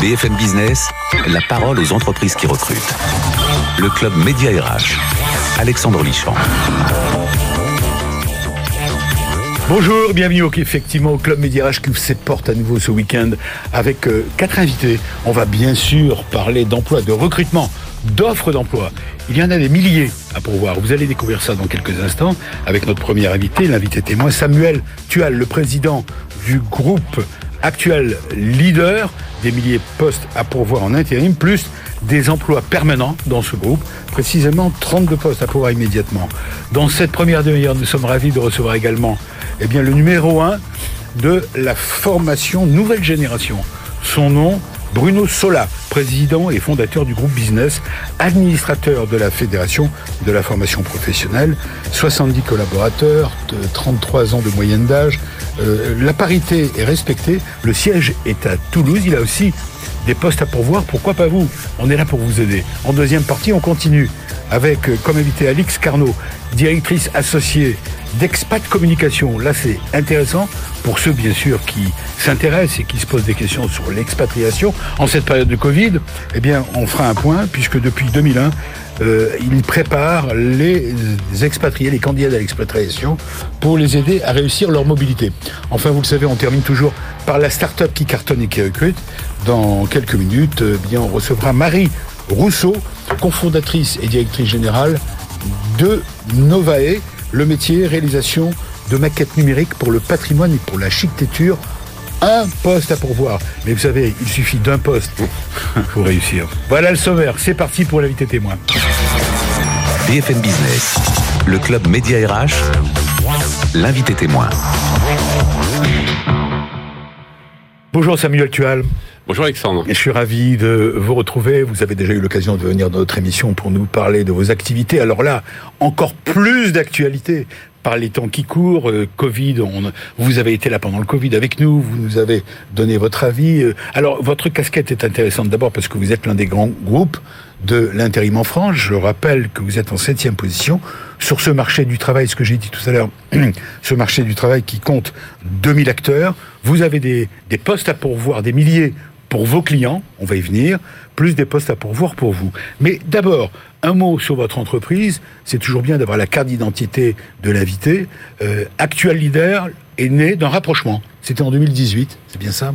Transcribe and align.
BFM 0.00 0.34
Business, 0.34 0.88
la 1.28 1.40
parole 1.48 1.78
aux 1.78 1.92
entreprises 1.92 2.34
qui 2.34 2.48
recrutent. 2.48 2.94
Le 3.78 3.88
club 3.88 4.12
Média 4.24 4.50
RH. 4.50 4.98
Alexandre 5.60 6.02
Lichamp. 6.02 6.34
Bonjour, 9.68 10.12
bienvenue 10.14 10.42
au, 10.42 10.50
effectivement 10.50 11.12
au 11.12 11.18
Club 11.18 11.38
Média 11.38 11.68
RH 11.68 11.80
qui 11.80 11.90
ouvre 11.90 11.98
ses 11.98 12.16
portes 12.16 12.48
à 12.48 12.54
nouveau 12.54 12.80
ce 12.80 12.90
week-end 12.90 13.30
avec 13.72 14.08
euh, 14.08 14.26
quatre 14.36 14.58
invités. 14.58 14.98
On 15.26 15.30
va 15.30 15.44
bien 15.44 15.76
sûr 15.76 16.24
parler 16.24 16.64
d'emploi, 16.64 17.02
de 17.02 17.12
recrutement, 17.12 17.70
d'offres 18.02 18.50
d'emploi. 18.50 18.90
Il 19.30 19.38
y 19.38 19.44
en 19.44 19.50
a 19.52 19.58
des 19.58 19.68
milliers 19.68 20.10
à 20.34 20.40
pourvoir. 20.40 20.80
Vous 20.80 20.90
allez 20.90 21.06
découvrir 21.06 21.40
ça 21.40 21.54
dans 21.54 21.68
quelques 21.68 22.00
instants 22.00 22.34
avec 22.66 22.84
notre 22.88 23.00
premier 23.00 23.28
invité, 23.28 23.68
l'invité 23.68 24.02
témoin 24.02 24.32
Samuel 24.32 24.82
Tual, 25.08 25.34
le 25.34 25.46
président 25.46 26.04
du 26.46 26.58
groupe 26.58 27.22
actuel 27.64 28.18
leader 28.36 29.10
des 29.42 29.50
milliers 29.50 29.78
de 29.78 29.82
postes 29.98 30.28
à 30.36 30.44
pourvoir 30.44 30.84
en 30.84 30.94
intérim, 30.94 31.34
plus 31.34 31.66
des 32.02 32.30
emplois 32.30 32.62
permanents 32.62 33.16
dans 33.26 33.42
ce 33.42 33.56
groupe, 33.56 33.82
précisément 34.12 34.72
32 34.80 35.16
postes 35.16 35.42
à 35.42 35.46
pourvoir 35.46 35.72
immédiatement. 35.72 36.28
Dans 36.72 36.88
cette 36.88 37.10
première 37.10 37.42
demi-heure, 37.42 37.74
nous 37.74 37.86
sommes 37.86 38.04
ravis 38.04 38.30
de 38.30 38.38
recevoir 38.38 38.74
également 38.74 39.18
eh 39.60 39.66
bien, 39.66 39.82
le 39.82 39.92
numéro 39.92 40.40
1 40.40 40.58
de 41.16 41.42
la 41.56 41.74
formation 41.74 42.66
nouvelle 42.66 43.02
génération. 43.02 43.58
Son 44.02 44.28
nom, 44.28 44.60
Bruno 44.94 45.26
Sola, 45.26 45.68
président 45.90 46.50
et 46.50 46.60
fondateur 46.60 47.04
du 47.04 47.14
groupe 47.14 47.32
Business, 47.32 47.82
administrateur 48.20 49.08
de 49.08 49.16
la 49.16 49.28
Fédération 49.28 49.90
de 50.24 50.30
la 50.30 50.40
formation 50.40 50.82
professionnelle, 50.82 51.56
70 51.90 52.42
collaborateurs, 52.42 53.32
33 53.72 54.36
ans 54.36 54.40
de 54.40 54.50
moyenne 54.50 54.86
d'âge. 54.86 55.18
Euh, 55.60 55.96
la 56.00 56.12
parité 56.12 56.70
est 56.78 56.84
respectée, 56.84 57.40
le 57.62 57.72
siège 57.72 58.14
est 58.24 58.46
à 58.46 58.56
Toulouse, 58.70 59.02
il 59.04 59.16
a 59.16 59.20
aussi 59.20 59.52
des 60.06 60.14
postes 60.14 60.42
à 60.42 60.46
pourvoir, 60.46 60.84
pourquoi 60.84 61.14
pas 61.14 61.26
vous? 61.26 61.48
On 61.80 61.90
est 61.90 61.96
là 61.96 62.04
pour 62.04 62.20
vous 62.20 62.40
aider. 62.40 62.64
En 62.84 62.92
deuxième 62.92 63.24
partie, 63.24 63.52
on 63.52 63.60
continue 63.60 64.08
avec 64.52 64.88
euh, 64.88 64.96
comme 65.02 65.16
invité 65.16 65.48
Alix 65.48 65.76
Carnot, 65.78 66.14
directrice 66.52 67.10
associée 67.14 67.76
d'Expat 68.18 68.66
Communication. 68.68 69.38
Là, 69.38 69.52
c'est 69.54 69.78
intéressant 69.92 70.48
pour 70.82 70.98
ceux, 70.98 71.12
bien 71.12 71.32
sûr, 71.32 71.60
qui 71.64 71.92
s'intéressent 72.18 72.80
et 72.80 72.84
qui 72.84 72.98
se 72.98 73.06
posent 73.06 73.24
des 73.24 73.34
questions 73.34 73.68
sur 73.68 73.90
l'expatriation. 73.90 74.74
En 74.98 75.06
cette 75.06 75.24
période 75.24 75.48
de 75.48 75.56
Covid, 75.56 75.92
eh 76.34 76.40
bien, 76.40 76.64
on 76.74 76.86
fera 76.86 77.08
un 77.08 77.14
point, 77.14 77.46
puisque 77.50 77.80
depuis 77.80 78.06
2001, 78.06 78.50
euh, 79.00 79.30
il 79.40 79.62
prépare 79.62 80.34
les 80.34 80.94
expatriés, 81.42 81.90
les 81.90 81.98
candidats 81.98 82.36
à 82.36 82.38
l'expatriation, 82.38 83.16
pour 83.60 83.76
les 83.76 83.96
aider 83.96 84.22
à 84.22 84.32
réussir 84.32 84.70
leur 84.70 84.84
mobilité. 84.84 85.32
Enfin, 85.70 85.90
vous 85.90 86.00
le 86.00 86.06
savez, 86.06 86.26
on 86.26 86.36
termine 86.36 86.62
toujours 86.62 86.92
par 87.26 87.38
la 87.38 87.50
start-up 87.50 87.92
qui 87.94 88.04
cartonne 88.04 88.42
et 88.42 88.46
qui 88.48 88.62
recrute. 88.62 88.96
Dans 89.46 89.86
quelques 89.86 90.14
minutes, 90.14 90.62
eh 90.62 90.88
bien, 90.88 91.00
on 91.00 91.08
recevra 91.08 91.52
Marie 91.52 91.90
Rousseau, 92.30 92.74
cofondatrice 93.20 93.98
et 94.02 94.06
directrice 94.06 94.48
générale 94.48 94.98
de 95.78 96.02
Novae, 96.34 97.00
le 97.34 97.44
métier 97.46 97.86
réalisation 97.88 98.52
de 98.90 98.96
maquettes 98.96 99.36
numériques 99.36 99.74
pour 99.74 99.90
le 99.90 99.98
patrimoine 99.98 100.54
et 100.54 100.58
pour 100.58 100.78
l'architecture. 100.78 101.58
Un 102.22 102.46
poste 102.62 102.92
à 102.92 102.96
pourvoir. 102.96 103.40
Mais 103.66 103.72
vous 103.72 103.80
savez, 103.80 104.14
il 104.20 104.28
suffit 104.28 104.58
d'un 104.58 104.78
poste 104.78 105.10
pour 105.92 106.04
réussir. 106.04 106.48
Voilà 106.68 106.90
le 106.90 106.96
sommaire. 106.96 107.34
C'est 107.38 107.54
parti 107.54 107.84
pour 107.84 108.00
l'invité 108.00 108.26
témoin. 108.26 108.56
BFM 110.06 110.40
Business, 110.40 110.94
le 111.46 111.58
club 111.58 111.88
Média 111.88 112.18
RH, 112.26 112.52
l'invité 113.74 114.14
témoin. 114.14 114.48
Bonjour 117.92 118.16
Samuel 118.16 118.48
Tual. 118.50 118.84
Bonjour 119.26 119.46
Alexandre. 119.46 119.86
Je 119.88 119.94
suis 119.94 120.10
ravi 120.10 120.58
de 120.58 120.92
vous 120.98 121.14
retrouver. 121.14 121.62
Vous 121.62 121.82
avez 121.82 121.94
déjà 121.94 122.12
eu 122.12 122.20
l'occasion 122.20 122.56
de 122.56 122.60
venir 122.60 122.90
dans 122.90 122.98
notre 122.98 123.16
émission 123.16 123.54
pour 123.54 123.70
nous 123.70 123.86
parler 123.86 124.22
de 124.22 124.32
vos 124.32 124.50
activités. 124.50 125.00
Alors 125.00 125.22
là, 125.22 125.42
encore 125.80 126.12
plus 126.12 126.72
d'actualités 126.72 127.46
par 127.82 127.96
les 127.96 128.10
temps 128.10 128.28
qui 128.28 128.44
courent, 128.44 128.90
euh, 128.90 129.08
Covid, 129.16 129.62
on, 129.62 129.90
vous 130.18 130.38
avez 130.38 130.52
été 130.52 130.68
là 130.68 130.78
pendant 130.78 130.98
le 130.98 131.06
Covid 131.06 131.34
avec 131.36 131.58
nous, 131.58 131.80
vous 131.80 131.96
nous 131.96 132.18
avez 132.18 132.42
donné 132.74 132.98
votre 132.98 133.24
avis. 133.24 133.62
Euh, 133.62 133.74
alors, 133.94 134.22
votre 134.22 134.50
casquette 134.50 134.90
est 134.92 135.04
intéressante 135.04 135.48
d'abord 135.48 135.72
parce 135.72 135.88
que 135.88 135.96
vous 135.96 136.12
êtes 136.12 136.26
l'un 136.26 136.34
des 136.34 136.46
grands 136.46 136.70
groupes 136.82 137.16
de 137.64 137.90
l'intérim 137.94 138.36
en 138.36 138.44
France. 138.44 138.76
Je 138.76 138.92
rappelle 138.92 139.48
que 139.48 139.62
vous 139.62 139.78
êtes 139.78 139.90
en 139.90 139.96
septième 139.96 140.36
position 140.36 140.82
sur 141.18 141.40
ce 141.40 141.48
marché 141.48 141.86
du 141.86 141.96
travail, 141.96 142.28
ce 142.28 142.36
que 142.36 142.44
j'ai 142.44 142.58
dit 142.58 142.68
tout 142.68 142.86
à 142.86 142.92
l'heure, 142.92 143.08
ce 143.82 143.94
marché 143.94 144.22
du 144.22 144.34
travail 144.34 144.62
qui 144.62 144.80
compte 144.80 145.14
2000 145.44 145.88
acteurs. 145.88 146.34
Vous 146.62 146.82
avez 146.82 147.00
des, 147.00 147.30
des 147.48 147.58
postes 147.58 147.88
à 147.88 147.94
pourvoir, 147.94 148.42
des 148.42 148.52
milliers 148.52 148.92
pour 149.34 149.46
vos 149.46 149.62
clients, 149.62 150.00
on 150.20 150.26
va 150.26 150.36
y 150.36 150.40
venir, 150.40 150.78
plus 151.16 151.34
des 151.34 151.44
postes 151.44 151.68
à 151.68 151.74
pourvoir 151.74 152.14
pour 152.14 152.32
vous. 152.32 152.52
Mais 152.80 153.00
d'abord, 153.08 153.50
un 153.82 153.92
mot 153.92 154.20
sur 154.20 154.36
votre 154.36 154.58
entreprise. 154.58 155.20
C'est 155.44 155.58
toujours 155.58 155.82
bien 155.82 155.98
d'avoir 155.98 156.16
la 156.16 156.28
carte 156.28 156.46
d'identité 156.46 157.16
de 157.42 157.50
l'invité. 157.50 158.06
Euh, 158.42 158.66
Actual 158.78 159.16
Leader 159.16 159.70
est 159.98 160.08
né 160.08 160.36
d'un 160.36 160.46
rapprochement. 160.46 161.02
C'était 161.20 161.42
en 161.42 161.50
2018, 161.50 162.16
c'est 162.28 162.38
bien 162.38 162.52
ça? 162.52 162.74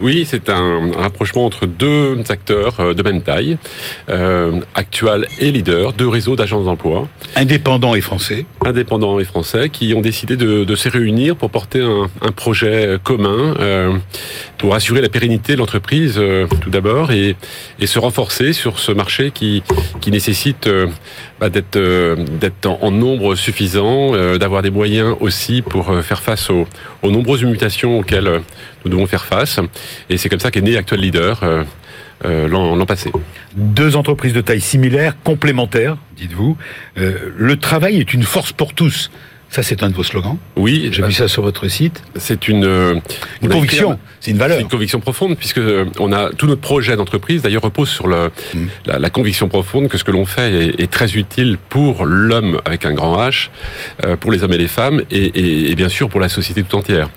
Oui, 0.00 0.26
c'est 0.28 0.48
un 0.48 0.92
rapprochement 0.92 1.44
entre 1.44 1.66
deux 1.66 2.22
acteurs 2.28 2.80
euh, 2.80 2.94
de 2.94 3.02
même 3.02 3.22
taille, 3.22 3.58
euh, 4.08 4.60
Actual 4.74 5.26
et 5.38 5.50
Leader, 5.50 5.92
deux 5.92 6.08
réseaux 6.08 6.36
d'agences 6.36 6.64
d'emploi. 6.64 7.08
Indépendants 7.36 7.94
et 7.94 8.00
français. 8.00 8.46
Indépendants 8.64 9.20
et 9.20 9.24
français 9.24 9.68
qui 9.68 9.94
ont 9.94 10.00
décidé 10.00 10.36
de, 10.36 10.64
de 10.64 10.76
se 10.76 10.88
réunir 10.88 11.36
pour 11.36 11.50
porter 11.50 11.80
un, 11.80 12.08
un 12.22 12.32
projet 12.32 12.98
commun 13.02 13.54
euh, 13.60 13.96
pour 14.58 14.74
assurer 14.74 15.00
la 15.00 15.08
pérennité 15.08 15.52
de 15.54 15.58
l'entreprise 15.58 16.14
euh, 16.18 16.46
tout 16.60 16.70
d'abord 16.70 17.12
et, 17.12 17.36
et, 17.78 17.86
se 17.86 17.98
renforcer 17.98 18.52
sur 18.52 18.78
ce 18.78 18.92
marché 18.92 19.30
qui, 19.30 19.62
qui 20.00 20.10
nécessite 20.10 20.68
bah, 21.38 21.50
d'être 21.50 21.78
d'être 22.40 22.66
en, 22.66 22.78
en, 22.80 22.90
nombre 22.90 23.34
suffisant, 23.34 24.12
d'avoir 24.36 24.62
des 24.62 24.70
moyens 24.70 25.14
aussi 25.20 25.62
pour 25.62 26.02
faire 26.02 26.22
face 26.22 26.50
aux, 26.50 26.66
aux 27.02 27.10
nombreuses 27.10 27.44
mutations 27.44 27.98
auxquelles 27.98 28.40
nous 28.84 28.90
devons 28.90 29.06
faire 29.06 29.24
face. 29.24 29.60
Et 30.10 30.16
c'est 30.16 30.28
comme 30.28 30.40
ça 30.40 30.50
qu'est 30.50 30.60
né 30.60 30.76
Actual 30.76 31.00
Leader 31.00 31.42
euh, 31.42 31.64
euh, 32.24 32.48
l'an 32.48 32.86
passé. 32.86 33.10
Deux 33.56 33.96
entreprises 33.96 34.32
de 34.32 34.40
taille 34.40 34.60
similaire, 34.60 35.16
complémentaires, 35.22 35.96
dites-vous. 36.16 36.56
Euh, 36.98 37.32
le 37.36 37.56
travail 37.56 37.98
est 37.98 38.14
une 38.14 38.22
force 38.22 38.52
pour 38.52 38.74
tous. 38.74 39.10
Ça, 39.50 39.62
c'est 39.62 39.84
un 39.84 39.88
de 39.88 39.94
vos 39.94 40.02
slogans. 40.02 40.36
Oui. 40.56 40.88
J'ai 40.90 41.02
vu 41.02 41.12
ça 41.12 41.28
sur 41.28 41.42
votre 41.42 41.68
site. 41.68 42.02
C'est 42.16 42.48
une, 42.48 42.64
euh, 42.64 42.94
une 43.40 43.48
conviction. 43.48 43.98
C'est 44.18 44.32
une 44.32 44.38
valeur. 44.38 44.56
C'est 44.56 44.62
une 44.62 44.68
conviction 44.68 44.98
profonde, 44.98 45.36
puisque 45.36 45.58
euh, 45.58 45.84
on 46.00 46.12
a 46.12 46.30
tout 46.30 46.46
notre 46.46 46.60
projet 46.60 46.96
d'entreprise, 46.96 47.42
d'ailleurs, 47.42 47.62
repose 47.62 47.88
sur 47.88 48.08
le, 48.08 48.30
mmh. 48.54 48.58
la, 48.86 48.98
la, 48.98 49.10
conviction 49.10 49.48
profonde 49.48 49.88
que 49.88 49.96
ce 49.96 50.02
que 50.02 50.10
l'on 50.10 50.24
fait 50.24 50.52
est, 50.52 50.80
est, 50.80 50.90
très 50.90 51.12
utile 51.12 51.56
pour 51.68 52.04
l'homme 52.04 52.60
avec 52.64 52.84
un 52.84 52.94
grand 52.94 53.16
H, 53.16 53.50
euh, 54.04 54.16
pour 54.16 54.32
les 54.32 54.42
hommes 54.42 54.54
et 54.54 54.58
les 54.58 54.66
femmes, 54.66 55.02
et, 55.10 55.18
et, 55.18 55.70
et, 55.70 55.74
bien 55.76 55.88
sûr 55.88 56.08
pour 56.08 56.20
la 56.20 56.28
société 56.28 56.64
tout 56.64 56.76
entière. 56.76 57.10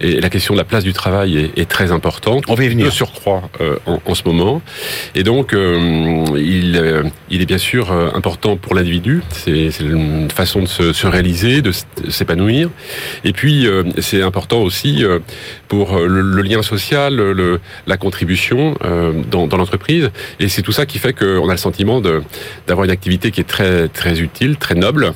Et 0.00 0.20
la 0.20 0.30
question 0.30 0.54
de 0.54 0.58
la 0.58 0.64
place 0.64 0.82
du 0.82 0.92
travail 0.92 1.38
est, 1.38 1.58
est 1.58 1.68
très 1.68 1.92
importante. 1.92 2.44
On 2.48 2.54
va 2.54 2.64
y 2.64 2.68
venir. 2.68 2.86
De 2.86 2.90
surcroît 2.90 3.42
euh, 3.60 3.76
en, 3.86 4.00
en, 4.04 4.14
ce 4.14 4.24
moment. 4.24 4.62
Et 5.14 5.22
donc, 5.22 5.52
il, 5.54 7.12
il 7.30 7.42
est 7.42 7.46
bien 7.46 7.58
sûr 7.58 7.92
important 7.92 8.56
pour 8.56 8.74
l'individu. 8.74 9.22
C'est 9.30 9.80
une 9.80 10.30
façon 10.30 10.62
de 10.62 10.66
se, 10.66 10.92
se 10.92 11.06
réaliser, 11.06 11.62
de 11.62 11.72
s'épanouir. 12.08 12.70
Et 13.24 13.32
puis, 13.32 13.66
euh, 13.66 13.84
c'est 13.98 14.22
important 14.22 14.60
aussi 14.62 15.04
euh, 15.04 15.18
pour 15.68 15.98
le, 15.98 16.20
le, 16.20 16.42
lien 16.42 16.62
social, 16.62 17.14
le, 17.16 17.60
la 17.86 17.96
contribution 17.96 18.76
euh, 18.84 19.12
dans, 19.30 19.46
dans 19.46 19.56
l'entreprise. 19.56 20.10
Et 20.40 20.48
c'est 20.48 20.62
tout 20.62 20.72
ça 20.72 20.86
qui 20.86 20.98
fait 20.98 21.12
qu'on 21.12 21.48
a 21.48 21.52
le 21.52 21.58
sentiment 21.58 22.00
d'avoir 22.00 22.84
une 22.84 22.90
activité 22.90 23.30
qui 23.30 23.40
est 23.40 23.48
très, 23.48 23.88
très 23.88 24.20
utile, 24.20 24.56
très 24.56 24.74
noble, 24.74 25.12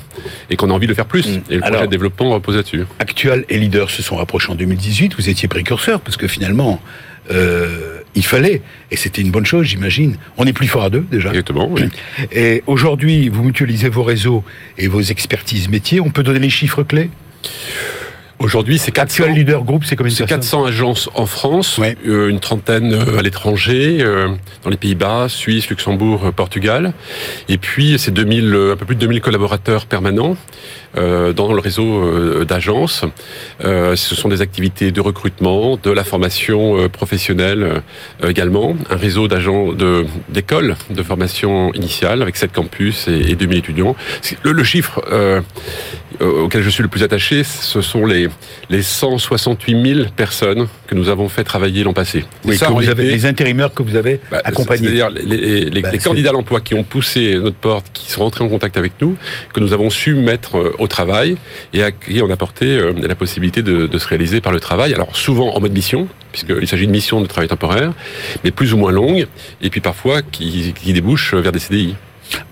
et 0.49 0.55
qu'on 0.55 0.69
a 0.69 0.73
envie 0.73 0.87
de 0.87 0.93
faire 0.93 1.05
plus. 1.05 1.27
Et 1.49 1.55
le 1.55 1.59
projet 1.59 1.63
Alors, 1.63 1.81
de 1.83 1.87
développement 1.87 2.31
repose 2.31 2.55
là-dessus. 2.55 2.85
Actual 2.99 3.45
et 3.49 3.57
Leader 3.57 3.89
se 3.89 4.01
sont 4.01 4.15
rapprochés 4.15 4.51
en 4.51 4.55
2018. 4.55 5.15
Vous 5.15 5.29
étiez 5.29 5.47
précurseur, 5.47 6.01
parce 6.01 6.17
que 6.17 6.27
finalement... 6.27 6.81
Euh, 7.31 7.98
il 8.15 8.25
fallait, 8.25 8.61
et 8.91 8.95
c'était 8.95 9.21
une 9.21 9.31
bonne 9.31 9.45
chose, 9.45 9.67
j'imagine. 9.67 10.17
On 10.37 10.45
est 10.45 10.53
plus 10.53 10.67
fort 10.67 10.83
à 10.83 10.89
deux 10.89 11.05
déjà. 11.11 11.29
Exactement. 11.29 11.69
Oui. 11.69 11.83
Et 12.31 12.63
aujourd'hui, 12.67 13.29
vous 13.29 13.43
mutualisez 13.43 13.89
vos 13.89 14.03
réseaux 14.03 14.43
et 14.77 14.87
vos 14.87 15.01
expertises 15.01 15.69
métiers. 15.69 15.99
On 15.99 16.09
peut 16.09 16.23
donner 16.23 16.39
les 16.39 16.49
chiffres 16.49 16.83
clés? 16.83 17.09
Aujourd'hui, 18.39 18.77
c'est 18.77 18.91
400 18.91 19.23
Actual 19.23 19.37
Leader 19.37 19.63
c'est 19.83 19.97
combien 19.97 20.13
C'est 20.15 20.25
400 20.25 20.63
agences 20.63 21.09
en 21.13 21.25
France, 21.25 21.77
ouais. 21.77 21.97
euh, 22.07 22.29
une 22.29 22.39
trentaine 22.39 22.93
à 23.17 23.21
l'étranger, 23.21 23.97
euh, 23.99 24.29
dans 24.63 24.69
les 24.69 24.77
Pays-Bas, 24.77 25.27
Suisse, 25.27 25.69
Luxembourg, 25.69 26.31
Portugal, 26.33 26.93
et 27.49 27.57
puis 27.57 27.99
c'est 27.99 28.11
2000, 28.11 28.69
un 28.71 28.75
peu 28.77 28.85
plus 28.85 28.95
de 28.95 29.01
2000 29.01 29.19
collaborateurs 29.19 29.85
permanents 29.87 30.37
euh, 30.97 31.33
dans 31.33 31.51
le 31.51 31.59
réseau 31.59 32.01
euh, 32.01 32.45
d'agences. 32.45 33.03
Euh, 33.65 33.97
ce 33.97 34.15
sont 34.15 34.29
des 34.29 34.41
activités 34.41 34.91
de 34.91 35.01
recrutement, 35.01 35.77
de 35.81 35.91
la 35.91 36.05
formation 36.05 36.77
euh, 36.79 36.87
professionnelle 36.87 37.81
également, 38.25 38.75
un 38.89 38.95
réseau 38.95 39.27
d'agents 39.27 39.73
de 39.73 40.05
d'écoles 40.29 40.75
de 40.89 41.03
formation 41.03 41.73
initiale 41.73 42.21
avec 42.21 42.37
7 42.37 42.53
campus 42.53 43.07
et, 43.07 43.31
et 43.31 43.35
2000 43.35 43.57
étudiants. 43.57 43.95
Le, 44.43 44.53
le 44.53 44.63
chiffre 44.63 45.03
euh, 45.11 45.41
auquel 46.19 46.61
je 46.63 46.69
suis 46.69 46.83
le 46.83 46.89
plus 46.89 47.03
attaché, 47.03 47.43
ce 47.43 47.81
sont 47.81 48.05
les, 48.05 48.27
les 48.69 48.81
168 48.81 49.93
000 49.95 50.09
personnes 50.15 50.67
que 50.87 50.95
nous 50.95 51.09
avons 51.09 51.29
fait 51.29 51.43
travailler 51.43 51.83
l'an 51.83 51.93
passé. 51.93 52.25
Oui, 52.45 52.57
ça, 52.57 52.67
que 52.67 52.73
vous 52.73 52.89
avez, 52.89 53.05
les 53.11 53.25
intérimaires 53.25 53.73
que 53.73 53.83
vous 53.83 53.95
avez 53.95 54.19
bah, 54.31 54.41
accompagnés. 54.43 54.83
C'est-à-dire 54.87 55.09
les, 55.11 55.65
les- 55.69 55.81
Bah, 55.81 55.91
les 55.91 55.97
candidats 55.99 56.29
à 56.29 56.33
l'emploi 56.33 56.61
qui 56.61 56.73
ont 56.73 56.83
poussé 56.83 57.35
notre 57.35 57.55
porte, 57.57 57.85
qui 57.93 58.11
sont 58.11 58.21
rentrés 58.23 58.43
en 58.43 58.49
contact 58.49 58.75
avec 58.77 58.93
nous, 59.01 59.15
que 59.53 59.59
nous 59.59 59.73
avons 59.73 59.89
su 59.89 60.13
mettre 60.15 60.57
euh, 60.57 60.75
au 60.79 60.87
travail 60.87 61.37
et 61.73 61.83
à 61.83 61.91
qui 61.91 62.21
on 62.21 62.29
a 62.29 62.33
apporté 62.33 62.65
euh, 62.65 62.93
la 63.01 63.15
possibilité 63.15 63.61
de, 63.61 63.87
de 63.87 63.97
se 63.97 64.07
réaliser 64.07 64.41
par 64.41 64.51
le 64.51 64.59
travail. 64.59 64.93
Alors 64.93 65.15
souvent 65.15 65.55
en 65.55 65.59
mode 65.61 65.73
mission, 65.73 66.07
puisqu'il 66.31 66.67
s'agit 66.67 66.85
de 66.87 66.91
missions 66.91 67.21
de 67.21 67.27
travail 67.27 67.47
temporaire, 67.47 67.93
mais 68.43 68.51
plus 68.51 68.73
ou 68.73 68.77
moins 68.77 68.91
longues, 68.91 69.27
et 69.61 69.69
puis 69.69 69.81
parfois 69.81 70.21
qui, 70.21 70.73
qui 70.73 70.93
débouchent 70.93 71.33
vers 71.33 71.51
des 71.51 71.59
CDI. 71.59 71.95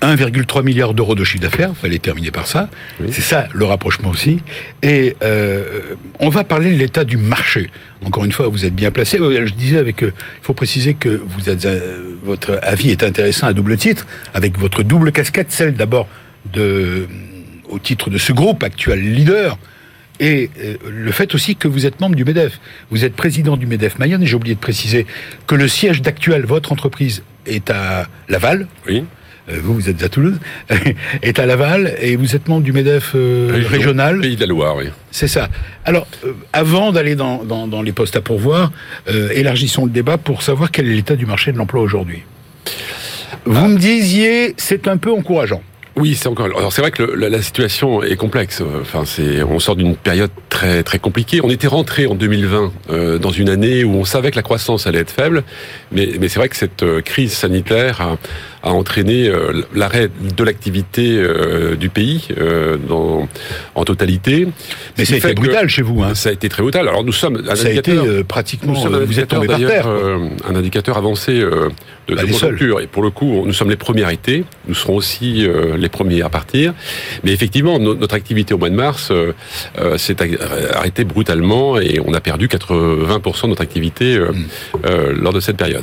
1,3 0.01 0.63
milliard 0.63 0.93
d'euros 0.93 1.15
de 1.15 1.23
chiffre 1.23 1.41
d'affaires, 1.41 1.75
fallait 1.75 1.99
terminer 1.99 2.31
par 2.31 2.47
ça. 2.47 2.69
Oui. 2.99 3.07
C'est 3.11 3.21
ça 3.21 3.47
le 3.53 3.65
rapprochement 3.65 4.09
aussi. 4.09 4.39
Et 4.83 5.15
euh, 5.23 5.81
on 6.19 6.29
va 6.29 6.43
parler 6.43 6.71
de 6.71 6.77
l'état 6.77 7.03
du 7.03 7.17
marché. 7.17 7.69
Encore 8.05 8.25
une 8.25 8.31
fois, 8.31 8.47
vous 8.47 8.65
êtes 8.65 8.75
bien 8.75 8.91
placé. 8.91 9.19
Euh, 9.19 9.45
Je 9.45 9.53
disais 9.53 9.77
avec, 9.77 10.03
euh, 10.03 10.13
il 10.41 10.43
faut 10.45 10.53
préciser 10.53 10.93
que 10.93 11.09
vous 11.09 11.49
êtes, 11.49 11.65
euh, 11.65 12.15
votre 12.23 12.59
avis 12.63 12.91
est 12.91 13.03
intéressant 13.03 13.47
à 13.47 13.53
double 13.53 13.77
titre, 13.77 14.05
avec 14.33 14.57
votre 14.57 14.83
double 14.83 15.11
casquette, 15.11 15.51
celle 15.51 15.73
d'abord 15.75 16.07
de, 16.53 17.07
au 17.69 17.79
titre 17.79 18.09
de 18.09 18.17
ce 18.17 18.33
groupe 18.33 18.63
actuel 18.63 18.99
leader. 19.13 19.57
Et 20.19 20.49
le 20.89 21.11
fait 21.11 21.35
aussi 21.35 21.55
que 21.55 21.67
vous 21.67 21.85
êtes 21.85 21.99
membre 21.99 22.15
du 22.15 22.25
MEDEF. 22.25 22.59
Vous 22.89 23.05
êtes 23.05 23.15
président 23.15 23.55
du 23.55 23.67
MEDEF 23.67 23.99
Mayenne, 23.99 24.23
et 24.23 24.25
j'ai 24.25 24.35
oublié 24.35 24.55
de 24.55 24.59
préciser 24.59 25.05
que 25.45 25.53
le 25.53 25.67
siège 25.67 26.01
d'actuel, 26.01 26.43
votre 26.43 26.71
entreprise, 26.71 27.21
est 27.45 27.69
à 27.69 28.07
Laval, 28.27 28.67
Oui. 28.87 29.03
Euh, 29.49 29.59
vous, 29.61 29.73
vous 29.75 29.89
êtes 29.89 30.01
à 30.03 30.09
Toulouse, 30.09 30.37
est 31.21 31.39
à 31.39 31.45
Laval 31.45 31.95
et 32.01 32.15
vous 32.15 32.35
êtes 32.35 32.47
membre 32.47 32.63
du 32.63 32.73
MEDEF 32.73 33.13
euh, 33.15 33.49
Région- 33.51 33.69
régional. 33.69 34.19
Pays 34.21 34.35
de 34.35 34.41
la 34.41 34.47
Loire, 34.47 34.75
oui. 34.75 34.85
C'est 35.11 35.27
ça. 35.27 35.49
Alors, 35.85 36.07
euh, 36.25 36.33
avant 36.53 36.91
d'aller 36.91 37.15
dans, 37.15 37.43
dans, 37.43 37.67
dans 37.67 37.81
les 37.81 37.91
postes 37.91 38.15
à 38.15 38.21
pourvoir, 38.21 38.71
euh, 39.09 39.29
élargissons 39.33 39.85
le 39.85 39.91
débat 39.91 40.17
pour 40.17 40.41
savoir 40.41 40.71
quel 40.71 40.87
est 40.87 40.93
l'état 40.95 41.15
du 41.15 41.25
marché 41.25 41.51
de 41.51 41.57
l'emploi 41.57 41.81
aujourd'hui. 41.81 42.23
Vous 43.45 43.67
me 43.67 43.77
disiez, 43.77 44.53
c'est 44.57 44.87
un 44.87 44.97
peu 44.97 45.11
encourageant. 45.11 45.61
Oui, 45.95 46.13
c'est 46.15 46.27
encore. 46.27 46.45
Alors 46.45 46.71
c'est 46.71 46.81
vrai 46.81 46.91
que 46.91 47.01
le- 47.01 47.15
la, 47.15 47.27
la 47.29 47.41
situation 47.41 48.03
est 48.03 48.17
complexe. 48.17 48.61
Enfin, 48.81 49.03
c'est 49.03 49.41
on 49.41 49.57
sort 49.57 49.75
d'une 49.75 49.95
période 49.95 50.29
très 50.47 50.83
très 50.83 50.99
compliquée. 50.99 51.39
On 51.43 51.49
était 51.49 51.65
rentré 51.65 52.05
en 52.05 52.13
2020 52.13 52.71
euh, 52.91 53.17
dans 53.17 53.31
une 53.31 53.49
année 53.49 53.83
où 53.83 53.95
on 53.95 54.05
savait 54.05 54.29
que 54.29 54.35
la 54.35 54.43
croissance 54.43 54.85
allait 54.85 54.99
être 54.99 55.09
faible, 55.09 55.43
mais 55.91 56.11
mais 56.19 56.27
c'est 56.27 56.39
vrai 56.39 56.49
que 56.49 56.55
cette 56.55 56.83
euh, 56.83 57.01
crise 57.01 57.33
sanitaire 57.33 58.01
a, 58.01 58.17
a 58.67 58.71
entraîné 58.71 59.27
euh, 59.29 59.61
l'arrêt 59.73 60.09
de 60.37 60.43
l'activité 60.43 61.17
euh, 61.17 61.75
du 61.75 61.89
pays 61.89 62.27
dans, 62.87 63.27
en 63.75 63.83
totalité. 63.85 64.47
Mais 64.97 65.05
ça 65.05 65.15
a 65.15 65.17
été 65.17 65.33
brutal 65.33 65.69
chez 65.69 65.81
vous. 65.81 66.03
Hein. 66.03 66.15
Ça 66.15 66.29
a 66.29 66.31
été 66.33 66.49
très 66.49 66.61
brutal. 66.63 66.87
Alors 66.87 67.03
nous 67.03 67.11
sommes 67.13 67.43
un 67.47 67.55
Ça 67.55 67.67
a 67.67 67.71
été 67.71 67.91
indicateur- 67.91 68.05
euh, 68.07 68.23
pratiquement. 68.23 68.73
Vous 68.73 69.19
êtes 69.19 69.33
indicateur, 69.33 69.39
tombé 69.41 69.47
par 69.47 69.57
terre. 69.59 69.87
un 70.49 70.55
indicateur 70.55 70.97
avancé 70.97 71.39
euh, 71.39 71.69
de, 72.07 72.15
Bah, 72.15 72.23
de 72.23 72.31
conjoncture. 72.31 72.79
Et 72.81 72.87
pour 72.87 73.03
le 73.03 73.09
coup, 73.09 73.43
nous 73.45 73.53
sommes 73.53 73.69
les 73.69 73.75
premiers 73.75 74.03
à 74.03 74.13
été. 74.13 74.43
Nous 74.67 74.75
serons 74.75 74.95
aussi 74.95 75.45
euh, 75.47 75.77
les 75.77 75.89
premiers 75.89 76.21
à 76.21 76.29
partir. 76.29 76.73
Mais 77.23 77.31
effectivement, 77.31 77.79
no- 77.79 77.95
notre 77.95 78.15
activité 78.15 78.53
au 78.53 78.57
mois 78.57 78.69
de 78.69 78.75
mars 78.75 79.09
euh, 79.11 79.33
s'est 79.97 80.15
arrêtée 80.73 81.03
brutalement 81.03 81.79
et 81.79 81.99
on 82.05 82.13
a 82.13 82.19
perdu 82.21 82.47
80% 82.47 83.43
de 83.43 83.47
notre 83.47 83.61
activité 83.61 84.15
euh, 84.17 84.31
Mm. 84.31 84.45
euh, 84.85 85.13
lors 85.17 85.33
de 85.33 85.39
cette 85.39 85.57
période. 85.57 85.76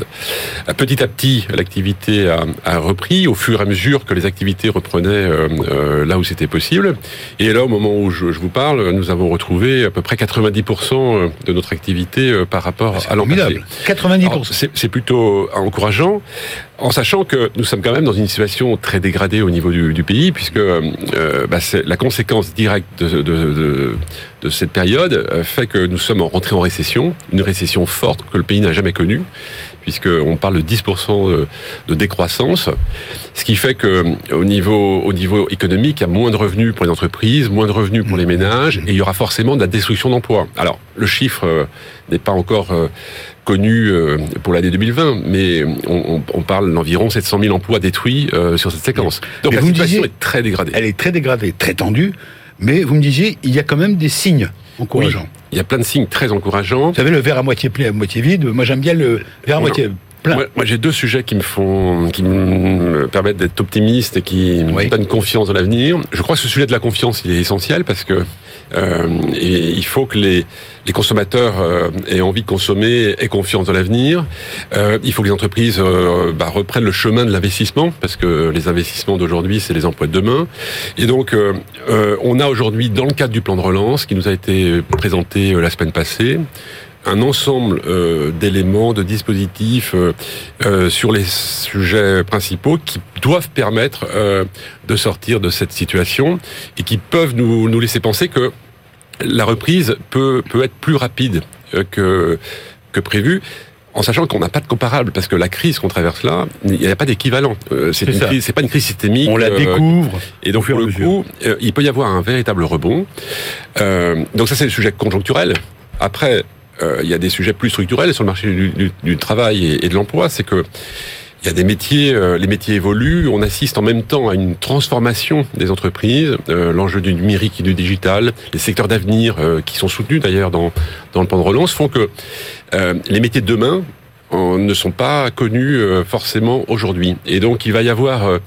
Euh, 0.69 0.73
Petit 0.75 1.02
à 1.02 1.08
petit, 1.08 1.46
l'activité 1.55 2.29
a, 2.29 2.44
a 2.64 2.79
repris 2.79 3.26
au 3.26 3.35
fur 3.35 3.61
et 3.61 3.62
à 3.62 3.64
mesure 3.67 4.05
que 4.05 4.12
les 4.14 4.26
activités 4.26 4.69
reprenaient 4.69 5.08
euh, 5.08 5.49
euh, 5.70 6.05
là 6.05 6.19
où 6.19 6.25
c'était 6.25 6.46
possible. 6.46 6.96
Et 7.38 7.52
là, 7.52 7.64
au 7.64 7.69
moment 7.69 7.96
où 7.96 8.11
je, 8.11 8.32
je 8.32 8.38
vous 8.38 8.49
parle, 8.49 8.91
nous 8.91 9.11
avons 9.11 9.29
retrouvé 9.29 9.85
à 9.85 9.91
peu 9.91 10.02
près 10.02 10.17
90% 10.17 11.31
de 11.46 11.52
notre 11.52 11.73
activité 11.73 12.44
par 12.49 12.62
rapport 12.62 13.00
C'est 13.00 13.11
à 13.11 13.14
l'an 13.14 13.26
passé. 13.26 13.41
formidable. 13.41 13.67
90%. 13.87 14.31
Alors, 14.31 14.46
C'est 14.75 14.88
plutôt 14.88 15.49
encourageant, 15.55 16.23
en 16.79 16.91
sachant 16.91 17.25
que 17.25 17.50
nous 17.56 17.64
sommes 17.64 17.82
quand 17.82 17.93
même 17.93 18.05
dans 18.05 18.12
une 18.12 18.26
situation 18.26 18.76
très 18.76 19.00
dégradée 19.00 19.43
au 19.43 19.50
niveau 19.50 19.70
du, 19.70 19.93
du 19.94 20.02
pays, 20.02 20.32
puisque 20.32 20.56
euh, 20.56 21.46
bah, 21.49 21.58
la 21.85 21.96
conséquence 21.96 22.52
directe 22.55 22.87
de, 23.02 23.08
de, 23.08 23.23
de, 23.23 23.96
de 24.43 24.50
cette 24.50 24.70
période 24.70 25.26
fait 25.44 25.67
que 25.67 25.87
nous 25.87 25.99
sommes 25.99 26.23
rentrés 26.23 26.55
en 26.56 26.61
récession, 26.61 27.14
une 27.32 27.43
récession 27.43 27.87
forte 27.87 28.20
que 28.31 28.37
le 28.37 28.43
pays 28.43 28.61
n'a 28.61 28.73
jamais 28.73 28.93
connue, 28.93 29.23
puisqu'on 29.84 30.36
parle 30.36 30.56
de 30.56 30.62
10% 30.62 31.46
de, 31.88 31.94
décroissance, 31.94 32.69
ce 33.34 33.44
qui 33.44 33.54
fait 33.54 33.75
que 33.75 34.04
au 34.32 34.44
niveau, 34.44 35.00
au 35.02 35.12
niveau 35.12 35.46
économique, 35.50 36.00
il 36.00 36.02
y 36.02 36.04
a 36.04 36.08
moins 36.08 36.31
de 36.31 36.36
revenus 36.36 36.75
pour 36.75 36.84
les 36.86 36.90
entreprises, 36.90 37.48
moins 37.50 37.66
de 37.66 37.72
revenus 37.72 38.04
pour 38.06 38.16
les 38.16 38.26
ménages, 38.26 38.78
et 38.78 38.90
il 38.90 38.94
y 38.94 39.00
aura 39.00 39.12
forcément 39.14 39.54
de 39.56 39.60
la 39.60 39.66
destruction 39.66 40.10
d'emplois. 40.10 40.48
Alors, 40.56 40.78
le 40.96 41.06
chiffre 41.06 41.44
euh, 41.46 41.64
n'est 42.10 42.19
pas 42.19 42.32
encore 42.32 42.72
euh, 42.72 42.88
connu 43.44 43.88
euh, 43.90 44.16
pour 44.42 44.54
l'année 44.54 44.70
2020, 44.70 45.19
mais 45.26 45.64
on, 45.86 46.14
on- 46.16 46.22
on 46.32 46.42
parle 46.42 46.72
d'environ 46.72 47.10
700 47.10 47.38
000 47.40 47.54
emplois 47.54 47.78
détruits 47.78 48.28
euh, 48.32 48.56
sur 48.56 48.72
cette 48.72 48.84
séquence. 48.84 49.20
Donc 49.42 49.52
Mais 49.54 49.60
la 49.60 49.66
situation 49.66 50.00
disiez- 50.00 50.06
est 50.06 50.19
très 50.20 50.42
dégradée. 50.42 50.72
Elle 50.75 50.84
est 50.86 50.96
très 50.96 51.12
dégradée, 51.12 51.52
très 51.52 51.75
tendue, 51.75 52.12
mais 52.64 52.82
vous 52.82 52.94
me 52.94 53.00
disiez, 53.00 53.38
il 53.43 53.55
y 53.55 53.58
a 53.58 53.62
quand 53.62 53.76
même 53.76 53.96
des 53.96 54.08
signes 54.08 54.49
encourageants. 54.78 55.28
Il 55.52 55.58
y 55.58 55.61
a 55.61 55.64
plein 55.64 55.78
de 55.78 55.84
signes 55.84 56.06
très 56.06 56.32
encourageants. 56.32 56.88
Vous 56.88 56.94
savez, 56.94 57.11
le 57.11 57.19
verre 57.19 57.38
à 57.38 57.43
moitié 57.43 57.69
plein, 57.69 57.88
à 57.88 57.93
moitié 57.93 58.22
vide, 58.22 58.44
moi 58.46 58.64
j'aime 58.64 58.81
bien 58.81 58.94
le 58.94 59.22
verre 59.46 59.58
à 59.58 59.61
moitié 59.61 59.90
plein. 60.25 60.35
Moi, 60.35 60.44
moi, 60.56 60.65
j'ai 60.65 60.79
deux 60.79 60.91
sujets 60.91 61.23
qui 61.23 61.37
me 61.37 61.41
font, 61.43 62.09
qui 62.12 62.25
me 62.25 63.06
permettent 63.06 63.37
d'être 63.37 63.61
optimiste 63.61 64.17
et 64.17 64.23
qui 64.23 64.62
Oui. 64.73 64.87
me 64.87 64.91
donnent 64.91 65.06
confiance 65.06 65.47
dans 65.47 65.53
l'avenir. 65.55 65.99
Je 66.11 66.21
crois 66.23 66.35
que 66.35 66.43
ce 66.43 66.49
sujet 66.49 66.67
de 66.67 66.73
la 66.73 66.81
confiance, 66.81 67.23
il 67.25 67.31
est 67.31 67.41
essentiel 67.41 67.85
parce 67.85 68.03
que 68.03 68.25
euh, 68.75 69.09
et 69.37 69.71
il 69.71 69.85
faut 69.85 70.06
que 70.06 70.19
les, 70.19 70.47
les 70.87 70.93
consommateurs 70.93 71.61
euh, 71.61 71.91
aient 72.09 72.23
envie 72.23 72.41
de 72.43 72.47
consommer, 72.47 73.15
aient 73.19 73.29
confiance 73.29 73.67
dans 73.67 73.73
l'avenir. 73.75 74.25
Euh, 74.75 74.99
il 75.05 75.12
faut 75.12 75.21
que 75.23 75.26
les 75.29 75.32
entreprises 75.32 75.79
euh, 75.79 76.32
bah, 76.32 76.49
reprennent 76.49 76.82
le 76.85 76.91
chemin 76.91 77.25
de 77.27 77.31
l'investissement 77.31 77.93
parce 78.00 78.17
que 78.17 78.50
les 78.53 78.67
investissements 78.67 79.17
d'aujourd'hui, 79.19 79.61
c'est 79.61 79.75
les 79.75 79.85
emplois 79.85 80.06
de 80.06 80.12
demain. 80.12 80.49
Et 80.97 81.06
donc, 81.06 81.35
euh, 81.35 81.53
euh, 81.91 82.17
on 82.23 82.41
a 82.41 82.47
aujourd'hui, 82.49 82.88
dans 82.88 83.05
le 83.05 83.12
cadre 83.12 83.32
du 83.35 83.43
plan 83.43 83.55
de 83.55 83.61
relance 83.61 84.06
qui 84.06 84.15
nous 84.15 84.27
a 84.29 84.32
été 84.32 84.81
présenté 84.91 85.53
la 85.53 85.70
semaine 85.70 85.93
passée, 85.93 86.41
un 87.06 87.23
ensemble 87.23 87.83
euh, 87.87 88.31
d'éléments, 88.31 88.93
de 88.93 89.03
dispositifs 89.03 89.95
euh, 89.95 90.12
euh, 90.65 90.91
sur 90.91 91.12
les 91.12 91.25
sujets 91.25 92.25
principaux 92.25 92.79
qui 92.79 93.01
doivent 93.23 93.51
permettre 93.51 94.06
de 94.87 94.97
sortir 94.97 95.41
de 95.41 95.49
cette 95.49 95.73
situation 95.73 96.39
et 96.77 96.83
qui 96.83 96.99
peuvent 96.99 97.35
nous, 97.35 97.69
nous 97.69 97.81
laisser 97.81 98.01
penser 98.01 98.29
que 98.29 98.53
la 99.21 99.45
reprise 99.45 99.97
peut, 100.11 100.43
peut 100.49 100.62
être 100.62 100.75
plus 100.75 100.97
rapide 100.97 101.43
que, 101.91 102.39
que 102.93 103.01
prévu. 103.01 103.41
En 103.95 104.03
sachant 104.03 104.27
qu'on 104.27 104.41
n'a 104.41 104.49
pas 104.49 104.59
de 104.59 104.67
comparable, 104.67 105.12
parce 105.12 105.29
que 105.29 105.37
la 105.37 105.49
crise 105.49 105.79
qu'on 105.79 105.87
traverse 105.87 106.25
là, 106.25 106.49
il 106.65 106.81
n'y 106.81 106.89
a 106.89 106.96
pas 106.96 107.05
d'équivalent. 107.05 107.56
Euh, 107.70 107.93
c'est 107.93 108.53
pas 108.53 108.61
une 108.61 108.69
crise 108.69 108.84
systémique. 108.84 109.29
On 109.31 109.37
la 109.37 109.46
euh, 109.46 109.56
découvre. 109.56 110.19
et 110.43 110.51
donc, 110.51 110.67
pour 110.67 110.81
le 110.81 110.93
coup, 110.93 111.25
euh, 111.46 111.55
il 111.61 111.73
peut 111.73 111.82
y 111.82 111.89
avoir 111.89 112.11
un 112.11 112.20
véritable 112.20 112.65
rebond. 112.65 113.06
Donc 114.34 114.49
ça, 114.49 114.56
c'est 114.56 114.65
le 114.65 114.70
sujet 114.70 114.91
conjoncturel. 114.91 115.55
Après, 116.01 116.43
euh, 116.82 117.00
il 117.02 117.08
y 117.08 117.14
a 117.14 117.19
des 117.19 117.31
sujets 117.31 117.52
plus 117.52 117.70
structurels 117.70 118.12
sur 118.14 118.24
le 118.24 118.26
marché 118.26 118.72
du, 119.02 119.16
travail 119.16 119.78
et, 119.81 119.88
de 119.88 119.94
l'emploi. 119.94 120.28
C'est 120.28 120.44
que 120.44 120.64
il 121.43 121.48
y 121.48 121.50
a 121.50 121.52
des 121.52 121.64
métiers, 121.64 122.14
euh, 122.14 122.38
les 122.38 122.46
métiers 122.46 122.74
évoluent. 122.76 123.28
On 123.28 123.43
assiste 123.43 123.76
en 123.76 123.82
même 123.82 124.02
temps 124.02 124.31
à 124.31 124.34
une 124.34 124.56
transformation 124.56 125.46
des 125.54 125.70
entreprises. 125.70 126.36
Euh, 126.48 126.72
L'enjeu 126.72 127.02
du 127.02 127.12
numérique 127.12 127.60
et 127.60 127.62
du 127.62 127.74
digital, 127.74 128.32
les 128.52 128.58
secteurs 128.58 128.88
d'avenir 128.88 129.36
qui 129.66 129.76
sont 129.76 129.88
soutenus 129.88 130.20
d'ailleurs 130.20 130.50
dans, 130.50 130.72
le 131.14 131.26
plan 131.26 131.38
de 131.38 131.43
relance 131.43 131.72
font 131.72 131.88
que 131.88 132.08
les 132.72 133.20
métiers 133.20 133.40
de 133.40 133.46
demain 133.46 133.82
ne 134.32 134.74
sont 134.74 134.90
pas 134.90 135.31
connus 135.31 135.78
forcément 136.06 136.64
aujourd'hui. 136.69 137.16
Et 137.26 137.40
donc 137.40 137.66
il 137.66 137.72
va 137.72 137.82
y 137.82 137.88
avoir, 137.88 138.40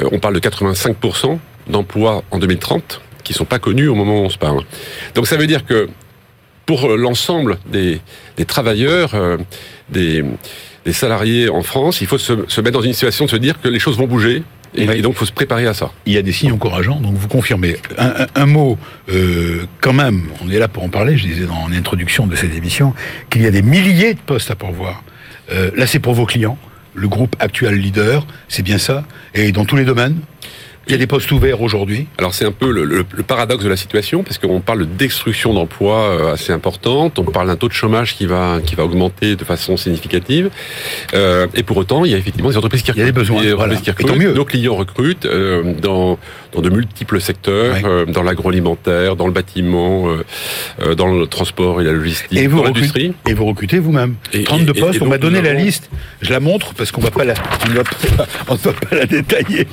on 0.00 0.18
parle 0.18 0.34
de 0.34 0.40
85% 0.40 1.38
d'emplois 1.68 2.22
en 2.30 2.38
2030 2.38 3.00
qui 3.24 3.34
sont 3.34 3.44
pas 3.44 3.58
connus 3.58 3.88
au 3.88 3.94
moment 3.94 4.22
où 4.22 4.24
on 4.24 4.30
se 4.30 4.38
parle. 4.38 4.62
Donc 5.14 5.26
ça 5.26 5.36
veut 5.36 5.46
dire 5.46 5.66
que 5.66 5.88
pour 6.68 6.86
l'ensemble 6.96 7.56
des, 7.72 7.98
des 8.36 8.44
travailleurs, 8.44 9.14
euh, 9.14 9.38
des, 9.88 10.22
des 10.84 10.92
salariés 10.92 11.48
en 11.48 11.62
France, 11.62 12.02
il 12.02 12.06
faut 12.06 12.18
se, 12.18 12.34
se 12.46 12.60
mettre 12.60 12.78
dans 12.78 12.82
une 12.84 12.92
situation 12.92 13.24
de 13.24 13.30
se 13.30 13.36
dire 13.36 13.58
que 13.62 13.68
les 13.68 13.78
choses 13.78 13.96
vont 13.96 14.06
bouger. 14.06 14.42
Et, 14.74 14.86
Oui. 14.86 15.00
donc, 15.00 15.14
il 15.14 15.18
faut 15.18 15.24
se 15.24 15.32
préparer 15.32 15.66
à 15.66 15.72
ça. 15.72 15.90
Il 16.04 16.12
y 16.12 16.18
a 16.18 16.22
des 16.22 16.30
signes 16.30 16.52
encourageants, 16.52 17.00
donc 17.00 17.14
vous 17.14 17.26
confirmez. 17.26 17.76
Un, 17.96 18.08
un- 18.24 18.26
un 18.34 18.44
mot, 18.46 18.76
euh, 19.08 19.64
quand 19.80 19.94
même, 19.94 20.24
on 20.44 20.50
est 20.50 20.58
là 20.58 20.68
pour 20.68 20.82
en 20.84 20.90
parler, 20.90 21.16
je 21.16 21.26
disais 21.26 21.46
dans 21.46 21.68
l'introduction 21.68 22.26
de 22.26 22.36
cette 22.36 22.54
émission, 22.54 22.92
qu'il 23.30 23.40
y 23.40 23.46
a 23.46 23.50
des 23.50 23.62
milliers 23.62 24.12
de 24.12 24.20
postes 24.20 24.50
à 24.50 24.54
pourvoir. 24.54 25.02
Euh, 25.50 25.70
là, 25.74 25.86
c'est 25.86 26.00
pour 26.00 26.12
vos 26.12 26.26
clients, 26.26 26.58
le 26.94 27.08
groupe 27.08 27.34
actuel 27.40 27.76
leader, 27.76 28.26
c'est 28.48 28.62
bien 28.62 28.76
ça, 28.76 29.04
et 29.34 29.52
dans 29.52 29.64
tous 29.64 29.76
les 29.76 29.86
domaines. 29.86 30.18
Il 30.88 30.92
y 30.92 30.94
a 30.94 30.98
des 30.98 31.06
postes 31.06 31.30
ouverts 31.32 31.60
aujourd'hui. 31.60 32.06
Alors 32.16 32.32
c'est 32.34 32.46
un 32.46 32.52
peu 32.52 32.70
le, 32.72 32.84
le- 32.84 33.04
le 33.12 33.22
paradoxe 33.22 33.62
de 33.62 33.68
la 33.68 33.76
situation 33.76 34.22
parce 34.22 34.38
qu'on 34.38 34.60
parle 34.60 34.80
de 34.80 34.84
destruction 34.86 35.52
d'emplois 35.52 36.00
euh, 36.00 36.32
assez 36.32 36.50
importante, 36.52 37.18
on 37.18 37.24
parle 37.24 37.48
d'un 37.48 37.56
taux 37.56 37.68
de 37.68 37.74
chômage 37.74 38.14
qui 38.16 38.24
va 38.26 38.60
qui 38.64 38.74
va 38.74 38.84
augmenter 38.84 39.36
de 39.36 39.44
façon 39.44 39.76
significative, 39.76 40.50
Euh, 41.14 41.46
et 41.54 41.62
pour 41.62 41.76
autant 41.76 42.04
il 42.06 42.10
y 42.12 42.14
a 42.14 42.18
effectivement 42.18 42.48
des 42.50 42.56
entreprises 42.56 42.82
qui 42.82 42.90
Il 42.92 42.98
y 42.98 43.02
a 43.02 43.04
des 43.04 43.10
recrutent. 43.10 43.36
besoins, 43.36 43.54
voilà. 43.54 43.76
qui 43.76 43.90
Et 43.90 43.92
tant 43.92 44.02
recrutent. 44.04 44.18
mieux. 44.22 44.32
Nos 44.32 44.44
clients 44.44 44.76
recrutent 44.76 45.26
euh, 45.26 45.74
dans 45.80 46.18
dans 46.52 46.60
de 46.60 46.70
multiples 46.70 47.20
secteurs, 47.20 47.76
euh, 47.84 48.04
dans 48.06 48.22
l'agroalimentaire, 48.22 49.16
dans 49.16 49.26
le 49.26 49.32
bâtiment, 49.32 50.06
dans 50.96 51.06
le 51.06 51.26
transport 51.26 51.80
et 51.80 51.84
la 51.84 51.92
logistique, 51.92 52.38
et 52.38 52.46
vous 52.46 52.58
dans 52.58 52.64
l'industrie. 52.64 53.14
Et 53.28 53.34
vous 53.34 53.44
recrutez 53.44 53.78
vous-même. 53.78 54.14
32 54.44 54.72
postes, 54.74 55.02
on 55.02 55.06
m'a 55.06 55.18
donné 55.18 55.42
la 55.42 55.54
liste. 55.54 55.90
Je 56.20 56.32
la 56.32 56.40
montre 56.40 56.74
parce 56.74 56.92
qu'on 56.92 57.00
va 57.00 57.10
pas 57.10 57.24
la, 57.24 57.34
on 57.66 57.70
va 57.70 57.84
pas, 57.84 58.26
on 58.48 58.54
va 58.54 58.72
pas 58.72 58.96
la 58.96 59.06
détailler. 59.06 59.66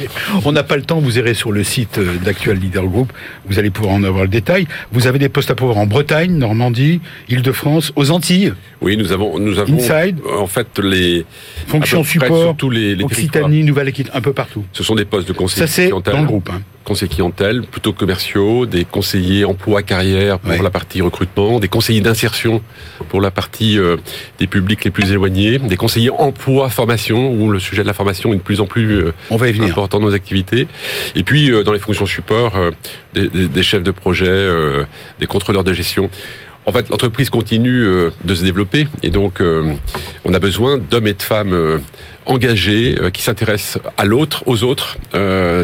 On 0.44 0.52
n'a 0.52 0.64
pas 0.64 0.76
le 0.76 0.84
temps. 0.84 1.00
Vous 1.00 1.18
irez 1.18 1.34
sur 1.34 1.52
le 1.52 1.64
site 1.64 2.00
d'Actual 2.24 2.58
Leader 2.58 2.86
Group. 2.86 3.12
Vous 3.48 3.60
allez 3.60 3.70
pouvoir 3.70 3.96
en 3.96 4.04
avoir 4.04 4.24
le 4.24 4.30
détail. 4.30 4.68
Vous 4.92 5.08
avez 5.08 5.20
des 5.20 5.30
postes 5.30 5.52
à 5.52 5.56
pouvoir 5.56 5.78
en 5.78 5.86
Bretagne, 5.86 6.32
Normandie, 6.38 7.02
Île-de-France, 7.30 7.92
aux 7.96 8.12
Antilles. 8.12 8.54
Oui, 8.82 8.98
nous 8.98 9.12
avons, 9.12 9.40
nous 9.40 9.60
avons 9.60 9.76
Inside. 9.76 10.20
en 10.38 10.48
fait 10.48 10.68
les 10.80 11.26
fonctions 11.68 12.04
support, 12.04 12.56
tous 12.56 12.70
les, 12.70 12.96
les 12.96 13.04
Occitanie, 13.04 13.64
Nouvelle-Aquitaine, 13.64 14.14
un 14.16 14.22
peu 14.22 14.34
partout. 14.34 14.66
Ce 14.74 14.84
sont 14.84 14.96
des 14.96 15.06
postes 15.06 15.28
de 15.28 15.34
conseiller 15.34 15.68
Ça 15.68 15.72
c'est 15.72 15.90
dans 15.90 16.22
le 16.22 16.26
groupe. 16.26 16.50
Hein. 16.52 16.62
Conseillers 16.86 17.10
clientèle, 17.10 17.64
plutôt 17.64 17.94
commerciaux, 17.94 18.66
des 18.68 18.86
conseillers 18.86 19.44
emploi 19.44 19.82
carrière 19.82 20.40
pour 20.40 20.62
la 20.62 20.70
partie 20.70 21.02
recrutement, 21.02 21.60
des 21.60 21.68
conseillers 21.68 22.02
d'insertion 22.02 22.62
pour 23.10 23.22
la 23.22 23.32
partie 23.32 23.80
euh, 23.80 23.98
des 24.40 24.46
publics 24.46 24.86
les 24.86 24.92
plus 24.92 25.12
éloignés, 25.12 25.58
des 25.58 25.78
conseillers 25.78 26.12
emploi 26.12 26.70
formation 26.70 27.32
où 27.32 27.50
le 27.50 27.60
sujet 27.60 27.82
de 27.82 27.88
la 27.88 27.94
formation 27.94 28.34
est 28.34 28.38
de 28.38 28.42
plus 28.42 28.62
en 28.62 28.68
plus 28.68 29.00
euh, 29.00 29.14
On 29.32 29.38
va 29.38 29.50
y 29.50 29.52
venir. 29.52 29.72
important 29.72 30.00
dans 30.00 30.08
nos 30.08 30.14
activités. 30.14 30.68
Et 31.16 31.24
puis 31.24 31.52
euh, 31.52 31.64
dans 31.64 31.74
les 31.74 31.80
fonctions 31.80 32.06
support, 32.06 32.54
des, 33.14 33.30
des, 33.30 33.48
des, 33.48 33.64
chefs 33.64 33.84
de 33.84 33.92
projet, 33.92 34.48
des 35.20 35.26
contrôleurs 35.26 35.64
de 35.64 35.74
gestion. 35.74 36.10
En 36.68 36.72
fait, 36.72 36.90
l'entreprise 36.90 37.30
continue 37.30 37.84
euh, 37.84 38.10
de 38.24 38.34
se 38.34 38.44
développer 38.44 38.88
et 39.04 39.12
donc 39.12 39.40
euh, 39.40 39.74
on 40.24 40.34
a 40.34 40.40
besoin 40.40 40.78
d'hommes 40.78 41.08
et 41.08 41.14
de 41.14 41.22
femmes 41.22 41.54
euh, 41.54 41.78
engagés 42.26 42.96
qui 43.14 43.22
s'intéressent 43.22 43.82
à 43.98 44.06
l'autre, 44.06 44.44
aux 44.48 44.64
autres, 44.64 44.98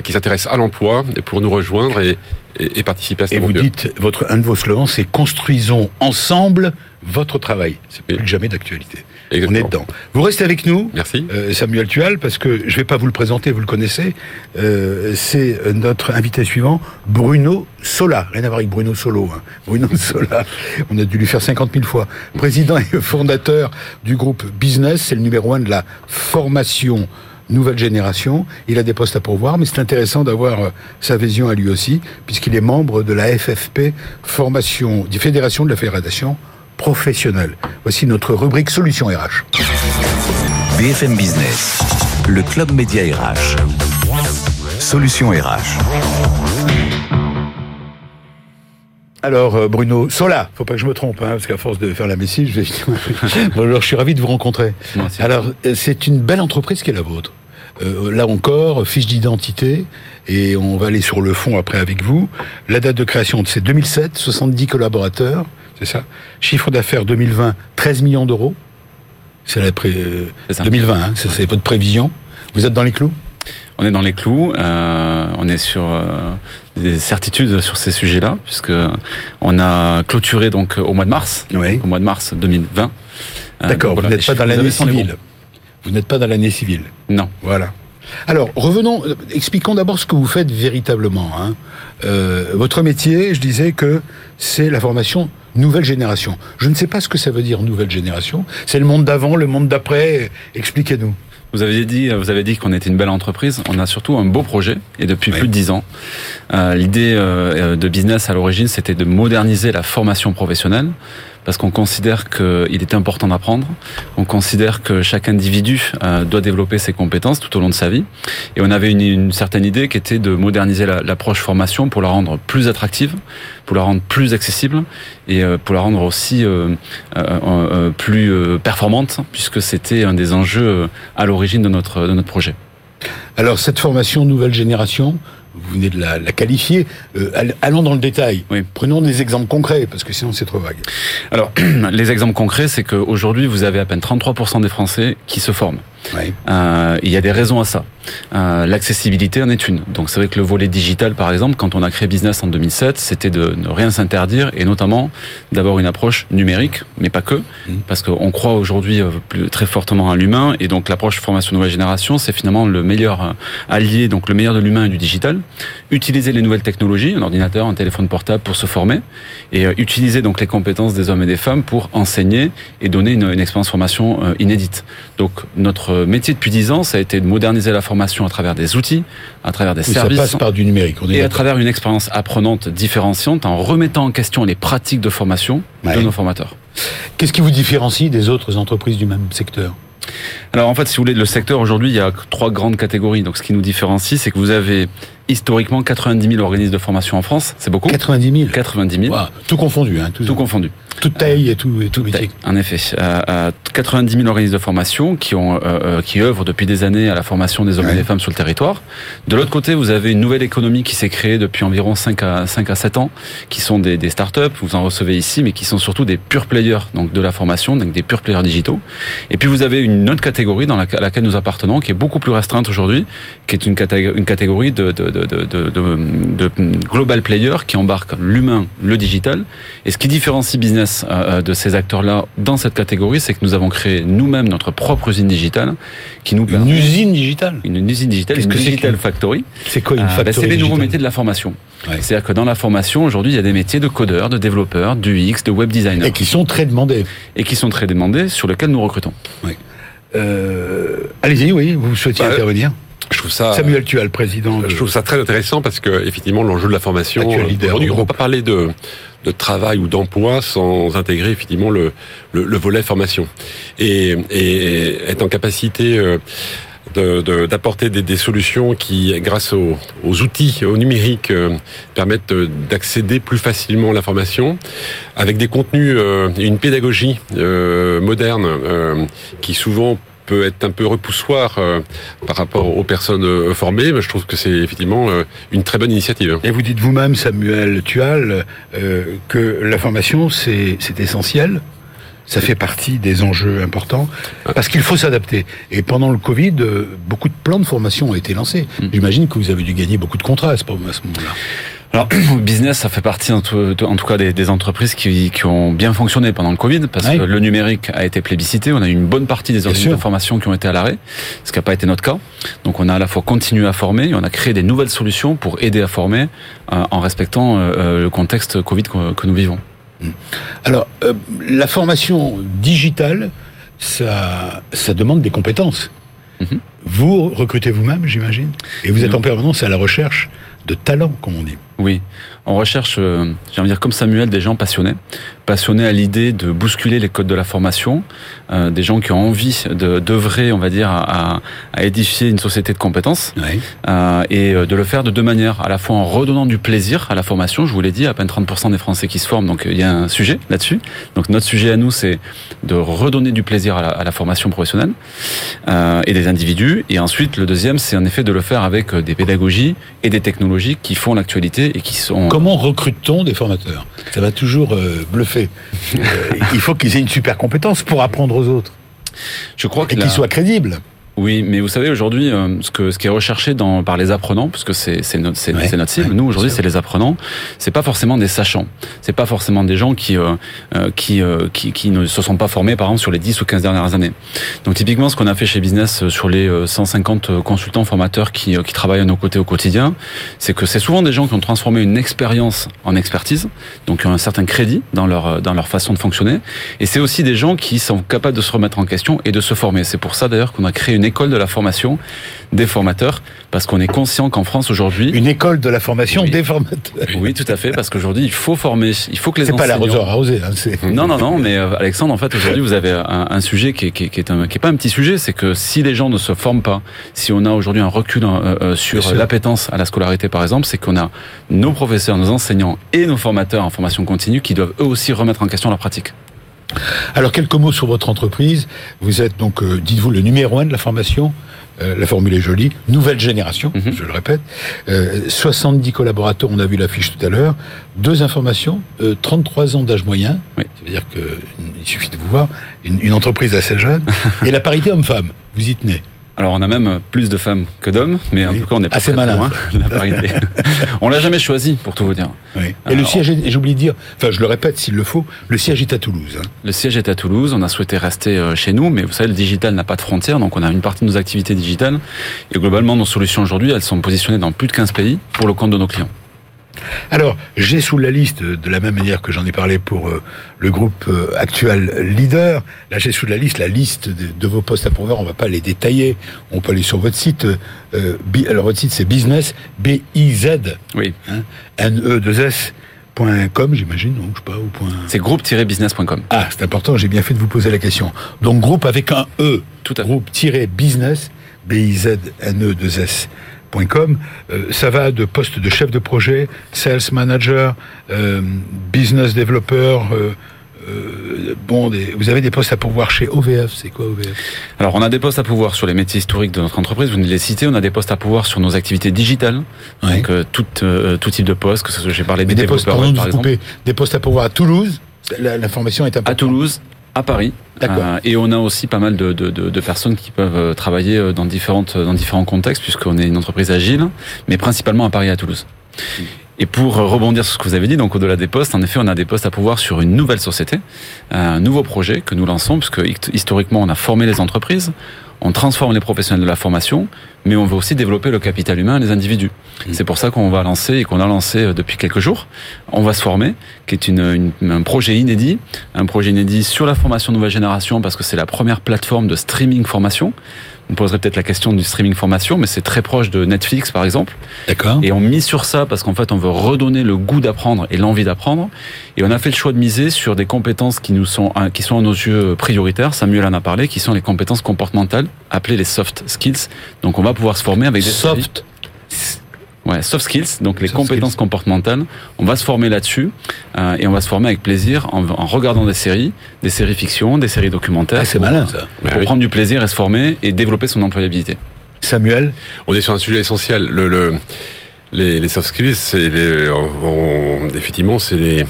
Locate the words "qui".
0.04-0.12, 56.82-56.90, 119.88-119.98, 145.28-145.40, 187.34-187.42, 193.44-193.54, 205.16-205.34, 206.02-206.22, 210.84-210.96, 213.50-213.62, 215.54-215.66, 221.80-221.92, 223.48-223.56, 227.66-227.78, 229.98-230.08, 236.24-236.36, 246.12-246.26, 247.44-247.56, 268.76-269.20, 279.42-279.54, 304.96-305.30, 305.30-305.46, 310.40-310.48, 311.52-311.58, 339.00-339.12, 349.08-349.20, 360.82-360.96, 361.82-361.96, 372.98-373.08, 379.94-380.16, 380.96-381.22, 381.52-381.74, 381.74-381.90, 388.32-388.56, 388.64-388.74, 391.28-391.34, 394.02-394.08, 397.58-397.80, 413.74-413.88, 413.92-414.20, 414.48-414.58, 424.42-424.54, 520.16-520.32, 543.88-543.96, 561.00-561.14, 561.74-561.84, 563.88-564.00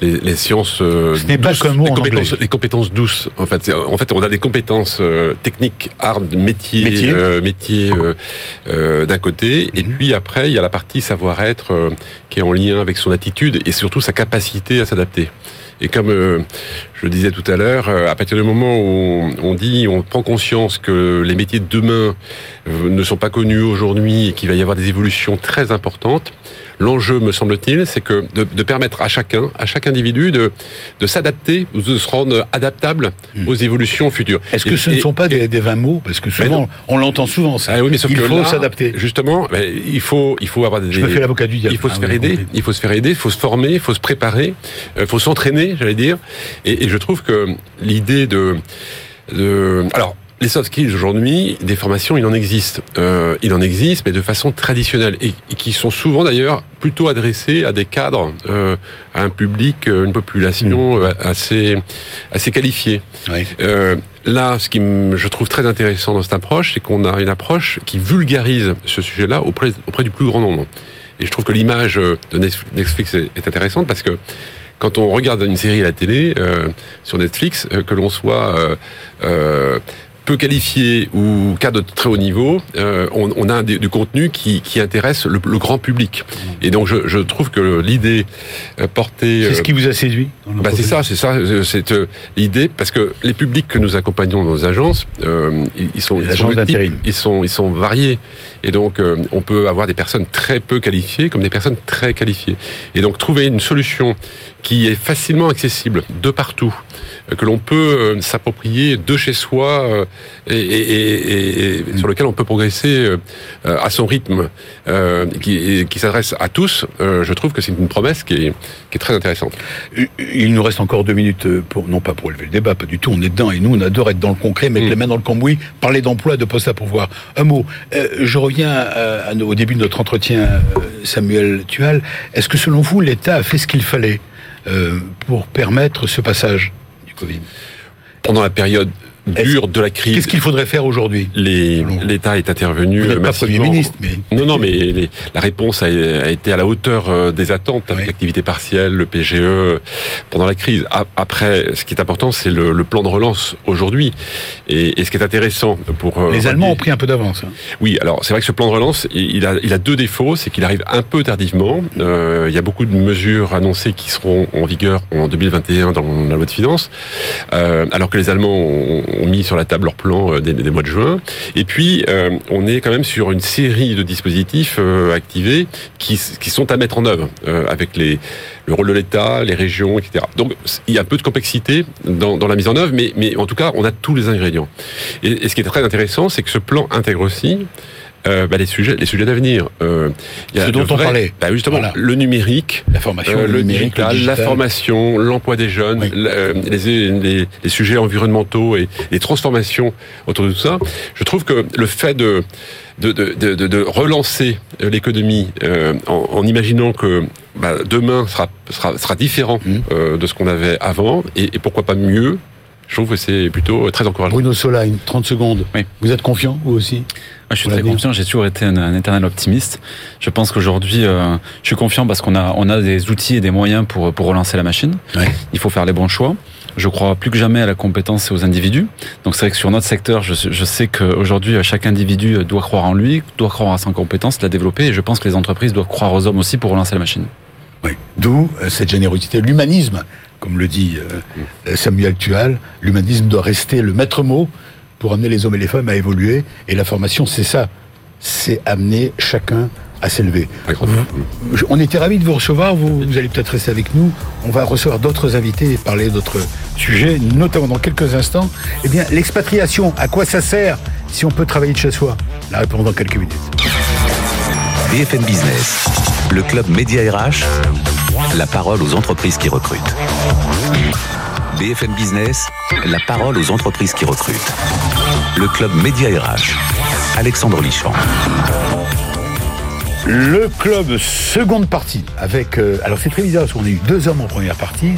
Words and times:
les, 0.00 0.18
les 0.20 0.36
sciences. 0.36 0.80
Euh, 0.80 1.16
Ce 1.16 1.26
n'est 1.26 1.38
pas 1.38 1.54
comme 1.54 1.82
les 1.82 1.90
compétences, 1.90 2.38
les 2.38 2.48
compétences 2.48 2.92
douces. 2.92 3.28
En 3.36 3.46
fait, 3.46 3.72
en 3.72 3.96
fait, 3.96 4.12
on 4.12 4.22
a 4.22 4.28
des 4.28 4.38
compétences 4.38 4.98
euh, 5.00 5.34
techniques, 5.42 5.90
hard, 5.98 6.34
métier, 6.34 6.84
métier, 6.84 7.10
euh, 7.10 7.40
métier 7.40 7.90
euh, 8.68 9.06
d'un 9.06 9.18
côté, 9.18 9.70
et 9.74 9.82
mhm. 9.82 9.96
puis 9.96 10.14
après, 10.14 10.50
il 10.50 10.54
y 10.54 10.58
a 10.58 10.62
la 10.62 10.68
partie 10.68 11.00
savoir-être 11.00 11.90
qui 12.30 12.40
est 12.40 12.42
en 12.42 12.52
lien 12.52 12.80
avec 12.80 12.96
son 12.98 13.10
attitude 13.10 13.62
et 13.66 13.72
surtout 13.72 14.00
sa 14.00 14.12
capacité 14.12 14.80
à 14.80 14.86
s'adapter. 14.86 15.30
Et 15.78 15.88
comme 15.88 16.08
je 16.08 17.02
le 17.02 17.10
disais 17.10 17.30
tout 17.30 17.44
à 17.46 17.56
l'heure, 17.56 17.90
à 17.90 18.14
partir 18.14 18.38
du 18.38 18.42
moment 18.42 18.78
où 18.78 19.30
on 19.42 19.54
dit, 19.54 19.86
on 19.86 20.00
prend 20.00 20.22
conscience 20.22 20.78
que 20.78 21.22
les 21.22 21.34
métiers 21.34 21.60
de 21.60 21.66
demain 21.68 22.16
ne 22.66 23.02
sont 23.02 23.18
pas 23.18 23.28
connus 23.28 23.60
aujourd'hui 23.60 24.28
et 24.28 24.32
qu'il 24.32 24.48
va 24.48 24.54
y 24.54 24.62
avoir 24.62 24.74
des 24.74 24.88
évolutions 24.88 25.36
très 25.36 25.72
importantes, 25.72 26.32
L'enjeu, 26.78 27.20
me 27.20 27.32
semble-t-il, 27.32 27.86
c'est 27.86 28.00
que 28.00 28.26
de, 28.34 28.44
de, 28.44 28.62
permettre 28.62 29.02
à 29.02 29.08
chacun, 29.08 29.50
à 29.58 29.66
chaque 29.66 29.86
individu, 29.86 30.30
de, 30.30 30.52
de 31.00 31.06
s'adapter 31.06 31.66
ou 31.74 31.80
de 31.80 31.96
se 31.96 32.08
rendre 32.08 32.46
adaptable 32.52 33.12
hmm. 33.34 33.48
aux 33.48 33.54
évolutions 33.54 34.10
futures. 34.10 34.40
Est-ce 34.52 34.64
que 34.64 34.76
ce 34.76 34.90
ne 34.90 35.00
sont 35.00 35.12
pas 35.12 35.28
des, 35.28 35.48
des 35.48 35.60
20 35.60 35.76
mots? 35.76 36.02
Parce 36.04 36.20
que 36.20 36.30
souvent, 36.30 36.68
on 36.88 36.98
l'entend 36.98 37.26
souvent. 37.26 37.58
Ça. 37.58 37.74
Ah 37.76 37.82
oui, 37.82 37.88
mais 37.90 37.98
sauf 37.98 38.10
il 38.10 38.18
faut 38.18 38.44
s'adapter. 38.44 38.92
Justement, 38.96 39.48
il 39.52 40.00
faut, 40.00 40.36
il 40.40 40.48
faut 40.48 40.64
avoir 40.64 40.80
des. 40.80 40.92
Je 40.92 41.00
me 41.00 41.08
fais 41.08 41.20
l'avocat 41.20 41.46
du 41.46 41.58
diable. 41.58 41.74
Il 41.74 41.78
faut 41.78 41.88
se 41.88 41.96
ah 41.96 42.00
faire 42.00 42.10
aider. 42.10 42.38
Il 42.52 42.62
faut 42.62 42.72
se 42.72 42.80
faire 42.80 42.92
aider. 42.92 43.10
Il 43.10 43.16
faut 43.16 43.30
se 43.30 43.38
former. 43.38 43.72
Il 43.72 43.80
faut 43.80 43.94
se 43.94 44.00
préparer. 44.00 44.54
Il 44.96 45.02
euh, 45.02 45.06
faut 45.06 45.18
s'entraîner, 45.18 45.76
j'allais 45.78 45.94
dire. 45.94 46.18
Et, 46.64 46.84
et 46.84 46.88
je 46.88 46.96
trouve 46.96 47.22
que 47.22 47.48
l'idée 47.80 48.26
de, 48.26 48.56
de, 49.32 49.84
alors 49.94 50.16
les 50.40 50.48
soft 50.48 50.66
skills 50.66 50.94
aujourd'hui, 50.94 51.56
des 51.62 51.76
formations, 51.76 52.18
il 52.18 52.26
en 52.26 52.34
existe. 52.34 52.82
Euh, 52.98 53.36
il 53.42 53.54
en 53.54 53.60
existe, 53.60 54.04
mais 54.04 54.12
de 54.12 54.20
façon 54.20 54.52
traditionnelle 54.52 55.16
et, 55.20 55.32
qui 55.56 55.72
sont 55.72 55.90
souvent 55.90 56.24
d'ailleurs 56.24 56.62
plutôt 56.78 57.08
adressées 57.08 57.64
à 57.64 57.72
des 57.72 57.86
cadres, 57.86 58.34
euh, 58.48 58.76
à 59.14 59.22
un 59.22 59.30
public, 59.30 59.88
euh, 59.88 60.04
une 60.04 60.12
population 60.12 60.98
mmh. 60.98 61.14
assez 61.20 61.78
assez 62.32 62.50
qualifiée. 62.50 63.00
Euh, 63.60 63.96
là, 64.26 64.58
ce 64.58 64.68
qui 64.68 64.78
je 64.78 65.28
trouve 65.28 65.48
très 65.48 65.64
intéressant 65.64 66.12
dans 66.12 66.22
cette 66.22 66.34
approche, 66.34 66.74
c'est 66.74 66.80
qu'on 66.80 67.04
a 67.04 67.18
une 67.20 67.30
approche 67.30 67.80
qui 67.86 67.98
vulgarise 67.98 68.74
ce 68.84 69.00
sujet-là 69.00 69.42
auprès 69.42 69.72
auprès 69.86 70.04
du 70.04 70.10
plus 70.10 70.26
grand 70.26 70.40
nombre. 70.40 70.66
Et 71.18 71.24
je 71.24 71.30
trouve 71.30 71.46
que 71.46 71.52
l'image 71.52 71.94
de 71.94 72.38
Netflix 72.74 73.14
est, 73.14 73.48
intéressante 73.48 73.86
parce 73.86 74.02
que 74.02 74.18
quand 74.78 74.98
on 74.98 75.08
regarde 75.08 75.40
une 75.42 75.56
série 75.56 75.80
à 75.80 75.84
la 75.84 75.92
télé 75.92 76.34
euh, 76.36 76.68
sur 77.02 77.16
Netflix, 77.16 77.66
que 77.86 77.94
l'on 77.94 78.10
soit 78.10 78.76
euh, 79.24 79.78
peu 80.26 80.36
qualifiés 80.36 81.08
ou 81.14 81.54
cas 81.58 81.70
de 81.70 81.80
très 81.80 82.10
haut 82.10 82.16
niveau, 82.16 82.60
euh, 82.76 83.06
on, 83.12 83.30
on, 83.36 83.48
a 83.48 83.62
du 83.62 83.88
contenu 83.88 84.28
qui, 84.28 84.60
qui 84.60 84.80
intéresse 84.80 85.24
le, 85.24 85.40
le, 85.42 85.58
grand 85.58 85.78
public. 85.78 86.24
Et 86.60 86.70
donc 86.70 86.88
je, 86.88 87.06
je 87.06 87.18
trouve 87.20 87.50
que 87.50 87.80
l'idée 87.80 88.26
euh, 88.80 88.88
portée... 88.92 89.44
C'est 89.44 89.54
ce 89.54 89.62
qui 89.62 89.72
vous 89.72 89.86
a 89.86 89.92
séduit 89.92 90.28
bah 90.46 90.70
C'est 90.74 90.82
ça, 90.82 91.02
c'est 91.04 91.14
ça, 91.16 91.34
euh, 91.34 91.62
c'est 91.62 91.94
l'idée, 92.36 92.68
parce 92.68 92.90
que 92.90 93.14
les 93.22 93.34
publics 93.34 93.68
que 93.68 93.78
nous 93.78 93.94
accompagnons 93.94 94.44
dans 94.44 94.50
nos 94.50 94.64
agences, 94.64 95.06
euh, 95.22 95.64
ils, 95.94 96.02
sont, 96.02 96.20
ils, 96.20 96.36
sont 96.36 96.50
ils, 97.04 97.12
sont, 97.14 97.44
ils 97.44 97.48
sont 97.48 97.70
variés. 97.70 98.18
Et 98.64 98.72
donc 98.72 99.00
on 99.30 99.42
peut 99.42 99.68
avoir 99.68 99.86
des 99.86 99.94
personnes 99.94 100.26
très 100.26 100.58
peu 100.58 100.80
qualifiées 100.80 101.30
comme 101.30 101.42
des 101.42 101.50
personnes 101.50 101.76
très 101.86 102.14
qualifiées. 102.14 102.56
Et 102.96 103.00
donc 103.00 103.16
trouver 103.16 103.46
une 103.46 103.60
solution 103.60 104.16
qui 104.62 104.88
est 104.88 104.96
facilement 104.96 105.48
accessible 105.48 106.02
de 106.20 106.32
partout, 106.32 106.74
que 107.36 107.44
l'on 107.44 107.58
peut 107.58 108.18
s'approprier 108.20 108.96
de 108.96 109.16
chez 109.16 109.32
soi 109.32 110.06
et, 110.48 110.56
et, 110.56 111.78
et, 111.78 111.96
sur 111.96 112.06
lequel 112.06 112.26
on 112.26 112.32
peut 112.32 112.44
progresser 112.44 112.88
euh, 112.88 113.18
à 113.64 113.90
son 113.90 114.06
rythme, 114.06 114.48
euh, 114.88 115.26
qui, 115.40 115.86
qui 115.88 115.98
s'adresse 115.98 116.34
à 116.38 116.48
tous, 116.48 116.86
euh, 117.00 117.24
je 117.24 117.32
trouve 117.32 117.52
que 117.52 117.60
c'est 117.60 117.72
une 117.72 117.88
promesse 117.88 118.22
qui 118.22 118.34
est, 118.34 118.52
qui 118.90 118.96
est 118.96 118.98
très 118.98 119.14
intéressante. 119.14 119.52
Il 120.18 120.54
nous 120.54 120.62
reste 120.62 120.80
encore 120.80 121.04
deux 121.04 121.14
minutes 121.14 121.46
pour, 121.68 121.88
non 121.88 122.00
pas 122.00 122.14
pour 122.14 122.30
élever 122.30 122.46
le 122.46 122.50
débat, 122.50 122.74
pas 122.74 122.86
du 122.86 122.98
tout, 122.98 123.10
on 123.10 123.20
est 123.22 123.28
dedans 123.28 123.50
et 123.50 123.60
nous 123.60 123.74
on 123.74 123.80
adore 123.80 124.10
être 124.10 124.18
dans 124.18 124.30
le 124.30 124.34
concret, 124.36 124.70
mettre 124.70 124.86
mm. 124.86 124.90
les 124.90 124.96
mains 124.96 125.06
dans 125.08 125.16
le 125.16 125.22
cambouis, 125.22 125.58
parler 125.80 126.02
d'emploi, 126.02 126.36
de 126.36 126.44
poste 126.44 126.68
à 126.68 126.74
pouvoir. 126.74 127.08
Un 127.36 127.44
mot, 127.44 127.66
je 127.92 128.38
reviens 128.38 128.70
à, 128.70 129.32
au 129.34 129.54
début 129.54 129.74
de 129.74 129.80
notre 129.80 130.00
entretien, 130.00 130.48
Samuel 131.04 131.64
Tual, 131.66 132.02
est-ce 132.34 132.48
que 132.48 132.58
selon 132.58 132.80
vous 132.80 133.00
l'État 133.00 133.36
a 133.36 133.42
fait 133.42 133.58
ce 133.58 133.66
qu'il 133.66 133.82
fallait 133.82 134.20
pour 135.26 135.46
permettre 135.46 136.06
ce 136.06 136.20
passage 136.20 136.72
du 137.06 137.14
Covid? 137.14 137.40
Pendant 138.22 138.42
la 138.42 138.50
période 138.50 138.90
dure 139.26 139.68
de 139.68 139.80
la 139.80 139.90
crise. 139.90 140.14
Qu'est-ce 140.14 140.28
qu'il 140.28 140.40
faudrait 140.40 140.66
faire 140.66 140.84
aujourd'hui? 140.84 141.28
L'État 141.34 142.38
est 142.38 142.50
intervenu. 142.50 143.02
Vous 143.02 143.20
pas 143.20 143.32
Premier 143.32 143.58
ministre, 143.58 143.94
mais 144.00 144.18
non, 144.32 144.46
non, 144.46 144.58
mais 144.58 145.08
la 145.34 145.40
réponse 145.40 145.82
a, 145.82 145.88
été 146.30 146.52
à 146.52 146.56
la 146.56 146.66
hauteur 146.66 147.08
euh, 147.08 147.32
des 147.32 147.52
attentes 147.52 147.90
avec 147.90 148.06
l'activité 148.06 148.42
partielle, 148.42 148.92
le 148.92 149.06
PGE 149.06 149.80
pendant 150.30 150.46
la 150.46 150.54
crise. 150.54 150.86
Après, 151.16 151.66
ce 151.74 151.84
qui 151.84 151.94
est 151.94 152.00
important, 152.00 152.32
c'est 152.32 152.50
le, 152.50 152.84
plan 152.84 153.02
de 153.02 153.08
relance 153.08 153.56
aujourd'hui. 153.66 154.12
Et, 154.68 155.04
ce 155.04 155.10
qui 155.10 155.16
est 155.16 155.22
intéressant 155.22 155.76
pour 155.98 156.18
euh, 156.18 156.32
les 156.32 156.46
Allemands 156.46 156.70
ont 156.70 156.76
pris 156.76 156.90
un 156.90 156.96
peu 156.96 157.06
d'avance. 157.06 157.42
Hein. 157.44 157.50
Oui, 157.80 157.98
alors 158.00 158.24
c'est 158.24 158.32
vrai 158.32 158.40
que 158.40 158.46
ce 158.46 158.52
plan 158.52 158.66
de 158.68 158.72
relance, 158.72 159.06
il 159.14 159.46
a, 159.46 159.54
il 159.62 159.72
a 159.72 159.78
deux 159.78 159.96
défauts, 159.96 160.36
c'est 160.36 160.50
qu'il 160.50 160.64
arrive 160.64 160.82
un 160.86 161.02
peu 161.02 161.22
tardivement. 161.22 161.82
Euh, 161.98 162.46
il 162.48 162.54
y 162.54 162.58
a 162.58 162.62
beaucoup 162.62 162.84
de 162.84 162.94
mesures 162.94 163.54
annoncées 163.54 163.92
qui 163.92 164.10
seront 164.10 164.46
en 164.52 164.66
vigueur 164.66 165.02
en 165.12 165.28
2021 165.28 165.92
dans 165.92 166.02
la 166.28 166.36
loi 166.36 166.44
de 166.44 166.50
finances, 166.50 166.90
euh, 167.52 167.86
alors 167.92 168.10
que 168.10 168.18
les 168.18 168.30
Allemands 168.30 168.48
ont 168.48 169.02
ont 169.20 169.26
mis 169.26 169.44
sur 169.44 169.56
la 169.56 169.64
table 169.64 169.86
leur 169.86 169.94
plan 169.94 170.34
euh, 170.34 170.40
des, 170.40 170.70
mois 170.70 170.82
de 170.82 170.88
juin. 170.88 171.20
Et 171.54 171.64
puis, 171.64 172.04
euh, 172.08 172.30
on 172.50 172.66
est 172.66 172.80
quand 172.80 172.90
même 172.90 173.04
sur 173.04 173.32
une 173.32 173.40
série 173.40 173.94
de 173.94 174.02
dispositifs 174.02 174.76
euh, 174.78 175.14
activés 175.14 175.66
qui, 175.98 176.20
qui, 176.40 176.50
sont 176.50 176.70
à 176.70 176.76
mettre 176.76 176.98
en 176.98 177.04
œuvre 177.04 177.28
avec 177.68 177.96
les, 177.96 178.18
le 178.66 178.74
rôle 178.74 178.88
de 178.88 178.92
l'État, 178.92 179.44
les 179.44 179.54
régions, 179.54 179.98
etc. 179.98 180.24
Donc, 180.36 180.54
il 180.86 180.94
y 180.94 180.98
a 180.98 181.02
un 181.02 181.04
peu 181.04 181.16
de 181.16 181.22
complexité 181.22 181.84
dans, 182.04 182.36
la 182.46 182.56
mise 182.56 182.68
en 182.68 182.76
œuvre, 182.76 182.92
mais, 182.94 183.12
mais 183.16 183.36
en 183.36 183.46
tout 183.46 183.54
cas, 183.54 183.72
on 183.74 183.84
a 183.84 183.92
tous 183.92 184.14
les 184.14 184.28
ingrédients. 184.28 184.68
Et 185.22 185.48
ce 185.48 185.54
qui 185.54 185.60
est 185.60 185.64
très 185.64 185.82
intéressant, 185.82 186.28
c'est 186.28 186.42
que 186.42 186.50
ce 186.50 186.58
plan 186.58 186.88
intègre 186.90 187.20
aussi 187.20 187.66
euh, 188.26 188.46
bah, 188.46 188.56
les 188.56 188.66
sujets, 188.66 188.96
les 188.96 189.06
sujets 189.06 189.24
d'avenir. 189.24 189.68
Euh, 189.82 190.10
Ce 190.54 190.70
dont 190.70 190.86
on 190.88 190.96
parlait. 190.96 191.32
Bah, 191.40 191.52
justement, 191.52 191.80
le 191.94 192.14
numérique, 192.14 192.84
la 192.92 193.00
formation, 193.00 193.38
euh, 193.38 193.46
le, 193.46 193.62
digital, 193.62 194.16
la 194.24 194.36
formation, 194.36 195.18
l'emploi 195.18 195.56
des 195.56 195.68
jeunes, 195.68 196.02
les, 196.02 196.78
les, 196.78 197.46
les, 197.62 197.68
sujets 197.68 197.96
environnementaux 197.96 198.76
et 198.76 198.88
les 199.10 199.20
transformations 199.20 199.92
autour 200.26 200.46
de 200.46 200.52
tout 200.52 200.58
ça. 200.58 200.78
Je 201.14 201.24
trouve 201.24 201.44
que 201.44 201.66
le 201.76 201.86
fait 201.86 202.14
de 202.14 202.42
de, 202.98 203.12
de, 203.12 203.34
de, 203.34 203.66
de 203.66 203.82
relancer 203.82 204.58
l'économie 204.80 205.48
en, 206.06 206.12
en, 206.32 206.46
imaginant 206.46 206.94
que 206.94 207.24
bah, 207.56 207.76
demain 207.88 208.26
sera, 208.26 208.48
sera, 208.70 208.98
sera 208.98 209.14
différent 209.14 209.60
mmh. 209.64 209.76
euh, 209.92 210.16
de 210.16 210.26
ce 210.26 210.34
qu'on 210.34 210.46
avait 210.46 210.78
avant, 210.80 211.24
et, 211.34 211.44
et 211.54 211.58
pourquoi 211.58 211.84
pas 211.84 211.94
mieux, 211.94 212.38
je 212.88 212.94
trouve 212.94 213.10
que 213.10 213.16
c'est 213.16 213.50
plutôt 213.50 213.90
très 213.90 214.06
encourageant. 214.06 214.34
Bruno 214.34 214.52
Sola, 214.52 214.84
une 214.84 214.98
30 214.98 215.26
secondes. 215.26 215.64
Oui. 215.74 215.84
Vous 216.00 216.12
êtes 216.12 216.22
confiant, 216.22 216.58
vous 216.64 216.72
aussi? 216.72 217.04
Je 217.50 217.56
suis 217.56 217.68
très 217.68 217.82
confiant. 217.82 218.12
J'ai 218.12 218.24
toujours 218.24 218.46
été 218.46 218.64
un, 218.64 218.94
éternel 218.94 219.24
optimiste. 219.24 219.80
Je 220.20 220.30
pense 220.30 220.50
qu'aujourd'hui, 220.50 221.04
euh, 221.04 221.36
je 221.62 221.68
suis 221.68 221.76
confiant 221.76 222.06
parce 222.06 222.20
qu'on 222.20 222.34
a, 222.34 222.52
on 222.56 222.68
a 222.68 222.80
des 222.80 223.10
outils 223.10 223.36
et 223.36 223.40
des 223.40 223.50
moyens 223.50 223.84
pour, 223.86 224.12
pour 224.12 224.26
relancer 224.26 224.56
la 224.56 224.62
machine. 224.62 224.94
Il 225.52 225.58
faut 225.58 225.70
faire 225.70 225.84
les 225.84 225.92
bons 225.92 226.08
choix. 226.08 226.34
Je 226.76 226.88
crois 226.88 227.14
plus 227.14 227.30
que 227.30 227.38
jamais 227.38 227.62
à 227.62 227.66
la 227.66 227.74
compétence 227.74 228.30
et 228.30 228.34
aux 228.34 228.44
individus. 228.44 228.86
Donc 229.24 229.34
c'est 229.34 229.42
vrai 229.46 229.50
que 229.50 229.56
sur 229.56 229.70
notre 229.70 229.86
secteur, 229.86 230.22
je, 230.22 230.34
je 230.34 230.64
sais 230.64 230.88
qu'aujourd'hui, 230.88 231.56
chaque 231.62 231.86
individu 231.86 232.44
doit 232.44 232.60
croire 232.60 232.84
en 232.84 232.92
lui, 232.92 233.22
doit 233.38 233.48
croire 233.48 233.72
à 233.72 233.78
son 233.78 233.92
compétence, 233.92 234.42
la 234.42 234.48
développer, 234.50 234.86
et 234.86 234.92
je 234.92 235.00
pense 235.00 235.18
que 235.18 235.28
les 235.28 235.34
entreprises 235.34 235.72
doivent 235.72 235.88
croire 235.88 236.12
aux 236.12 236.26
hommes 236.26 236.38
aussi 236.38 236.58
pour 236.58 236.70
relancer 236.70 236.94
la 236.94 236.98
machine. 236.98 237.24
Oui. 237.82 237.92
D'où 238.18 238.50
euh, 238.60 238.68
cette 238.68 238.90
générosité, 238.90 239.40
l'humanisme, 239.40 240.02
comme 240.40 240.58
le 240.58 240.68
dit 240.68 240.98
euh, 240.98 241.76
Samuel 241.76 242.14
Tual, 242.14 242.58
l'humanisme 242.80 243.26
doit 243.26 243.42
rester 243.42 243.82
le 243.82 243.92
maître 243.92 244.22
mot 244.22 244.48
pour 244.98 245.12
amener 245.12 245.28
les 245.28 245.46
hommes 245.46 245.54
et 245.54 245.58
les 245.58 245.66
femmes 245.66 245.88
à 245.88 245.94
évoluer. 245.94 246.44
Et 246.68 246.74
la 246.74 246.84
formation, 246.84 247.26
c'est 247.26 247.44
ça, 247.44 247.68
c'est 248.20 248.60
amener 248.66 249.12
chacun 249.18 249.68
à 250.02 250.08
s'élever. 250.08 250.48
On 251.68 251.80
était 251.80 251.98
ravis 251.98 252.18
de 252.18 252.24
vous 252.24 252.34
recevoir, 252.34 252.74
vous, 252.74 253.02
vous 253.02 253.18
allez 253.18 253.28
peut-être 253.28 253.48
rester 253.50 253.70
avec 253.70 253.94
nous. 253.94 254.12
On 254.44 254.50
va 254.50 254.64
recevoir 254.64 254.98
d'autres 254.98 255.36
invités 255.36 255.72
et 255.72 255.78
parler 255.78 256.10
d'autres 256.10 256.38
sujets, 256.76 257.18
notamment 257.18 257.68
dans 257.68 257.78
quelques 257.78 258.14
instants. 258.14 258.50
Eh 258.84 258.88
bien, 258.88 259.04
l'expatriation, 259.10 259.94
à 259.96 260.08
quoi 260.08 260.24
ça 260.24 260.40
sert 260.40 260.78
si 261.08 261.24
on 261.24 261.30
peut 261.30 261.46
travailler 261.46 261.72
de 261.72 261.78
chez 261.78 261.90
soi? 261.90 262.16
La 262.50 262.60
réponse 262.60 262.84
dans 262.84 262.92
quelques 262.92 263.16
minutes. 263.16 263.32
BFM 264.90 265.22
Business, 265.24 265.84
le 266.30 266.42
club 266.42 266.68
Média 266.68 267.00
RH, 267.12 267.44
la 268.36 268.46
parole 268.46 268.82
aux 268.82 268.94
entreprises 268.94 269.36
qui 269.36 269.48
recrutent. 269.48 269.94
BFM 271.58 271.94
Business, 271.94 272.48
la 272.84 272.98
parole 273.06 273.36
aux 273.38 273.50
entreprises 273.50 273.92
qui 273.92 274.04
recrutent. 274.04 274.52
Le 275.36 275.48
club 275.48 275.74
Média 275.74 276.08
RH, 276.08 277.18
Alexandre 277.18 277.60
Lichamp. 277.60 277.92
Le 280.08 280.48
club 280.60 280.98
seconde 280.98 281.68
partie 281.68 282.04
avec 282.16 282.58
euh, 282.58 282.78
alors 282.84 282.96
c'est 282.96 283.10
très 283.10 283.22
bizarre 283.22 283.42
parce 283.42 283.54
qu'on 283.54 283.64
a 283.64 283.68
eu 283.68 283.80
deux 283.88 284.06
hommes 284.06 284.20
en 284.20 284.28
première 284.28 284.54
partie, 284.54 284.92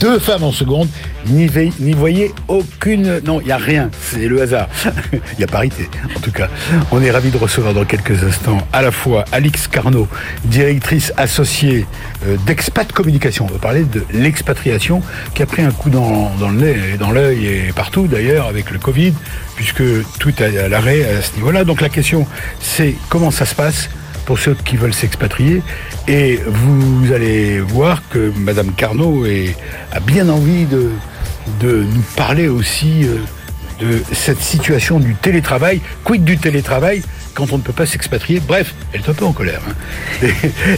deux 0.00 0.18
femmes 0.18 0.42
en 0.42 0.50
seconde. 0.50 0.88
N'y 1.26 1.46
voyez 1.92 2.32
aucune 2.48 3.20
non 3.24 3.40
il 3.40 3.46
y 3.46 3.52
a 3.52 3.56
rien 3.56 3.88
c'est 4.00 4.26
le 4.26 4.42
hasard. 4.42 4.68
Il 5.14 5.20
y 5.38 5.44
a 5.44 5.46
parité 5.46 5.88
en 6.16 6.18
tout 6.18 6.32
cas. 6.32 6.48
On 6.90 7.00
est 7.00 7.12
ravi 7.12 7.30
de 7.30 7.36
recevoir 7.36 7.72
dans 7.72 7.84
quelques 7.84 8.24
instants 8.24 8.58
à 8.72 8.82
la 8.82 8.90
fois 8.90 9.24
Alix 9.30 9.68
Carnot, 9.68 10.08
directrice 10.44 11.12
associée 11.16 11.86
euh, 12.26 12.36
d'Expat 12.44 12.90
Communication. 12.90 13.46
On 13.48 13.52
va 13.52 13.60
parler 13.60 13.84
de 13.84 14.04
l'expatriation 14.12 15.02
qui 15.34 15.44
a 15.44 15.46
pris 15.46 15.62
un 15.62 15.70
coup 15.70 15.88
dans, 15.88 16.34
dans 16.34 16.48
le 16.48 16.56
nez 16.56 16.76
et 16.94 16.96
dans 16.96 17.12
l'œil 17.12 17.46
et 17.46 17.72
partout 17.76 18.08
d'ailleurs 18.08 18.48
avec 18.48 18.72
le 18.72 18.80
Covid 18.80 19.14
puisque 19.54 19.84
tout 20.18 20.42
est 20.42 20.58
à 20.58 20.68
l'arrêt 20.68 21.04
à 21.04 21.22
ce 21.22 21.36
niveau-là. 21.36 21.62
Donc 21.62 21.80
la 21.80 21.90
question 21.90 22.26
c'est 22.60 22.96
comment 23.08 23.30
ça 23.30 23.46
se 23.46 23.54
passe 23.54 23.88
pour 24.28 24.38
ceux 24.38 24.54
qui 24.62 24.76
veulent 24.76 24.92
s'expatrier. 24.92 25.62
Et 26.06 26.38
vous 26.46 27.14
allez 27.14 27.60
voir 27.60 28.02
que 28.10 28.30
Madame 28.36 28.72
Carnot 28.74 29.24
a 29.90 30.00
bien 30.00 30.28
envie 30.28 30.66
de, 30.66 30.90
nous 31.62 32.02
parler 32.14 32.46
aussi 32.46 33.04
euh, 33.04 33.16
de 33.80 34.02
cette 34.12 34.42
situation 34.42 35.00
du 35.00 35.14
télétravail. 35.14 35.80
Quid 36.04 36.24
du 36.24 36.36
télétravail 36.36 37.00
quand 37.32 37.52
on 37.52 37.56
ne 37.56 37.62
peut 37.62 37.72
pas 37.72 37.86
s'expatrier 37.86 38.40
Bref, 38.40 38.74
elle 38.92 39.00
est 39.00 39.08
un 39.08 39.14
peu 39.14 39.24
en 39.24 39.32
colère. 39.32 39.62
Hein. 39.66 40.26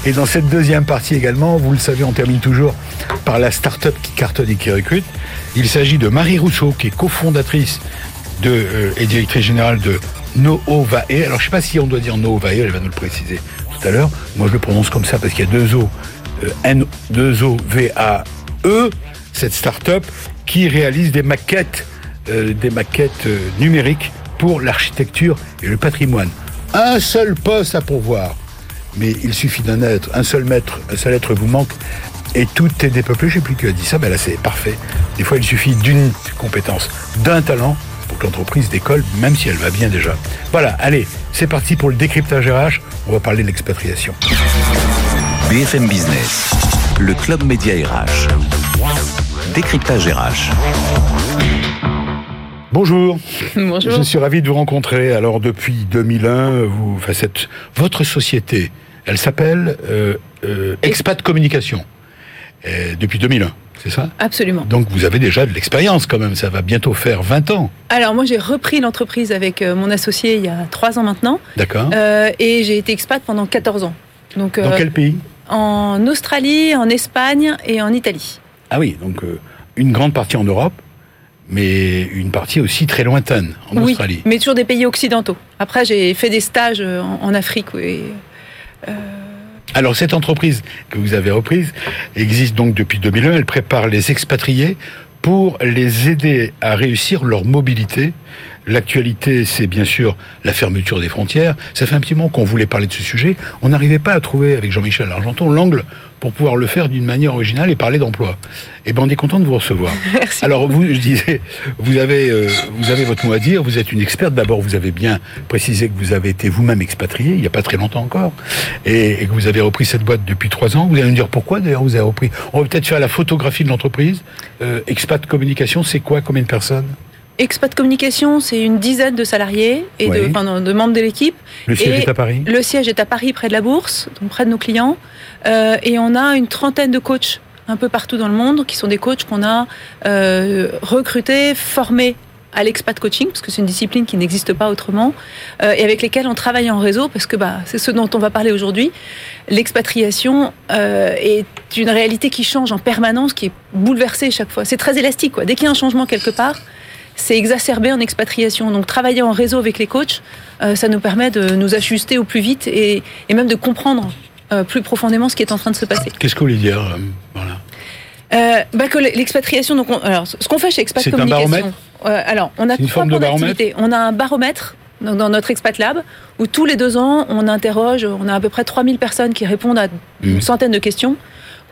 Et, 0.07 0.13
dans 0.13 0.27
cette 0.27 0.49
deuxième 0.49 0.85
partie 0.85 1.17
également, 1.17 1.57
vous 1.57 1.73
le 1.73 1.79
savez, 1.79 2.05
on 2.05 2.13
termine 2.13 2.39
toujours 2.39 2.77
par 3.25 3.41
la 3.41 3.51
start-up 3.51 3.97
qui 4.01 4.13
cartonne 4.13 4.49
et 4.49 4.55
qui 4.55 4.71
recrute. 4.71 5.05
Il 5.57 5.69
s'agit 5.69 5.99
de 5.99 6.07
Marie 6.07 6.39
Rousseau, 6.39 6.73
qui 6.79 6.87
est 6.87 6.97
cofondatrice 6.97 7.81
euh, 8.47 8.93
et 8.97 9.07
directrice 9.07 9.45
générale 9.45 9.81
de 9.81 9.99
Noovae. 10.37 11.25
Alors 11.25 11.39
je 11.39 11.45
sais 11.45 11.51
pas 11.51 11.61
si 11.61 11.79
on 11.79 11.87
doit 11.87 12.01
dire 12.01 12.17
Noovae, 12.17 12.59
elle 12.59 12.71
va 12.71 12.81
nous 12.81 12.87
le 12.87 12.91
préciser 12.91 13.41
tout 13.71 13.89
à 13.89 13.91
l'heure. 13.91 14.11
Moi 14.37 14.49
je 14.49 14.53
le 14.53 14.59
prononce 14.59 14.91
comme 14.91 15.05
ça 15.05 15.19
parce 15.19 15.33
qu'il 15.35 15.45
y 15.45 15.49
a 15.49 15.51
deux 15.51 15.75
O, 15.75 15.89
euh, 16.45 16.49
N, 16.65 16.85
deux 17.11 17.43
O, 17.43 17.57
V, 17.69 17.93
A, 17.97 18.25
E, 18.65 18.91
cette 19.33 19.53
start-up 19.53 20.05
qui 20.47 20.69
réalise 20.69 21.13
des 21.13 21.23
maquettes, 21.23 21.87
euh, 22.29 22.53
des 22.55 22.71
maquettes 22.71 23.27
euh, 23.27 23.39
numériques 23.59 24.13
pour 24.39 24.61
l'architecture 24.61 25.37
et 25.63 25.67
le 25.67 25.77
patrimoine. 25.77 26.29
Un 26.75 27.01
seul 27.01 27.35
poste 27.35 27.75
à 27.75 27.81
pourvoir. 27.81 28.37
Mais 28.97 29.15
il 29.23 29.35
suffit 29.35 29.63
d'un 29.63 29.83
être, 29.83 30.11
un 30.15 30.25
seul 30.25 30.45
maître, 30.45 30.81
un 30.93 30.97
seul 30.97 31.15
être 31.15 31.35
vous 31.35 31.47
manque 31.47 31.71
et 32.35 32.47
tout 32.47 32.71
est 32.83 32.91
dépeuplé. 32.91 33.29
Je 33.29 33.35
sais 33.35 33.41
plus 33.41 33.55
qui 33.55 33.67
a 33.67 33.73
dit 33.73 33.85
ça, 33.85 33.99
ben 33.99 34.11
là 34.11 34.19
c'est 34.19 34.41
parfait. 34.41 34.77
Des 35.17 35.25
fois 35.25 35.37
il 35.37 35.45
suffit 35.45 35.75
d'une 35.77 36.11
compétence, 36.39 36.89
d'un 37.25 37.43
talent 37.43 37.77
que 38.21 38.27
l'entreprise 38.27 38.69
décolle, 38.69 39.03
même 39.19 39.35
si 39.35 39.49
elle 39.49 39.57
va 39.57 39.71
bien 39.71 39.89
déjà. 39.89 40.15
Voilà, 40.53 40.77
allez, 40.79 41.07
c'est 41.33 41.47
parti 41.47 41.75
pour 41.75 41.89
le 41.89 41.97
décryptage 41.97 42.49
RH. 42.49 42.81
On 43.09 43.13
va 43.13 43.21
parler 43.21 43.43
de 43.43 43.49
l'expatriation. 43.49 44.15
BFM 45.49 45.89
Business, 45.89 46.51
le 47.01 47.15
club 47.15 47.43
média 47.45 47.75
RH. 47.75 48.29
Décryptage 49.55 50.07
RH. 50.07 50.53
Bonjour. 52.73 53.19
Bonjour. 53.57 53.93
Je 53.97 54.03
suis 54.03 54.19
ravi 54.19 54.43
de 54.43 54.49
vous 54.49 54.55
rencontrer. 54.55 55.13
Alors 55.13 55.41
depuis 55.41 55.87
2001, 55.91 56.65
vous, 56.65 56.95
enfin, 56.97 57.15
cette, 57.15 57.49
votre 57.75 58.05
société, 58.05 58.71
elle 59.07 59.19
s'appelle 59.19 59.77
euh, 59.89 60.15
euh, 60.45 60.77
Expat 60.83 61.21
Communication. 61.23 61.85
Euh, 62.67 62.95
depuis 63.01 63.19
2001 63.19 63.51
c'est 63.83 63.91
ça 63.91 64.11
Absolument. 64.19 64.65
Donc 64.69 64.89
vous 64.91 65.05
avez 65.05 65.19
déjà 65.19 65.47
de 65.47 65.53
l'expérience 65.53 66.07
quand 66.07 66.19
même, 66.19 66.35
ça 66.35 66.51
va 66.51 66.63
bientôt 66.63 66.93
faire 66.93 67.23
20 67.23 67.51
ans. 67.51 67.71
Alors 67.89 68.15
moi 68.15 68.25
j'ai 68.25 68.37
repris 68.37 68.81
l'entreprise 68.81 69.33
avec 69.33 69.63
euh, 69.63 69.75
mon 69.75 69.91
associé 69.91 70.37
il 70.37 70.45
y 70.45 70.49
a 70.49 70.67
3 70.71 70.99
ans 70.99 71.03
maintenant. 71.03 71.41
D'accord. 71.57 71.91
Euh, 71.95 72.31
et 72.39 72.63
j'ai 72.65 72.77
été 72.79 72.93
expat 72.93 73.23
pendant 73.23 73.47
14 73.47 73.85
ans. 73.85 73.95
Donc, 74.37 74.61
Dans 74.61 74.71
euh, 74.71 74.77
quel 74.77 74.91
pays 74.91 75.17
En 75.49 76.07
Australie, 76.07 76.75
en 76.77 76.89
Espagne 76.89 77.57
et 77.65 77.81
en 77.83 77.93
Italie. 77.93 78.41
Ah 78.71 78.79
oui, 78.79 78.97
donc 79.01 79.23
une 79.77 79.93
grande 79.93 80.13
partie 80.13 80.37
en 80.37 80.45
Europe, 80.45 80.75
mais 81.49 82.03
une 82.03 82.31
partie 82.31 82.61
aussi 82.61 82.87
très 82.87 83.03
lointaine 83.03 83.55
en 83.71 83.79
oui, 83.79 83.93
Australie. 83.93 84.23
mais 84.27 84.39
toujours 84.39 84.55
des 84.55 84.65
pays 84.65 84.87
occidentaux. 84.87 85.37
Après 85.59 85.85
j'ai 85.85 86.13
fait 86.15 86.31
des 86.31 86.41
stages 86.41 86.83
en, 86.83 87.35
Afrique. 87.35 87.69
et 87.81 88.03
alors 89.75 89.97
cette 89.97 90.15
entreprise 90.15 90.63
que 90.91 90.99
vous 90.99 91.15
avez 91.15 91.31
reprise 91.31 91.73
existe 92.17 92.55
donc 92.55 92.75
depuis 92.75 92.99
2001. 92.99 93.33
Elle 93.33 93.47
prépare 93.47 93.89
les 93.89 94.11
expatriés 94.11 94.77
pour 95.23 95.59
les 95.63 96.09
aider 96.09 96.53
à 96.61 96.75
réussir 96.75 97.25
leur 97.25 97.45
mobilité. 97.45 98.13
L'actualité, 98.67 99.45
c'est 99.45 99.67
bien 99.67 99.85
sûr 99.85 100.17
la 100.45 100.53
fermeture 100.53 101.01
des 101.01 101.09
frontières. 101.09 101.57
Ça 101.75 101.87
fait 101.87 101.95
un 101.95 102.01
petit 102.01 102.15
moment 102.15 102.29
qu'on 102.29 102.45
voulait 102.45 102.67
parler 102.67 102.87
de 102.87 102.93
ce 102.93 103.03
sujet. 103.03 103.37
On 103.63 103.71
n'arrivait 103.71 103.99
pas 103.99 104.13
à 104.13 104.21
trouver, 104.21 104.57
avec 104.57 104.71
Jean-Michel 104.71 105.11
Argenton, 105.11 105.51
l'angle 105.51 105.85
pour 106.21 106.33
pouvoir 106.33 106.57
le 106.57 106.67
faire 106.67 106.91
d'une 106.91 107.07
manière 107.07 107.35
originale 107.35 107.71
et 107.71 107.77
parler 107.77 107.99
d'emploi. 107.99 108.37
Et 108.85 108.91
eh 108.91 108.93
ben, 108.93 109.03
on 109.05 109.09
est 109.09 109.17
content 109.17 109.41
de 109.41 109.47
vous 109.47 109.55
recevoir. 109.55 109.93
Merci. 110.13 110.45
Alors, 110.45 110.69
vous, 110.69 110.83
je 110.83 111.01
disais, 111.01 111.41
vous 111.79 111.97
avez, 111.97 112.29
euh, 112.29 112.49
vous 112.73 112.91
avez 112.91 113.05
votre 113.05 113.25
mot 113.25 113.33
à 113.33 113.39
dire. 113.39 113.63
Vous 113.63 113.79
êtes 113.79 113.91
une 113.91 114.03
experte. 114.03 114.35
D'abord, 114.35 114.61
vous 114.61 114.75
avez 114.75 114.91
bien 114.91 115.19
précisé 115.49 115.89
que 115.89 115.95
vous 115.97 116.13
avez 116.13 116.29
été 116.29 116.51
vous-même 116.51 116.83
expatrié 116.83 117.33
il 117.35 117.41
n'y 117.41 117.47
a 117.47 117.51
pas 117.51 117.63
très 117.63 117.77
longtemps 117.77 118.03
encore, 118.03 118.33
et, 118.85 119.27
que 119.27 119.33
vous 119.33 119.47
avez 119.47 119.61
repris 119.61 119.85
cette 119.85 120.03
boîte 120.03 120.25
depuis 120.27 120.49
trois 120.49 120.77
ans. 120.77 120.87
Vous 120.87 120.97
allez 120.97 121.11
me 121.11 121.15
dire 121.15 121.29
pourquoi 121.29 121.61
d'ailleurs 121.61 121.83
vous 121.83 121.95
avez 121.95 122.05
repris. 122.05 122.31
On 122.53 122.61
va 122.61 122.69
peut-être 122.69 122.87
faire 122.87 123.01
la 123.01 123.09
photographie 123.09 123.65
de 123.65 123.69
l'entreprise. 123.69 124.23
Euh, 124.63 124.81
expat 124.87 125.25
communication, 125.27 125.83
c'est 125.83 126.01
quoi? 126.01 126.21
Combien 126.21 126.43
de 126.43 126.49
personnes? 126.49 126.87
Expat 127.39 127.75
Communication, 127.75 128.41
c'est 128.41 128.63
une 128.63 128.79
dizaine 128.79 129.15
de 129.15 129.25
salariés 129.25 129.87
et 129.99 130.09
de, 130.09 130.27
de, 130.61 130.73
membres 130.73 130.93
de 130.93 131.01
l'équipe. 131.01 131.37
Le 131.67 131.75
siège 131.75 132.01
est 132.01 132.09
à 132.09 132.15
Paris 132.15 132.43
Le 132.47 132.63
siège 132.63 132.89
est 132.89 133.01
à 133.01 133.07
Paris, 133.07 133.33
près 133.33 133.49
de 133.49 133.53
la 133.53 133.63
Bourse, 133.63 134.09
donc 134.21 134.31
près 134.31 134.45
de 134.45 134.51
nos 134.51 134.59
clients. 134.59 134.97
Euh, 135.47 135.77
et 135.83 135.99
on 135.99 136.15
a 136.15 136.37
une 136.37 136.49
trentaine 136.49 136.91
de 136.91 136.99
coachs 136.99 137.41
un 137.69 137.77
peu 137.77 137.89
partout 137.89 138.17
dans 138.17 138.29
le 138.29 138.35
monde, 138.35 138.67
qui 138.67 138.77
sont 138.77 138.89
des 138.89 138.99
coachs 138.99 139.25
qu'on 139.25 139.43
a 139.43 139.67
euh, 140.05 140.71
recrutés, 140.83 141.55
formés 141.55 142.17
à 142.53 142.65
l'expat 142.65 142.99
coaching, 142.99 143.29
parce 143.29 143.41
que 143.41 143.51
c'est 143.51 143.61
une 143.61 143.67
discipline 143.67 144.07
qui 144.07 144.17
n'existe 144.17 144.53
pas 144.53 144.71
autrement, 144.71 145.15
euh, 145.63 145.73
et 145.73 145.85
avec 145.85 146.03
lesquels 146.03 146.27
on 146.27 146.35
travaille 146.35 146.71
en 146.71 146.79
réseau, 146.79 147.09
parce 147.09 147.27
que 147.27 147.37
bah, 147.37 147.59
c'est 147.65 147.79
ce 147.79 147.91
dont 147.91 148.11
on 148.13 148.19
va 148.19 148.31
parler 148.31 148.51
aujourd'hui. 148.51 148.91
L'expatriation 149.49 150.53
euh, 150.73 151.15
est 151.17 151.47
une 151.77 151.91
réalité 151.91 152.29
qui 152.29 152.43
change 152.43 152.73
en 152.73 152.79
permanence, 152.79 153.35
qui 153.35 153.47
est 153.47 153.53
bouleversée 153.73 154.31
chaque 154.31 154.51
fois. 154.51 154.65
C'est 154.65 154.77
très 154.77 154.99
élastique. 154.99 155.33
Quoi. 155.33 155.45
Dès 155.45 155.55
qu'il 155.55 155.65
y 155.65 155.69
a 155.69 155.71
un 155.71 155.75
changement 155.75 156.07
quelque 156.07 156.31
part, 156.31 156.57
c'est 157.21 157.37
exacerbé 157.37 157.93
en 157.93 158.01
expatriation. 158.01 158.71
Donc 158.71 158.87
travailler 158.87 159.23
en 159.23 159.33
réseau 159.33 159.59
avec 159.59 159.79
les 159.79 159.87
coachs, 159.87 160.23
euh, 160.63 160.75
ça 160.75 160.89
nous 160.89 161.01
permet 161.01 161.31
de 161.31 161.55
nous 161.55 161.75
ajuster 161.75 162.19
au 162.19 162.25
plus 162.25 162.41
vite 162.41 162.67
et, 162.67 163.03
même 163.33 163.47
de 163.47 163.55
comprendre 163.55 164.13
euh, 164.53 164.65
plus 164.65 164.83
profondément 164.83 165.29
ce 165.29 165.37
qui 165.37 165.43
est 165.43 165.53
en 165.53 165.59
train 165.59 165.71
de 165.71 165.77
se 165.77 165.85
passer. 165.85 166.11
Qu'est-ce 166.19 166.35
que 166.35 166.41
vous 166.41 166.47
voulez 166.47 166.57
dire 166.57 166.81
euh, 166.81 166.99
voilà. 167.35 168.65
bah 168.73 168.89
que 168.89 168.99
l'expatriation, 168.99 169.77
donc 169.77 169.89
alors 170.03 170.27
ce 170.27 170.49
qu'on 170.49 170.59
fait 170.59 170.71
chez 170.71 170.83
Expat 170.83 171.09
Communication, 171.11 171.73
alors 172.05 172.51
on 172.59 172.69
a 172.69 172.77
trois 172.77 173.05
points 173.07 173.19
d'activité. 173.19 173.75
On 173.77 173.93
a 173.93 173.99
un 173.99 174.13
baromètre 174.13 174.77
dans 175.01 175.31
notre 175.31 175.51
Expat 175.51 175.79
Lab 175.79 176.03
où 176.39 176.47
tous 176.47 176.67
les 176.67 176.77
deux 176.77 176.97
ans 176.97 177.27
on 177.29 177.49
interroge, 177.49 178.05
on 178.05 178.29
a 178.29 178.35
à 178.35 178.41
peu 178.41 178.49
près 178.49 178.65
3000 178.65 178.99
personnes 178.99 179.33
qui 179.33 179.47
répondent 179.47 179.79
à 179.79 179.87
une 180.23 180.37
mmh. 180.37 180.41
centaine 180.41 180.73
de 180.73 180.79
questions 180.79 181.17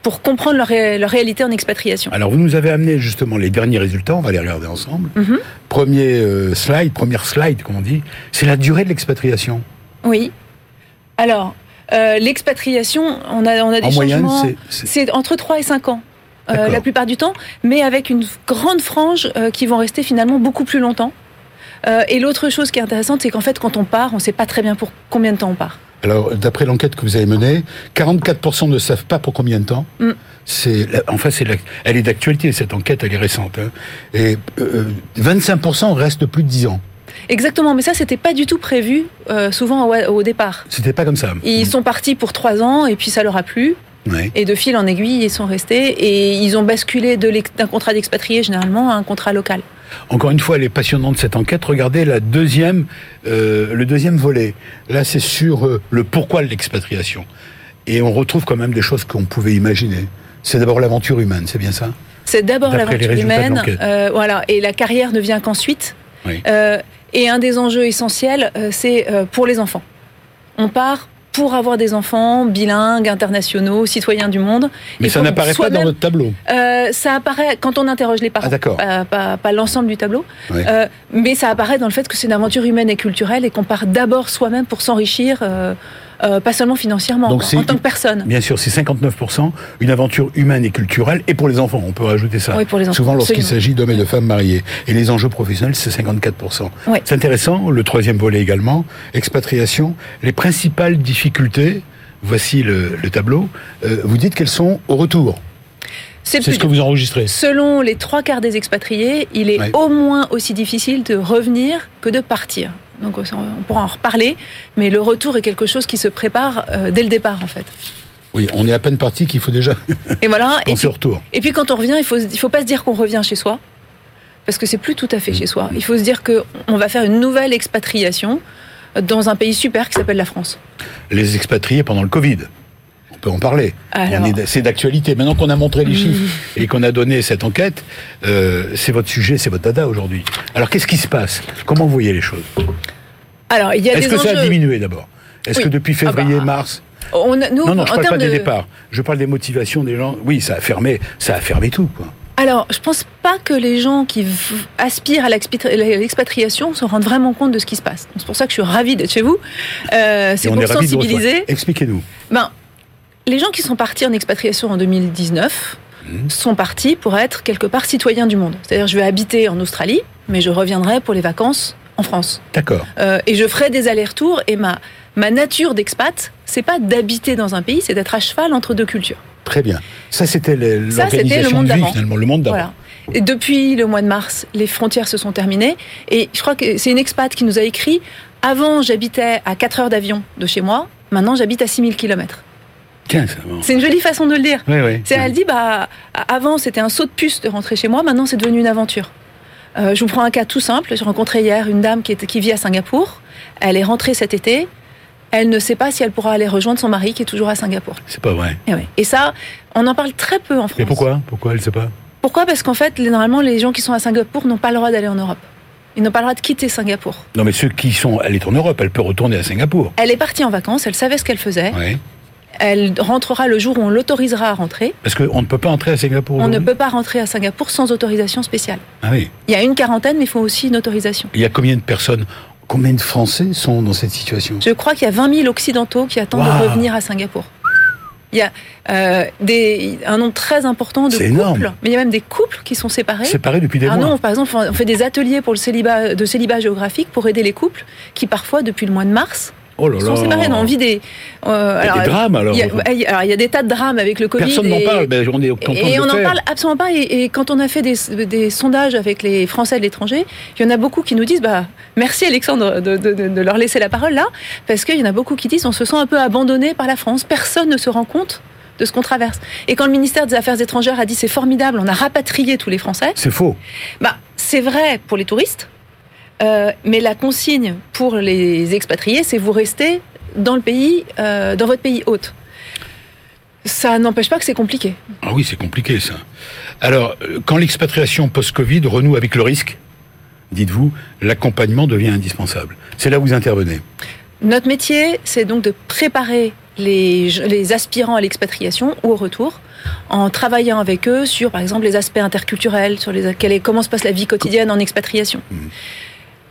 pour 0.08 0.22
comprendre 0.22 0.56
leur, 0.56 1.10
réalité 1.10 1.44
en 1.44 1.50
expatriation. 1.50 2.10
Alors, 2.12 2.30
vous 2.30 2.38
nous 2.38 2.54
avez 2.54 2.70
amené 2.70 2.98
justement 2.98 3.36
les 3.36 3.50
derniers 3.50 3.76
résultats, 3.76 4.14
on 4.14 4.22
va 4.22 4.32
les 4.32 4.38
regarder 4.38 4.66
ensemble. 4.66 5.10
Mhm. 5.14 5.38
Premier 5.68 6.14
euh, 6.14 6.54
slide, 6.54 6.94
première 6.94 7.26
slide, 7.26 7.62
comme 7.62 7.76
on 7.76 7.82
dit, 7.82 8.00
c'est 8.32 8.46
la 8.46 8.56
durée 8.56 8.84
de 8.84 8.88
l'expatriation. 8.88 9.60
Oui. 10.04 10.32
Alors, 11.18 11.54
euh, 11.92 12.18
l'expatriation, 12.18 13.18
on 13.30 13.44
a, 13.44 13.62
on 13.62 13.70
a 13.70 13.82
des 13.82 13.86
en 13.88 13.90
changements. 13.90 14.38
Moyenne, 14.38 14.56
c'est 14.70 15.10
entre 15.10 15.36
3 15.36 15.58
et 15.58 15.62
5 15.62 15.88
ans. 15.90 16.00
euh, 16.48 16.68
la 16.68 16.80
plupart 16.80 17.04
du 17.04 17.18
temps, 17.18 17.34
mais 17.62 17.82
avec 17.82 18.08
une 18.08 18.24
grande 18.46 18.80
frange 18.80 19.30
euh, 19.36 19.50
qui 19.50 19.66
vont 19.66 19.76
rester 19.76 20.02
finalement 20.02 20.38
beaucoup 20.38 20.64
plus 20.64 20.80
longtemps. 20.80 21.12
Euh, 21.86 22.00
et 22.08 22.18
l'autre 22.18 22.48
chose 22.48 22.70
qui 22.70 22.78
est 22.78 22.82
intéressante, 22.82 23.20
c'est 23.20 23.28
qu'en 23.28 23.42
fait, 23.42 23.58
quand 23.58 23.76
on 23.76 23.84
part, 23.84 24.12
on 24.12 24.16
ne 24.16 24.20
sait 24.22 24.32
pas 24.32 24.46
très 24.46 24.62
bien 24.62 24.74
pour 24.74 24.90
combien 25.10 25.32
de 25.32 25.36
temps 25.36 25.50
on 25.50 25.54
part. 25.54 25.78
Alors, 26.02 26.34
d'après 26.36 26.64
l'enquête 26.64 26.94
que 26.94 27.02
vous 27.02 27.16
avez 27.16 27.26
menée, 27.26 27.64
44% 27.96 28.68
ne 28.68 28.78
savent 28.78 29.04
pas 29.04 29.18
pour 29.18 29.32
combien 29.32 29.60
de 29.60 29.64
temps. 29.64 29.84
Mm. 29.98 30.10
C'est, 30.44 30.88
enfin, 31.08 31.30
c'est, 31.30 31.44
elle 31.84 31.96
est 31.96 32.02
d'actualité, 32.02 32.52
cette 32.52 32.72
enquête, 32.72 33.02
elle 33.04 33.12
est 33.12 33.18
récente. 33.18 33.58
hein. 33.58 33.70
Et 34.14 34.38
euh, 34.60 34.84
25% 35.18 35.92
restent 35.92 36.26
plus 36.26 36.42
de 36.42 36.48
10 36.48 36.66
ans. 36.68 36.80
Exactement, 37.28 37.74
mais 37.74 37.82
ça, 37.82 37.94
c'était 37.94 38.16
pas 38.16 38.32
du 38.32 38.46
tout 38.46 38.58
prévu, 38.58 39.04
euh, 39.28 39.50
souvent 39.50 39.86
au, 39.86 39.94
au 40.12 40.22
départ. 40.22 40.64
C'était 40.68 40.92
pas 40.92 41.04
comme 41.04 41.16
ça. 41.16 41.34
Ils 41.44 41.66
sont 41.66 41.82
partis 41.82 42.14
pour 42.14 42.32
trois 42.32 42.62
ans 42.62 42.86
et 42.86 42.96
puis 42.96 43.10
ça 43.10 43.22
leur 43.22 43.36
a 43.36 43.42
plu. 43.42 43.74
Ouais. 44.10 44.30
Et 44.34 44.44
de 44.44 44.54
fil 44.54 44.76
en 44.76 44.86
aiguille, 44.86 45.22
ils 45.22 45.30
sont 45.30 45.46
restés 45.46 45.88
et 45.88 46.32
ils 46.32 46.56
ont 46.56 46.62
basculé 46.62 47.16
de 47.16 47.28
d'un 47.56 47.66
contrat 47.66 47.92
d'expatrié 47.92 48.42
généralement 48.42 48.90
à 48.90 48.94
un 48.94 49.02
contrat 49.02 49.32
local. 49.32 49.60
Encore 50.08 50.30
une 50.30 50.40
fois, 50.40 50.56
elle 50.56 50.64
est 50.64 50.68
passionnante 50.68 51.18
cette 51.18 51.36
enquête. 51.36 51.64
Regardez 51.64 52.04
la 52.04 52.20
deuxième, 52.20 52.86
euh, 53.26 53.74
le 53.74 53.86
deuxième 53.86 54.16
volet. 54.16 54.54
Là, 54.88 55.04
c'est 55.04 55.18
sur 55.18 55.66
euh, 55.66 55.80
le 55.90 56.04
pourquoi 56.04 56.42
de 56.42 56.48
l'expatriation. 56.48 57.24
Et 57.86 58.02
on 58.02 58.12
retrouve 58.12 58.44
quand 58.44 58.56
même 58.56 58.74
des 58.74 58.82
choses 58.82 59.04
qu'on 59.04 59.24
pouvait 59.24 59.54
imaginer. 59.54 60.06
C'est 60.42 60.58
d'abord 60.58 60.80
l'aventure 60.80 61.20
humaine, 61.20 61.44
c'est 61.46 61.58
bien 61.58 61.72
ça? 61.72 61.90
C'est 62.24 62.42
d'abord 62.42 62.76
l'aventure 62.76 63.12
humaine, 63.12 63.62
euh, 63.80 64.10
voilà, 64.12 64.42
et 64.48 64.60
la 64.60 64.74
carrière 64.74 65.12
ne 65.12 65.20
vient 65.20 65.40
qu'ensuite. 65.40 65.96
Oui. 66.26 66.42
Et 67.14 67.28
un 67.30 67.38
des 67.38 67.56
enjeux 67.56 67.86
essentiels, 67.86 68.52
c'est 68.70 69.06
pour 69.32 69.46
les 69.46 69.58
enfants. 69.58 69.82
On 70.58 70.68
part 70.68 71.08
pour 71.32 71.54
avoir 71.54 71.76
des 71.76 71.94
enfants 71.94 72.44
bilingues, 72.46 73.08
internationaux, 73.08 73.86
citoyens 73.86 74.28
du 74.28 74.38
monde. 74.38 74.70
Mais 74.98 75.06
Et 75.06 75.10
ça 75.10 75.20
n'apparaît 75.22 75.54
pas 75.54 75.70
dans 75.70 75.84
notre 75.84 76.00
tableau. 76.00 76.32
Euh, 76.50 76.88
ça 76.92 77.14
apparaît 77.14 77.56
quand 77.60 77.78
on 77.78 77.86
interroge 77.86 78.20
les 78.20 78.30
parents, 78.30 78.46
Ah, 78.48 78.50
d'accord. 78.50 78.76
pas, 78.76 79.04
pas- 79.04 79.36
pas 79.36 79.52
l'ensemble 79.52 79.88
du 79.88 79.96
tableau. 79.96 80.24
Euh, 80.52 80.86
mais 81.12 81.34
ça 81.34 81.48
apparaît 81.50 81.78
dans 81.78 81.86
le 81.86 81.92
fait 81.92 82.08
que 82.08 82.16
c'est 82.16 82.26
une 82.26 82.32
aventure 82.32 82.64
humaine 82.64 82.90
et 82.90 82.96
culturelle 82.96 83.44
et 83.44 83.50
qu'on 83.50 83.62
part 83.64 83.86
d'abord 83.86 84.28
soi-même 84.30 84.66
pour 84.66 84.82
s'enrichir, 84.82 85.38
euh, 85.42 85.74
euh, 86.22 86.40
pas 86.40 86.52
seulement 86.52 86.74
financièrement, 86.76 87.28
Donc 87.28 87.44
en 87.54 87.62
tant 87.62 87.74
que 87.74 87.80
personne. 87.80 88.24
Bien 88.26 88.40
sûr, 88.40 88.58
c'est 88.58 88.70
59%, 88.70 89.52
une 89.80 89.90
aventure 89.90 90.30
humaine 90.34 90.64
et 90.64 90.70
culturelle, 90.70 91.22
et 91.28 91.34
pour 91.34 91.48
les 91.48 91.58
enfants, 91.58 91.82
on 91.86 91.92
peut 91.92 92.04
rajouter 92.04 92.38
ça. 92.38 92.56
Oui, 92.56 92.64
pour 92.64 92.78
les 92.78 92.86
enfants, 92.88 92.96
Souvent 92.96 93.14
lorsqu'il 93.14 93.42
s'agit 93.44 93.74
d'hommes 93.74 93.90
et 93.90 93.96
de 93.96 94.04
femmes 94.04 94.26
mariés. 94.26 94.64
Et 94.86 94.94
les 94.94 95.10
enjeux 95.10 95.28
professionnels, 95.28 95.74
c'est 95.76 95.90
54%. 95.90 96.70
Ouais. 96.88 97.02
C'est 97.04 97.14
intéressant, 97.14 97.70
le 97.70 97.84
troisième 97.84 98.16
volet 98.16 98.40
également, 98.40 98.84
expatriation. 99.14 99.94
Les 100.22 100.32
principales 100.32 100.98
difficultés, 100.98 101.82
voici 102.22 102.62
le, 102.62 102.96
le 103.02 103.10
tableau, 103.10 103.48
Euh, 103.84 103.98
vous 104.04 104.16
dites 104.18 104.34
qu'elles 104.34 104.48
sont 104.48 104.80
au 104.88 104.96
retour. 104.96 105.38
C'est 106.24 106.42
ce 106.42 106.58
que 106.58 106.66
vous 106.66 106.80
enregistrez. 106.80 107.26
Selon 107.26 107.80
les 107.80 107.94
trois 107.94 108.22
quarts 108.22 108.42
des 108.42 108.56
expatriés, 108.56 109.28
il 109.32 109.48
est 109.50 109.58
Ouais. 109.58 109.70
au 109.74 109.88
moins 109.88 110.26
aussi 110.30 110.52
difficile 110.52 111.02
de 111.02 111.14
revenir 111.14 111.88
que 112.02 112.10
de 112.10 112.20
partir. 112.20 112.70
Donc 113.02 113.16
on 113.18 113.62
pourra 113.66 113.82
en 113.82 113.86
reparler, 113.86 114.36
mais 114.76 114.90
le 114.90 115.00
retour 115.00 115.36
est 115.36 115.42
quelque 115.42 115.66
chose 115.66 115.86
qui 115.86 115.96
se 115.96 116.08
prépare 116.08 116.64
euh, 116.70 116.90
dès 116.90 117.02
le 117.02 117.08
départ 117.08 117.38
en 117.42 117.46
fait. 117.46 117.64
Oui, 118.34 118.46
on 118.52 118.66
est 118.68 118.72
à 118.72 118.78
peine 118.78 118.98
parti 118.98 119.26
qu'il 119.26 119.40
faut 119.40 119.50
déjà 119.50 119.74
Et 120.20 120.28
voilà. 120.28 120.60
Et 120.66 120.74
puis, 120.74 120.86
retour. 120.86 121.22
et 121.32 121.40
puis 121.40 121.52
quand 121.52 121.70
on 121.70 121.76
revient, 121.76 121.96
il 121.98 122.04
faut 122.04 122.18
il 122.18 122.38
faut 122.38 122.48
pas 122.48 122.60
se 122.60 122.66
dire 122.66 122.84
qu'on 122.84 122.92
revient 122.92 123.20
chez 123.22 123.36
soi, 123.36 123.58
parce 124.46 124.58
que 124.58 124.66
c'est 124.66 124.78
plus 124.78 124.94
tout 124.94 125.08
à 125.12 125.20
fait 125.20 125.32
chez 125.32 125.46
soi. 125.46 125.70
Il 125.74 125.82
faut 125.82 125.96
se 125.96 126.02
dire 126.02 126.22
que 126.22 126.44
on 126.66 126.76
va 126.76 126.88
faire 126.88 127.04
une 127.04 127.20
nouvelle 127.20 127.52
expatriation 127.52 128.40
dans 129.00 129.28
un 129.28 129.36
pays 129.36 129.54
super 129.54 129.88
qui 129.88 129.94
s'appelle 129.94 130.16
la 130.16 130.24
France. 130.24 130.58
Les 131.10 131.36
expatriés 131.36 131.82
pendant 131.82 132.02
le 132.02 132.08
Covid. 132.08 132.38
On 133.18 133.20
peut 133.20 133.30
en 133.30 133.38
parler. 133.40 133.74
C'est 134.46 134.62
d'actualité. 134.62 135.14
Maintenant 135.16 135.34
qu'on 135.34 135.50
a 135.50 135.56
montré 135.56 135.84
les 135.84 135.94
chiffres 135.94 136.32
et 136.56 136.66
qu'on 136.68 136.82
a 136.84 136.92
donné 136.92 137.20
cette 137.22 137.42
enquête, 137.42 137.82
euh, 138.26 138.64
c'est 138.76 138.92
votre 138.92 139.08
sujet, 139.08 139.38
c'est 139.38 139.50
votre 139.50 139.64
dada 139.64 139.88
aujourd'hui. 139.88 140.24
Alors 140.54 140.70
qu'est-ce 140.70 140.86
qui 140.86 140.96
se 140.96 141.08
passe? 141.08 141.42
Comment 141.66 141.86
vous 141.86 141.92
voyez 141.92 142.12
les 142.12 142.20
choses? 142.20 142.44
Alors 143.50 143.74
il 143.74 143.84
y 143.84 143.90
a 143.90 143.94
Est-ce 143.94 144.08
des 144.08 144.16
que 144.16 144.20
ça 144.22 144.38
a 144.38 144.44
diminué 144.44 144.78
d'abord? 144.78 145.08
Est-ce 145.46 145.58
Oui. 145.58 145.64
que 145.64 145.68
depuis 145.68 145.94
février, 145.94 146.34
Ah 146.36 146.38
bah, 146.40 146.44
mars 146.44 146.82
On 147.12 147.34
nous, 147.34 147.66
Non, 147.66 147.74
non, 147.74 147.86
je 147.86 147.92
parle 147.92 147.96
pas 147.96 148.02
termes 148.02 148.18
des 148.18 148.26
de- 148.26 148.30
départs. 148.32 148.68
Je 148.90 149.02
parle 149.02 149.18
des 149.18 149.26
motivations 149.26 149.82
des 149.82 149.96
gens. 149.96 150.16
Oui, 150.24 150.40
ça 150.40 150.54
a 150.56 150.60
fermé, 150.60 151.00
ça 151.18 151.34
a 151.34 151.40
fermé 151.40 151.70
tout. 151.70 151.88
Quoi. 151.96 152.06
Alors, 152.36 152.68
je 152.70 152.78
pense 152.78 153.04
pas 153.22 153.38
que 153.42 153.54
les 153.54 153.80
gens 153.80 154.04
qui 154.04 154.24
aspirent 154.76 155.24
à 155.24 155.28
l'expatri- 155.28 155.74
l'expatriation 155.76 156.72
se 156.74 156.84
rendent 156.84 157.02
vraiment 157.04 157.32
compte 157.32 157.50
de 157.50 157.58
ce 157.58 157.66
qui 157.66 157.74
se 157.76 157.82
passe. 157.82 158.06
C'est 158.16 158.26
pour 158.26 158.36
ça 158.36 158.44
que 158.44 158.50
je 158.50 158.54
suis 158.54 158.62
ravie 158.62 158.94
d'être 158.94 159.10
chez 159.10 159.22
vous. 159.22 159.38
Euh, 159.92 160.34
c'est 160.36 160.48
pour 160.48 160.56
de 160.58 160.66
sensibiliser. 160.66 161.44
Expliquez-nous. 161.48 162.02
Ben, 162.30 162.50
les 163.26 163.38
gens 163.38 163.50
qui 163.50 163.62
sont 163.62 163.76
partis 163.76 164.06
en 164.06 164.12
expatriation 164.12 164.70
en 164.70 164.76
2019 164.76 165.76
Mhm. 166.08 166.30
sont 166.30 166.54
partis 166.54 166.96
pour 166.96 167.18
être 167.18 167.42
quelque 167.42 167.66
part 167.66 167.84
citoyens 167.84 168.26
du 168.26 168.36
monde. 168.36 168.54
C'est-à-dire, 168.62 168.86
je 168.86 168.96
vais 168.96 169.02
habiter 169.04 169.48
en 169.48 169.60
Australie, 169.60 170.00
mais 170.28 170.40
je 170.40 170.50
reviendrai 170.50 171.00
pour 171.00 171.14
les 171.14 171.20
vacances 171.20 171.76
en 171.96 172.02
France. 172.02 172.40
D'accord. 172.54 172.86
Euh, 172.98 173.18
et 173.26 173.34
je 173.34 173.46
ferai 173.46 173.70
des 173.70 173.88
allers-retours. 173.88 174.40
Et 174.46 174.56
ma, 174.56 174.78
ma 175.16 175.30
nature 175.30 175.74
d'expat, 175.74 176.32
c'est 176.46 176.62
pas 176.62 176.78
d'habiter 176.78 177.36
dans 177.36 177.54
un 177.54 177.62
pays, 177.62 177.80
c'est 177.82 177.94
d'être 177.94 178.14
à 178.14 178.20
cheval 178.20 178.54
entre 178.54 178.74
deux 178.74 178.86
cultures. 178.86 179.18
Très 179.44 179.62
bien. 179.62 179.80
Ça, 180.10 180.26
c'était 180.26 180.56
l'organisation 180.56 181.56
monde 181.56 181.66
de 181.66 181.74
vie, 181.74 181.84
finalement, 181.92 182.16
le 182.16 182.26
monde 182.26 182.42
d'avant. 182.42 182.56
Voilà. 182.56 182.72
Et 183.14 183.20
depuis 183.22 183.74
le 183.76 183.86
mois 183.86 184.02
de 184.02 184.06
mars, 184.06 184.46
les 184.54 184.66
frontières 184.66 185.08
se 185.08 185.16
sont 185.16 185.32
terminées. 185.32 185.76
Et 186.10 186.28
je 186.34 186.40
crois 186.42 186.54
que 186.54 186.76
c'est 186.76 186.90
une 186.90 186.98
expat 186.98 187.34
qui 187.34 187.44
nous 187.44 187.58
a 187.58 187.62
écrit 187.62 188.00
Avant, 188.42 188.82
j'habitais 188.82 189.40
à 189.44 189.56
4 189.56 189.80
heures 189.80 189.90
d'avion 189.90 190.22
de 190.36 190.46
chez 190.46 190.60
moi. 190.60 190.88
Maintenant, 191.10 191.34
j'habite 191.34 191.62
à 191.62 191.66
6000 191.66 191.96
km. 191.96 192.44
Tiens. 193.08 193.26
C'est 193.62 193.72
une 193.74 193.80
jolie 193.80 194.00
façon 194.00 194.26
de 194.26 194.34
le 194.34 194.42
dire. 194.42 194.62
Oui, 194.68 194.80
oui. 194.84 195.00
C'est, 195.04 195.14
elle 195.16 195.32
dit 195.32 195.44
bah, 195.46 195.88
avant, 196.28 196.58
c'était 196.58 196.80
un 196.80 196.88
saut 196.88 197.04
de 197.06 197.10
puce 197.10 197.40
de 197.40 197.48
rentrer 197.48 197.74
chez 197.76 197.88
moi. 197.88 198.02
Maintenant, 198.02 198.26
c'est 198.26 198.36
devenu 198.36 198.60
une 198.60 198.66
aventure. 198.66 199.10
Euh, 199.78 199.94
je 199.94 200.00
vous 200.04 200.06
prends 200.06 200.22
un 200.22 200.30
cas 200.30 200.44
tout 200.44 200.60
simple. 200.60 200.94
J'ai 200.96 201.04
rencontré 201.04 201.40
hier 201.42 201.68
une 201.68 201.80
dame 201.80 202.02
qui, 202.02 202.12
est- 202.12 202.26
qui 202.26 202.40
vit 202.40 202.52
à 202.52 202.56
Singapour. 202.56 203.20
Elle 203.60 203.76
est 203.76 203.82
rentrée 203.84 204.14
cet 204.14 204.34
été. 204.34 204.68
Elle 205.30 205.48
ne 205.50 205.58
sait 205.58 205.76
pas 205.76 205.90
si 205.90 206.02
elle 206.02 206.10
pourra 206.10 206.32
aller 206.32 206.48
rejoindre 206.48 206.78
son 206.80 206.88
mari 206.88 207.12
qui 207.14 207.22
est 207.22 207.26
toujours 207.26 207.48
à 207.48 207.54
Singapour. 207.54 207.96
C'est 208.06 208.20
pas 208.22 208.32
vrai. 208.32 208.56
Et, 208.66 208.74
ouais. 208.74 208.86
Et 208.96 209.04
ça, 209.04 209.34
on 209.74 209.86
en 209.86 209.94
parle 209.94 210.12
très 210.14 210.38
peu 210.38 210.58
en 210.58 210.68
France. 210.68 210.78
Mais 210.78 210.86
pourquoi? 210.86 211.20
Pourquoi 211.26 211.52
elle 211.52 211.60
sait 211.60 211.70
pas? 211.70 211.88
Pourquoi? 212.22 212.46
Parce 212.46 212.62
qu'en 212.62 212.74
fait, 212.74 212.98
normalement, 212.98 213.40
les 213.40 213.58
gens 213.58 213.72
qui 213.72 213.80
sont 213.82 213.92
à 213.92 213.98
Singapour 213.98 214.46
n'ont 214.46 214.56
pas 214.56 214.70
le 214.70 214.76
droit 214.76 214.90
d'aller 214.90 215.08
en 215.08 215.14
Europe. 215.14 215.38
Ils 215.96 216.02
n'ont 216.02 216.10
pas 216.10 216.20
le 216.20 216.24
droit 216.24 216.34
de 216.34 216.40
quitter 216.40 216.68
Singapour. 216.68 217.24
Non, 217.36 217.44
mais 217.44 217.52
ceux 217.52 217.68
qui 217.68 217.92
sont. 217.92 218.20
Elle 218.22 218.34
est 218.36 218.46
en 218.46 218.52
Europe, 218.52 218.78
elle 218.80 218.90
peut 218.90 219.02
retourner 219.02 219.36
à 219.36 219.42
Singapour. 219.42 219.92
Elle 219.96 220.10
est 220.10 220.16
partie 220.16 220.44
en 220.44 220.50
vacances, 220.50 220.86
elle 220.86 220.94
savait 220.94 221.18
ce 221.18 221.24
qu'elle 221.24 221.38
faisait. 221.38 221.72
Elle 222.58 222.94
rentrera 222.98 223.46
le 223.48 223.58
jour 223.58 223.78
où 223.78 223.82
on 223.82 223.90
l'autorisera 223.90 224.48
à 224.48 224.54
rentrer. 224.54 224.94
Parce 225.02 225.14
qu'on 225.14 225.42
ne 225.42 225.46
peut 225.46 225.58
pas 225.58 225.68
entrer 225.70 225.92
à 225.92 225.96
Singapour. 225.96 226.38
On 226.38 226.48
ne 226.48 226.58
peut 226.58 226.74
pas 226.74 226.88
rentrer 226.88 227.20
à 227.20 227.26
Singapour 227.26 227.70
sans 227.70 227.92
autorisation 227.92 228.42
spéciale. 228.42 228.78
Ah 229.02 229.08
oui. 229.12 229.30
Il 229.46 229.52
y 229.52 229.56
a 229.56 229.62
une 229.62 229.74
quarantaine, 229.74 230.16
mais 230.18 230.24
il 230.24 230.28
faut 230.28 230.40
aussi 230.40 230.68
une 230.68 230.76
autorisation. 230.76 231.28
Il 231.34 231.40
y 231.40 231.44
a 231.44 231.48
combien 231.48 231.76
de 231.76 231.80
personnes, 231.80 232.26
combien 232.66 232.92
de 232.92 233.00
Français 233.00 233.52
sont 233.52 233.82
dans 233.82 233.92
cette 233.92 234.10
situation? 234.10 234.56
Je 234.64 234.70
crois 234.70 234.94
qu'il 234.94 235.04
y 235.04 235.08
a 235.08 235.12
20 235.12 235.34
000 235.34 235.48
occidentaux 235.48 236.06
qui 236.06 236.18
attendent 236.20 236.44
de 236.46 236.68
revenir 236.68 236.94
à 236.94 237.00
Singapour. 237.00 237.44
Il 238.30 238.38
y 238.38 238.42
a 238.42 238.52
euh, 238.90 239.24
des, 239.40 239.98
un 240.04 240.18
nombre 240.18 240.34
très 240.34 240.66
important 240.66 241.08
de 241.08 241.14
C'est 241.14 241.28
couples, 241.30 241.40
énorme. 241.40 241.72
mais 241.82 241.88
il 241.88 241.92
y 241.92 241.96
a 241.96 241.98
même 241.98 242.10
des 242.10 242.20
couples 242.20 242.60
qui 242.62 242.74
sont 242.74 242.90
séparés. 242.90 243.24
Séparés 243.24 243.60
depuis 243.60 243.78
des 243.78 243.86
Ah 243.88 243.96
mois. 243.96 244.04
non, 244.06 244.18
par 244.18 244.30
exemple, 244.30 244.50
on 244.54 244.72
fait 244.74 244.84
des 244.84 245.00
ateliers 245.02 245.40
pour 245.40 245.54
le 245.54 245.58
célibat, 245.58 246.14
de 246.14 246.24
célibat 246.26 246.60
géographique 246.60 247.08
pour 247.10 247.26
aider 247.26 247.42
les 247.42 247.54
couples 247.54 247.86
qui 248.14 248.26
parfois, 248.26 248.60
depuis 248.60 248.84
le 248.84 248.92
mois 248.92 249.06
de 249.06 249.10
mars, 249.10 249.54
Oh 249.78 249.88
là 249.88 250.00
sont 250.00 250.14
là. 250.14 250.20
séparés. 250.20 250.48
On 250.52 250.64
vit 250.64 250.76
des, 250.76 251.00
euh, 251.46 251.80
Il 251.82 251.86
y 251.86 251.88
a 251.88 252.02
des 252.02 252.08
drames 252.10 252.34
alors. 252.36 252.54
il 252.54 252.58
y 252.58 252.62
a, 253.06 253.08
alors, 253.10 253.22
il 253.22 253.30
y 253.30 253.32
a 253.32 253.36
des 253.36 253.48
tas 253.48 253.62
de 253.62 253.68
drames 253.68 253.98
avec 253.98 254.18
le 254.20 254.26
Covid. 254.28 254.44
Personne 254.44 254.68
n'en 254.68 254.80
parle, 254.80 255.06
mais 255.08 255.26
on 255.32 255.40
est 255.40 255.48
content 255.50 255.72
Et 255.74 255.96
de 255.96 256.00
on 256.02 256.06
n'en 256.06 256.22
parle 256.22 256.40
absolument 256.50 256.76
pas. 256.76 256.92
Et, 256.92 257.22
et 257.24 257.28
quand 257.28 257.50
on 257.50 257.58
a 257.60 257.68
fait 257.68 257.82
des, 257.82 257.94
des 258.26 258.50
sondages 258.50 258.94
avec 258.94 259.22
les 259.22 259.46
Français 259.46 259.76
de 259.78 259.82
l'étranger, 259.82 260.26
il 260.58 260.62
y 260.62 260.66
en 260.66 260.70
a 260.70 260.76
beaucoup 260.76 261.02
qui 261.02 261.14
nous 261.14 261.24
disent 261.24 261.40
bah, 261.40 261.64
merci 261.96 262.24
Alexandre 262.26 262.80
de, 262.80 262.96
de- 262.96 263.12
de- 263.12 263.28
de 263.28 263.40
leur 263.40 263.56
laisser 263.56 263.78
la 263.78 263.88
parole 263.88 264.14
là, 264.14 264.26
parce 264.66 264.84
qu'il 264.84 264.96
y 264.98 265.02
en 265.02 265.06
a 265.06 265.12
beaucoup 265.12 265.36
qui 265.36 265.48
disent 265.48 265.64
on 265.66 265.72
se 265.72 265.84
sent 265.84 265.96
un 265.96 266.06
peu 266.06 266.18
abandonné 266.18 266.74
par 266.74 266.86
la 266.86 266.96
France. 266.96 267.24
Personne 267.24 267.68
ne 267.68 267.76
se 267.76 267.88
rend 267.88 268.04
compte 268.04 268.42
de 268.78 268.84
ce 268.84 268.92
qu'on 268.92 269.02
traverse. 269.02 269.38
Et 269.68 269.74
quand 269.76 269.86
le 269.86 269.92
ministère 269.92 270.26
des 270.26 270.34
Affaires 270.34 270.60
étrangères 270.60 270.98
a 271.00 271.04
dit 271.06 271.14
c'est 271.14 271.26
formidable, 271.28 271.80
on 271.82 271.86
a 271.88 271.92
rapatrié 271.92 272.58
tous 272.58 272.70
les 272.70 272.78
Français, 272.78 273.12
C'est 273.16 273.30
faux. 273.30 273.56
bah, 274.00 274.16
c'est 274.36 274.60
vrai 274.60 275.00
pour 275.06 275.16
les 275.16 275.24
touristes, 275.24 275.68
euh, 276.42 276.72
mais 276.84 277.00
la 277.00 277.14
consigne 277.14 277.74
pour 277.92 278.16
les 278.16 278.74
expatriés, 278.74 279.24
c'est 279.24 279.38
vous 279.38 279.52
restez 279.52 280.00
dans 280.36 280.54
le 280.54 280.60
pays, 280.60 281.04
euh, 281.18 281.56
dans 281.56 281.66
votre 281.66 281.82
pays 281.82 282.02
hôte. 282.06 282.34
Ça 283.64 283.98
n'empêche 283.98 284.30
pas 284.30 284.38
que 284.38 284.44
c'est 284.44 284.54
compliqué. 284.54 284.94
Ah 285.22 285.32
oui, 285.34 285.44
c'est 285.44 285.56
compliqué 285.56 286.00
ça. 286.00 286.14
Alors, 286.80 287.16
euh, 287.22 287.40
quand 287.44 287.56
l'expatriation 287.56 288.28
post-Covid 288.28 288.82
renoue 288.86 289.16
avec 289.16 289.34
le 289.34 289.42
risque, 289.42 289.76
dites-vous, 290.52 290.92
l'accompagnement 291.20 291.86
devient 291.86 292.08
indispensable. 292.08 292.76
C'est 292.96 293.10
là 293.10 293.18
où 293.18 293.22
vous 293.22 293.34
intervenez. 293.34 293.80
Notre 294.40 294.68
métier, 294.68 295.18
c'est 295.24 295.44
donc 295.44 295.64
de 295.64 295.74
préparer 295.88 296.52
les, 296.78 297.30
les 297.30 297.72
aspirants 297.72 298.14
à 298.14 298.20
l'expatriation 298.20 298.96
ou 299.02 299.10
au 299.10 299.16
retour, 299.16 299.60
en 300.08 300.30
travaillant 300.30 300.78
avec 300.78 301.08
eux 301.08 301.26
sur, 301.26 301.50
par 301.50 301.60
exemple, 301.60 301.84
les 301.84 301.96
aspects 301.96 302.18
interculturels, 302.18 302.98
sur 302.98 303.12
les, 303.12 303.60
comment 303.60 303.82
se 303.82 303.88
passe 303.88 304.04
la 304.04 304.12
vie 304.12 304.26
quotidienne 304.26 304.70
en 304.70 304.78
expatriation. 304.78 305.42
Mhm. 305.50 305.70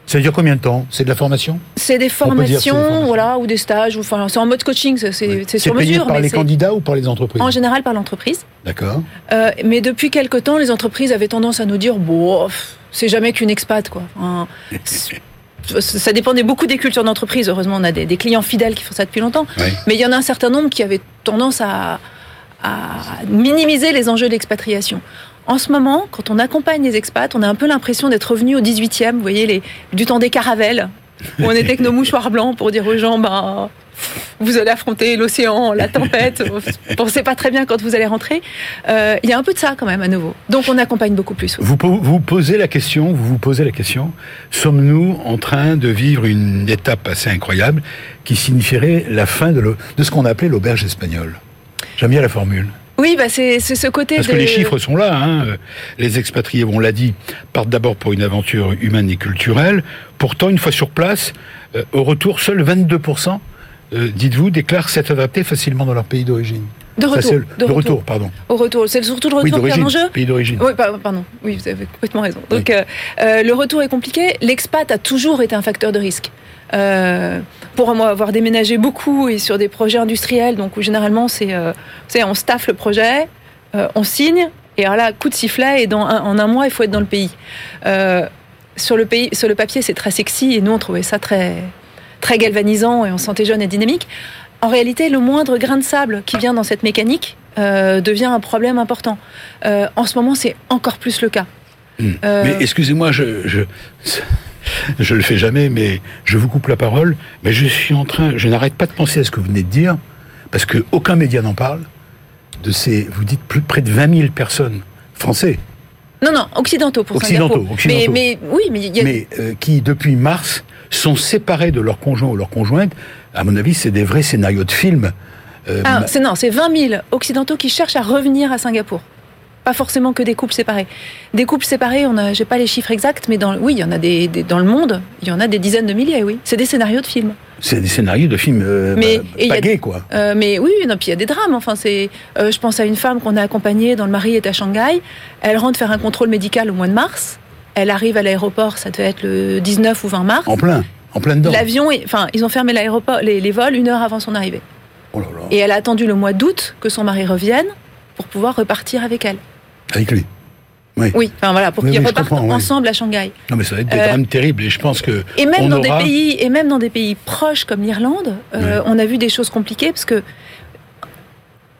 Ça 0.07 0.19
dure 0.21 0.31
combien 0.31 0.55
de 0.55 0.61
temps? 0.61 0.85
C'est 0.89 1.03
de 1.03 1.09
la 1.09 1.15
formation? 1.15 1.59
C'est 1.75 1.97
des 1.97 2.07
formations, 2.07 3.05
voilà, 3.05 3.37
ou 3.37 3.45
des 3.45 3.57
stages, 3.57 3.97
ou, 3.97 3.99
enfin, 3.99 4.27
c'est 4.29 4.39
en 4.39 4.45
mode 4.45 4.63
coaching, 4.63 4.97
c'est 4.97 5.11
sur 5.59 5.75
payé 5.75 5.91
mesure, 5.91 6.07
par 6.07 6.15
mais 6.15 6.21
les 6.21 6.29
candidats 6.29 6.73
ou 6.73 6.79
par 6.79 6.95
les 6.95 7.09
entreprises? 7.09 7.41
en 7.41 7.51
général 7.51 7.83
par 7.83 7.93
l'entreprise. 7.93 8.45
D'accord. 8.65 9.03
Euh, 9.33 9.51
mais 9.65 9.81
depuis 9.81 10.09
quelque 10.09 10.37
temps, 10.37 10.57
les 10.57 10.71
entreprises 10.71 11.11
avaient 11.11 11.27
tendance 11.27 11.59
à 11.59 11.65
nous 11.65 11.77
dire 11.77 11.95
bon, 11.97 12.47
c'est 12.91 13.09
jamais 13.09 13.33
qu'une 13.33 13.49
expat, 13.49 13.89
quoi. 13.89 14.03
Enfin, 14.17 14.47
ça 15.79 16.13
dépendait 16.13 16.43
beaucoup 16.43 16.67
des 16.67 16.77
cultures 16.77 17.03
d'entreprise. 17.03 17.49
Heureusement, 17.49 17.75
on 17.77 17.83
a 17.83 17.91
des, 17.91 18.05
des 18.05 18.17
clients 18.17 18.41
fidèles 18.41 18.75
qui 18.75 18.83
font 18.83 18.95
ça 18.95 19.03
depuis 19.03 19.19
longtemps. 19.19 19.45
Mais 19.87 19.95
il 19.95 19.99
y 19.99 20.05
en 20.05 20.13
a 20.13 20.15
un 20.15 20.21
certain 20.21 20.49
nombre 20.49 20.69
qui 20.69 20.83
avaient 20.83 21.01
tendance 21.25 21.59
à, 21.59 21.99
à 22.63 22.79
minimiser 23.27 23.91
les 23.91 24.09
enjeux 24.09 24.27
de 24.27 24.31
l'expatriation. 24.31 25.01
En 25.47 25.57
ce 25.57 25.71
moment, 25.71 26.07
quand 26.11 26.29
on 26.29 26.39
accompagne 26.39 26.83
les 26.83 26.97
expats, 26.97 27.33
on 27.33 27.41
a 27.41 27.47
un 27.47 27.55
peu 27.55 27.67
l'impression 27.67 28.09
d'être 28.09 28.31
revenu 28.31 28.57
au 28.57 28.61
18e, 28.61 29.13
vous 29.13 29.21
voyez, 29.21 29.47
les, 29.47 29.63
du 29.93 30.05
temps 30.05 30.19
des 30.19 30.29
caravelles, 30.29 30.89
où 31.39 31.43
on 31.45 31.51
était 31.51 31.63
avec 31.63 31.79
nos 31.79 31.93
mouchoirs 31.93 32.29
blancs 32.29 32.57
pour 32.57 32.69
dire 32.69 32.85
aux 32.85 32.97
gens, 32.97 33.17
bah, 33.17 33.69
vous 34.41 34.57
allez 34.57 34.69
affronter 34.69 35.15
l'océan, 35.15 35.71
la 35.71 35.87
tempête, 35.87 36.43
pensez 36.97 37.23
pas 37.23 37.33
très 37.33 37.49
bien 37.49 37.65
quand 37.65 37.81
vous 37.81 37.95
allez 37.95 38.05
rentrer. 38.05 38.41
Euh, 38.89 39.15
Il 39.23 39.29
y 39.29 39.33
a 39.33 39.37
un 39.37 39.43
peu 39.43 39.53
de 39.53 39.57
ça 39.57 39.75
quand 39.77 39.85
même 39.85 40.01
à 40.01 40.09
nouveau. 40.09 40.35
Donc 40.49 40.65
on 40.67 40.77
accompagne 40.77 41.15
beaucoup 41.15 41.33
plus. 41.33 41.57
Vous 41.59 41.77
vous 41.81 42.19
posez 42.19 42.57
la 42.57 42.67
question, 42.67 43.13
vous 43.13 43.25
vous 43.25 43.37
posez 43.37 43.63
la 43.63 43.71
question, 43.71 44.11
sommes-nous 44.51 45.17
en 45.23 45.37
train 45.37 45.77
de 45.77 45.87
vivre 45.87 46.25
une 46.25 46.67
étape 46.69 47.07
assez 47.07 47.29
incroyable 47.29 47.81
qui 48.25 48.35
signifierait 48.35 49.05
la 49.09 49.25
fin 49.25 49.53
de 49.53 49.75
ce 50.03 50.11
qu'on 50.11 50.25
appelait 50.25 50.49
l'auberge 50.49 50.83
espagnole? 50.83 51.39
J'aime 51.95 52.11
bien 52.11 52.21
la 52.21 52.29
formule. 52.29 52.67
Oui, 52.99 53.15
bah 53.17 53.29
c'est 53.29 53.59
c'est 53.59 53.75
ce 53.75 53.87
côté 53.87 54.15
Parce 54.15 54.27
de... 54.27 54.33
que 54.33 54.37
les 54.37 54.47
chiffres 54.47 54.77
sont 54.79 54.95
là. 54.95 55.15
Hein. 55.15 55.57
Les 55.99 56.17
expatriés, 56.17 56.63
on 56.63 56.79
l'a 56.79 56.91
dit, 56.91 57.13
partent 57.53 57.69
d'abord 57.69 57.95
pour 57.95 58.13
une 58.13 58.23
aventure 58.23 58.73
humaine 58.81 59.09
et 59.09 59.17
culturelle. 59.17 59.83
Pourtant, 60.17 60.49
une 60.49 60.57
fois 60.57 60.71
sur 60.71 60.89
place, 60.89 61.33
euh, 61.75 61.83
au 61.91 62.03
retour, 62.03 62.39
seuls 62.39 62.63
22%, 62.63 63.39
euh, 63.93 64.09
dites-vous, 64.13 64.49
déclarent 64.49 64.89
s'être 64.89 65.11
adaptés 65.11 65.43
facilement 65.43 65.85
dans 65.85 65.93
leur 65.93 66.05
pays 66.05 66.23
d'origine. 66.23 66.65
De 66.97 67.05
retour. 67.07 67.31
de 67.31 67.37
de 67.37 67.63
retour. 67.65 67.75
retour, 67.77 68.03
pardon. 68.03 68.31
Au 68.49 68.55
retour. 68.55 68.87
C'est 68.89 69.03
surtout 69.03 69.29
le 69.29 69.35
Oui, 69.37 69.51
retour 69.51 69.65
qui 69.67 69.71
est 69.71 69.79
un 69.81 69.85
enjeu. 69.85 70.09
Pays 70.11 70.25
d'origine. 70.25 70.57
Oui, 70.61 70.73
pa- 70.75 70.93
pardon. 71.01 71.23
Oui, 71.43 71.55
vous 71.61 71.67
avez 71.67 71.85
complètement 71.85 72.21
raison. 72.21 72.39
Donc, 72.49 72.69
euh, 72.69 72.83
euh, 73.21 73.43
le 73.43 73.53
retour 73.53 73.81
est 73.83 73.87
compliqué. 73.89 74.35
L'expat 74.41 74.89
a 74.91 74.97
toujours 74.97 75.41
été 75.41 75.55
un 75.55 75.61
facteur 75.61 75.91
de 75.91 75.99
risque. 75.99 76.31
Euh, 76.73 77.39
pour 77.75 77.93
moi, 77.95 78.09
avoir 78.09 78.31
déménagé 78.31 78.77
beaucoup 78.77 79.29
et 79.29 79.37
sur 79.37 79.57
des 79.57 79.67
projets 79.69 79.99
industriels, 79.99 80.55
donc 80.55 80.75
où 80.77 80.81
généralement 80.81 81.27
c'est, 81.27 81.53
euh, 81.53 81.71
on 82.25 82.33
staffe 82.33 82.67
le 82.67 82.73
projet, 82.73 83.27
on 83.95 84.03
signe, 84.03 84.49
et 84.77 84.85
alors 84.85 84.97
là, 84.97 85.11
coup 85.13 85.29
de 85.29 85.33
sifflet, 85.35 85.83
et 85.83 85.87
dans 85.87 86.01
un- 86.05 86.21
en 86.21 86.39
un 86.39 86.47
mois, 86.47 86.65
il 86.65 86.71
faut 86.71 86.83
être 86.83 86.91
dans 86.91 86.99
le 86.99 87.05
pays. 87.05 87.29
Sur 88.75 88.95
le 88.97 89.05
pays, 89.05 89.29
sur 89.33 89.47
le 89.47 89.55
papier, 89.55 89.81
c'est 89.81 89.93
très 89.95 90.11
sexy, 90.11 90.53
et 90.55 90.61
nous, 90.61 90.71
on 90.71 90.77
trouvait 90.77 91.01
ça 91.03 91.17
très, 91.19 91.55
très 92.21 92.37
galvanisant, 92.37 93.05
et 93.05 93.11
on 93.11 93.17
se 93.17 93.25
sentait 93.25 93.45
jeune 93.45 93.61
et 93.61 93.67
dynamique. 93.67 94.07
En 94.61 94.69
réalité, 94.69 95.09
le 95.09 95.19
moindre 95.19 95.57
grain 95.57 95.77
de 95.77 95.83
sable 95.83 96.23
qui 96.25 96.37
vient 96.37 96.53
dans 96.53 96.63
cette 96.63 96.83
mécanique 96.83 97.37
euh, 97.57 98.01
devient 98.01 98.25
un 98.25 98.39
problème 98.39 98.77
important. 98.77 99.17
Euh, 99.65 99.87
en 99.95 100.05
ce 100.05 100.17
moment, 100.17 100.35
c'est 100.35 100.55
encore 100.69 100.97
plus 100.97 101.21
le 101.21 101.29
cas. 101.29 101.45
Hmm. 101.99 102.11
Euh, 102.23 102.43
Mais 102.43 102.57
excusez-moi, 102.59 103.11
je, 103.11 103.47
je, 103.47 103.61
je 104.99 105.15
le 105.15 105.21
fais 105.21 105.37
jamais, 105.37 105.69
mais 105.69 106.01
je 106.23 106.37
vous 106.37 106.47
coupe 106.47 106.67
la 106.67 106.75
parole. 106.75 107.15
Mais 107.43 107.53
je 107.53 107.65
suis 107.65 107.93
en 107.93 108.05
train, 108.05 108.33
je 108.35 108.47
n'arrête 108.47 108.73
pas 108.73 108.87
de 108.87 108.91
penser 108.93 109.19
à 109.19 109.23
ce 109.23 109.31
que 109.31 109.39
vous 109.39 109.47
venez 109.47 109.63
de 109.63 109.69
dire, 109.69 109.97
parce 110.51 110.65
que 110.65 110.85
aucun 110.91 111.15
média 111.15 111.41
n'en 111.41 111.53
parle. 111.53 111.81
De 112.63 112.71
ces, 112.71 113.07
vous 113.11 113.23
dites 113.23 113.41
plus 113.41 113.61
près 113.61 113.81
de 113.81 113.91
20 113.91 114.17
000 114.17 114.31
personnes 114.31 114.81
français, 115.13 115.59
Non, 116.23 116.31
non, 116.31 116.47
occidentaux 116.55 117.03
pour 117.03 117.17
Occidentaux, 117.17 117.53
Singapour. 117.53 117.73
occidentaux. 117.73 118.11
Mais, 118.11 118.39
mais 118.41 118.49
oui, 118.51 118.63
mais 118.71 118.85
il 118.85 118.97
y 118.97 118.99
a... 118.99 119.03
mais 119.03 119.27
qui 119.59 119.81
depuis 119.81 120.15
mars 120.15 120.63
sont 120.89 121.15
séparés 121.15 121.71
de 121.71 121.81
leur 121.81 121.99
conjoint 121.99 122.29
ou 122.29 122.35
leur 122.35 122.49
conjointe. 122.49 122.91
À 123.33 123.43
mon 123.43 123.55
avis, 123.55 123.73
c'est 123.73 123.91
des 123.91 124.03
vrais 124.03 124.23
scénarios 124.23 124.63
de 124.63 124.71
films. 124.71 125.11
Euh, 125.69 125.81
Ah, 125.85 125.99
ma- 126.01 126.07
c'est 126.07 126.19
non, 126.19 126.35
c'est 126.35 126.49
20 126.49 126.75
000 126.89 127.01
occidentaux 127.11 127.57
qui 127.57 127.69
cherchent 127.69 127.95
à 127.97 128.01
revenir 128.01 128.51
à 128.51 128.57
Singapour. 128.57 129.01
Pas 129.65 129.73
forcément 129.73 130.13
que 130.13 130.23
des 130.23 130.33
couples 130.33 130.53
séparés. 130.53 130.87
Des 131.33 131.43
couples 131.43 131.65
séparés, 131.65 132.05
on 132.07 132.15
a, 132.17 132.31
j'ai 132.31 132.45
pas 132.45 132.57
les 132.57 132.67
chiffres 132.67 132.89
exacts, 132.91 133.27
mais 133.27 133.37
dans, 133.37 133.57
oui, 133.57 133.73
il 133.73 133.79
y 133.79 133.83
en 133.83 133.91
a 133.91 133.97
des, 133.97 134.29
des- 134.29 134.43
dans 134.43 134.59
le 134.59 134.65
monde, 134.65 135.01
il 135.21 135.27
y 135.27 135.31
en 135.31 135.41
a 135.41 135.47
des 135.47 135.59
dizaines 135.59 135.85
de 135.85 135.91
milliers, 135.91 136.23
oui. 136.23 136.39
C'est 136.45 136.55
des 136.55 136.65
scénarios 136.65 137.01
de 137.01 137.05
films. 137.05 137.33
c'est 137.59 137.81
des 137.81 137.87
scénarios 137.89 138.29
de 138.29 138.37
films 138.37 138.61
euh, 138.63 138.95
Mais- 138.97 139.19
bah, 139.49 139.55
a- 139.55 139.77
quoi. 139.77 140.03
Euh, 140.13 140.35
mais 140.37 140.57
oui, 140.57 140.71
non, 140.87 140.95
puis 140.95 141.07
il 141.07 141.09
y 141.09 141.13
a 141.13 141.17
des 141.17 141.25
drames. 141.25 141.53
Enfin, 141.53 141.75
c'est, 141.75 142.09
euh, 142.39 142.49
je 142.49 142.59
pense 142.59 142.79
à 142.79 142.85
une 142.85 142.95
femme 142.95 143.19
qu'on 143.19 143.35
a 143.35 143.41
accompagnée 143.41 143.97
dont 143.97 144.05
le 144.05 144.11
mari 144.11 144.37
est 144.37 144.47
à 144.47 144.53
Shanghai. 144.53 145.01
Elle 145.41 145.57
rentre 145.57 145.77
faire 145.77 145.91
un 145.91 145.97
contrôle 145.97 146.29
médical 146.29 146.71
au 146.71 146.73
mois 146.73 146.87
de 146.87 146.93
mars. 146.93 147.37
Elle 147.79 147.91
arrive 147.91 148.17
à 148.17 148.23
l'aéroport, 148.23 148.79
ça 148.79 148.89
devait 148.89 149.03
être 149.09 149.21
le 149.21 149.61
19 149.61 150.03
ou 150.03 150.07
20 150.07 150.23
mars. 150.23 150.47
En 150.47 150.57
plein, 150.57 150.83
en 151.13 151.19
plein 151.19 151.35
dedans. 151.35 151.51
L'avion, 151.51 151.89
enfin, 152.05 152.25
ils 152.33 152.43
ont 152.43 152.49
fermé 152.49 152.73
l'aéroport, 152.73 153.19
les, 153.21 153.39
les 153.39 153.51
vols 153.51 153.75
une 153.75 153.87
heure 153.87 154.01
avant 154.01 154.19
son 154.19 154.33
arrivée. 154.33 154.61
Oh 155.13 155.19
là 155.19 155.27
là. 155.31 155.41
Et 155.51 155.57
elle 155.57 155.69
a 155.71 155.75
attendu 155.75 156.07
le 156.07 156.15
mois 156.15 156.33
d'août 156.33 156.75
que 156.81 156.89
son 156.89 157.03
mari 157.03 157.23
revienne 157.27 157.67
pour 158.15 158.25
pouvoir 158.25 158.55
repartir 158.55 159.03
avec 159.03 159.25
elle. 159.25 159.37
Avec 159.93 160.09
lui. 160.09 160.25
Oui, 160.97 161.31
enfin 161.39 161.51
voilà, 161.51 161.71
pour 161.71 161.83
Oui, 161.83 161.91
qu'ils 161.91 161.99
oui, 161.99 162.07
repartent 162.07 162.31
oui. 162.31 162.51
ensemble 162.51 162.87
à 162.87 162.93
Shanghai. 162.93 163.31
Non, 163.51 163.57
mais 163.57 163.63
ça 163.63 163.75
va 163.75 163.81
être 163.81 163.89
des 163.89 163.99
Euh, 163.99 164.07
drames 164.07 164.25
terribles. 164.25 164.63
Et 164.63 164.71
je 164.71 164.79
pense 164.79 165.03
que 165.03 165.23
Et 165.37 165.45
même 165.45 165.65
On 165.65 165.69
dans 165.69 165.77
aura- 165.83 165.99
des 165.99 166.03
pays, 166.03 166.37
et 166.39 166.49
même 166.49 166.67
dans 166.69 166.79
des 166.79 166.89
pays 166.89 167.13
proches 167.13 167.65
comme 167.65 167.83
l'Irlande, 167.83 168.33
euh, 168.55 168.81
on 168.87 168.97
a 168.97 169.05
vu 169.05 169.19
des 169.19 169.29
choses 169.29 169.51
compliquées 169.51 169.91
parce 169.91 170.05
que 170.05 170.23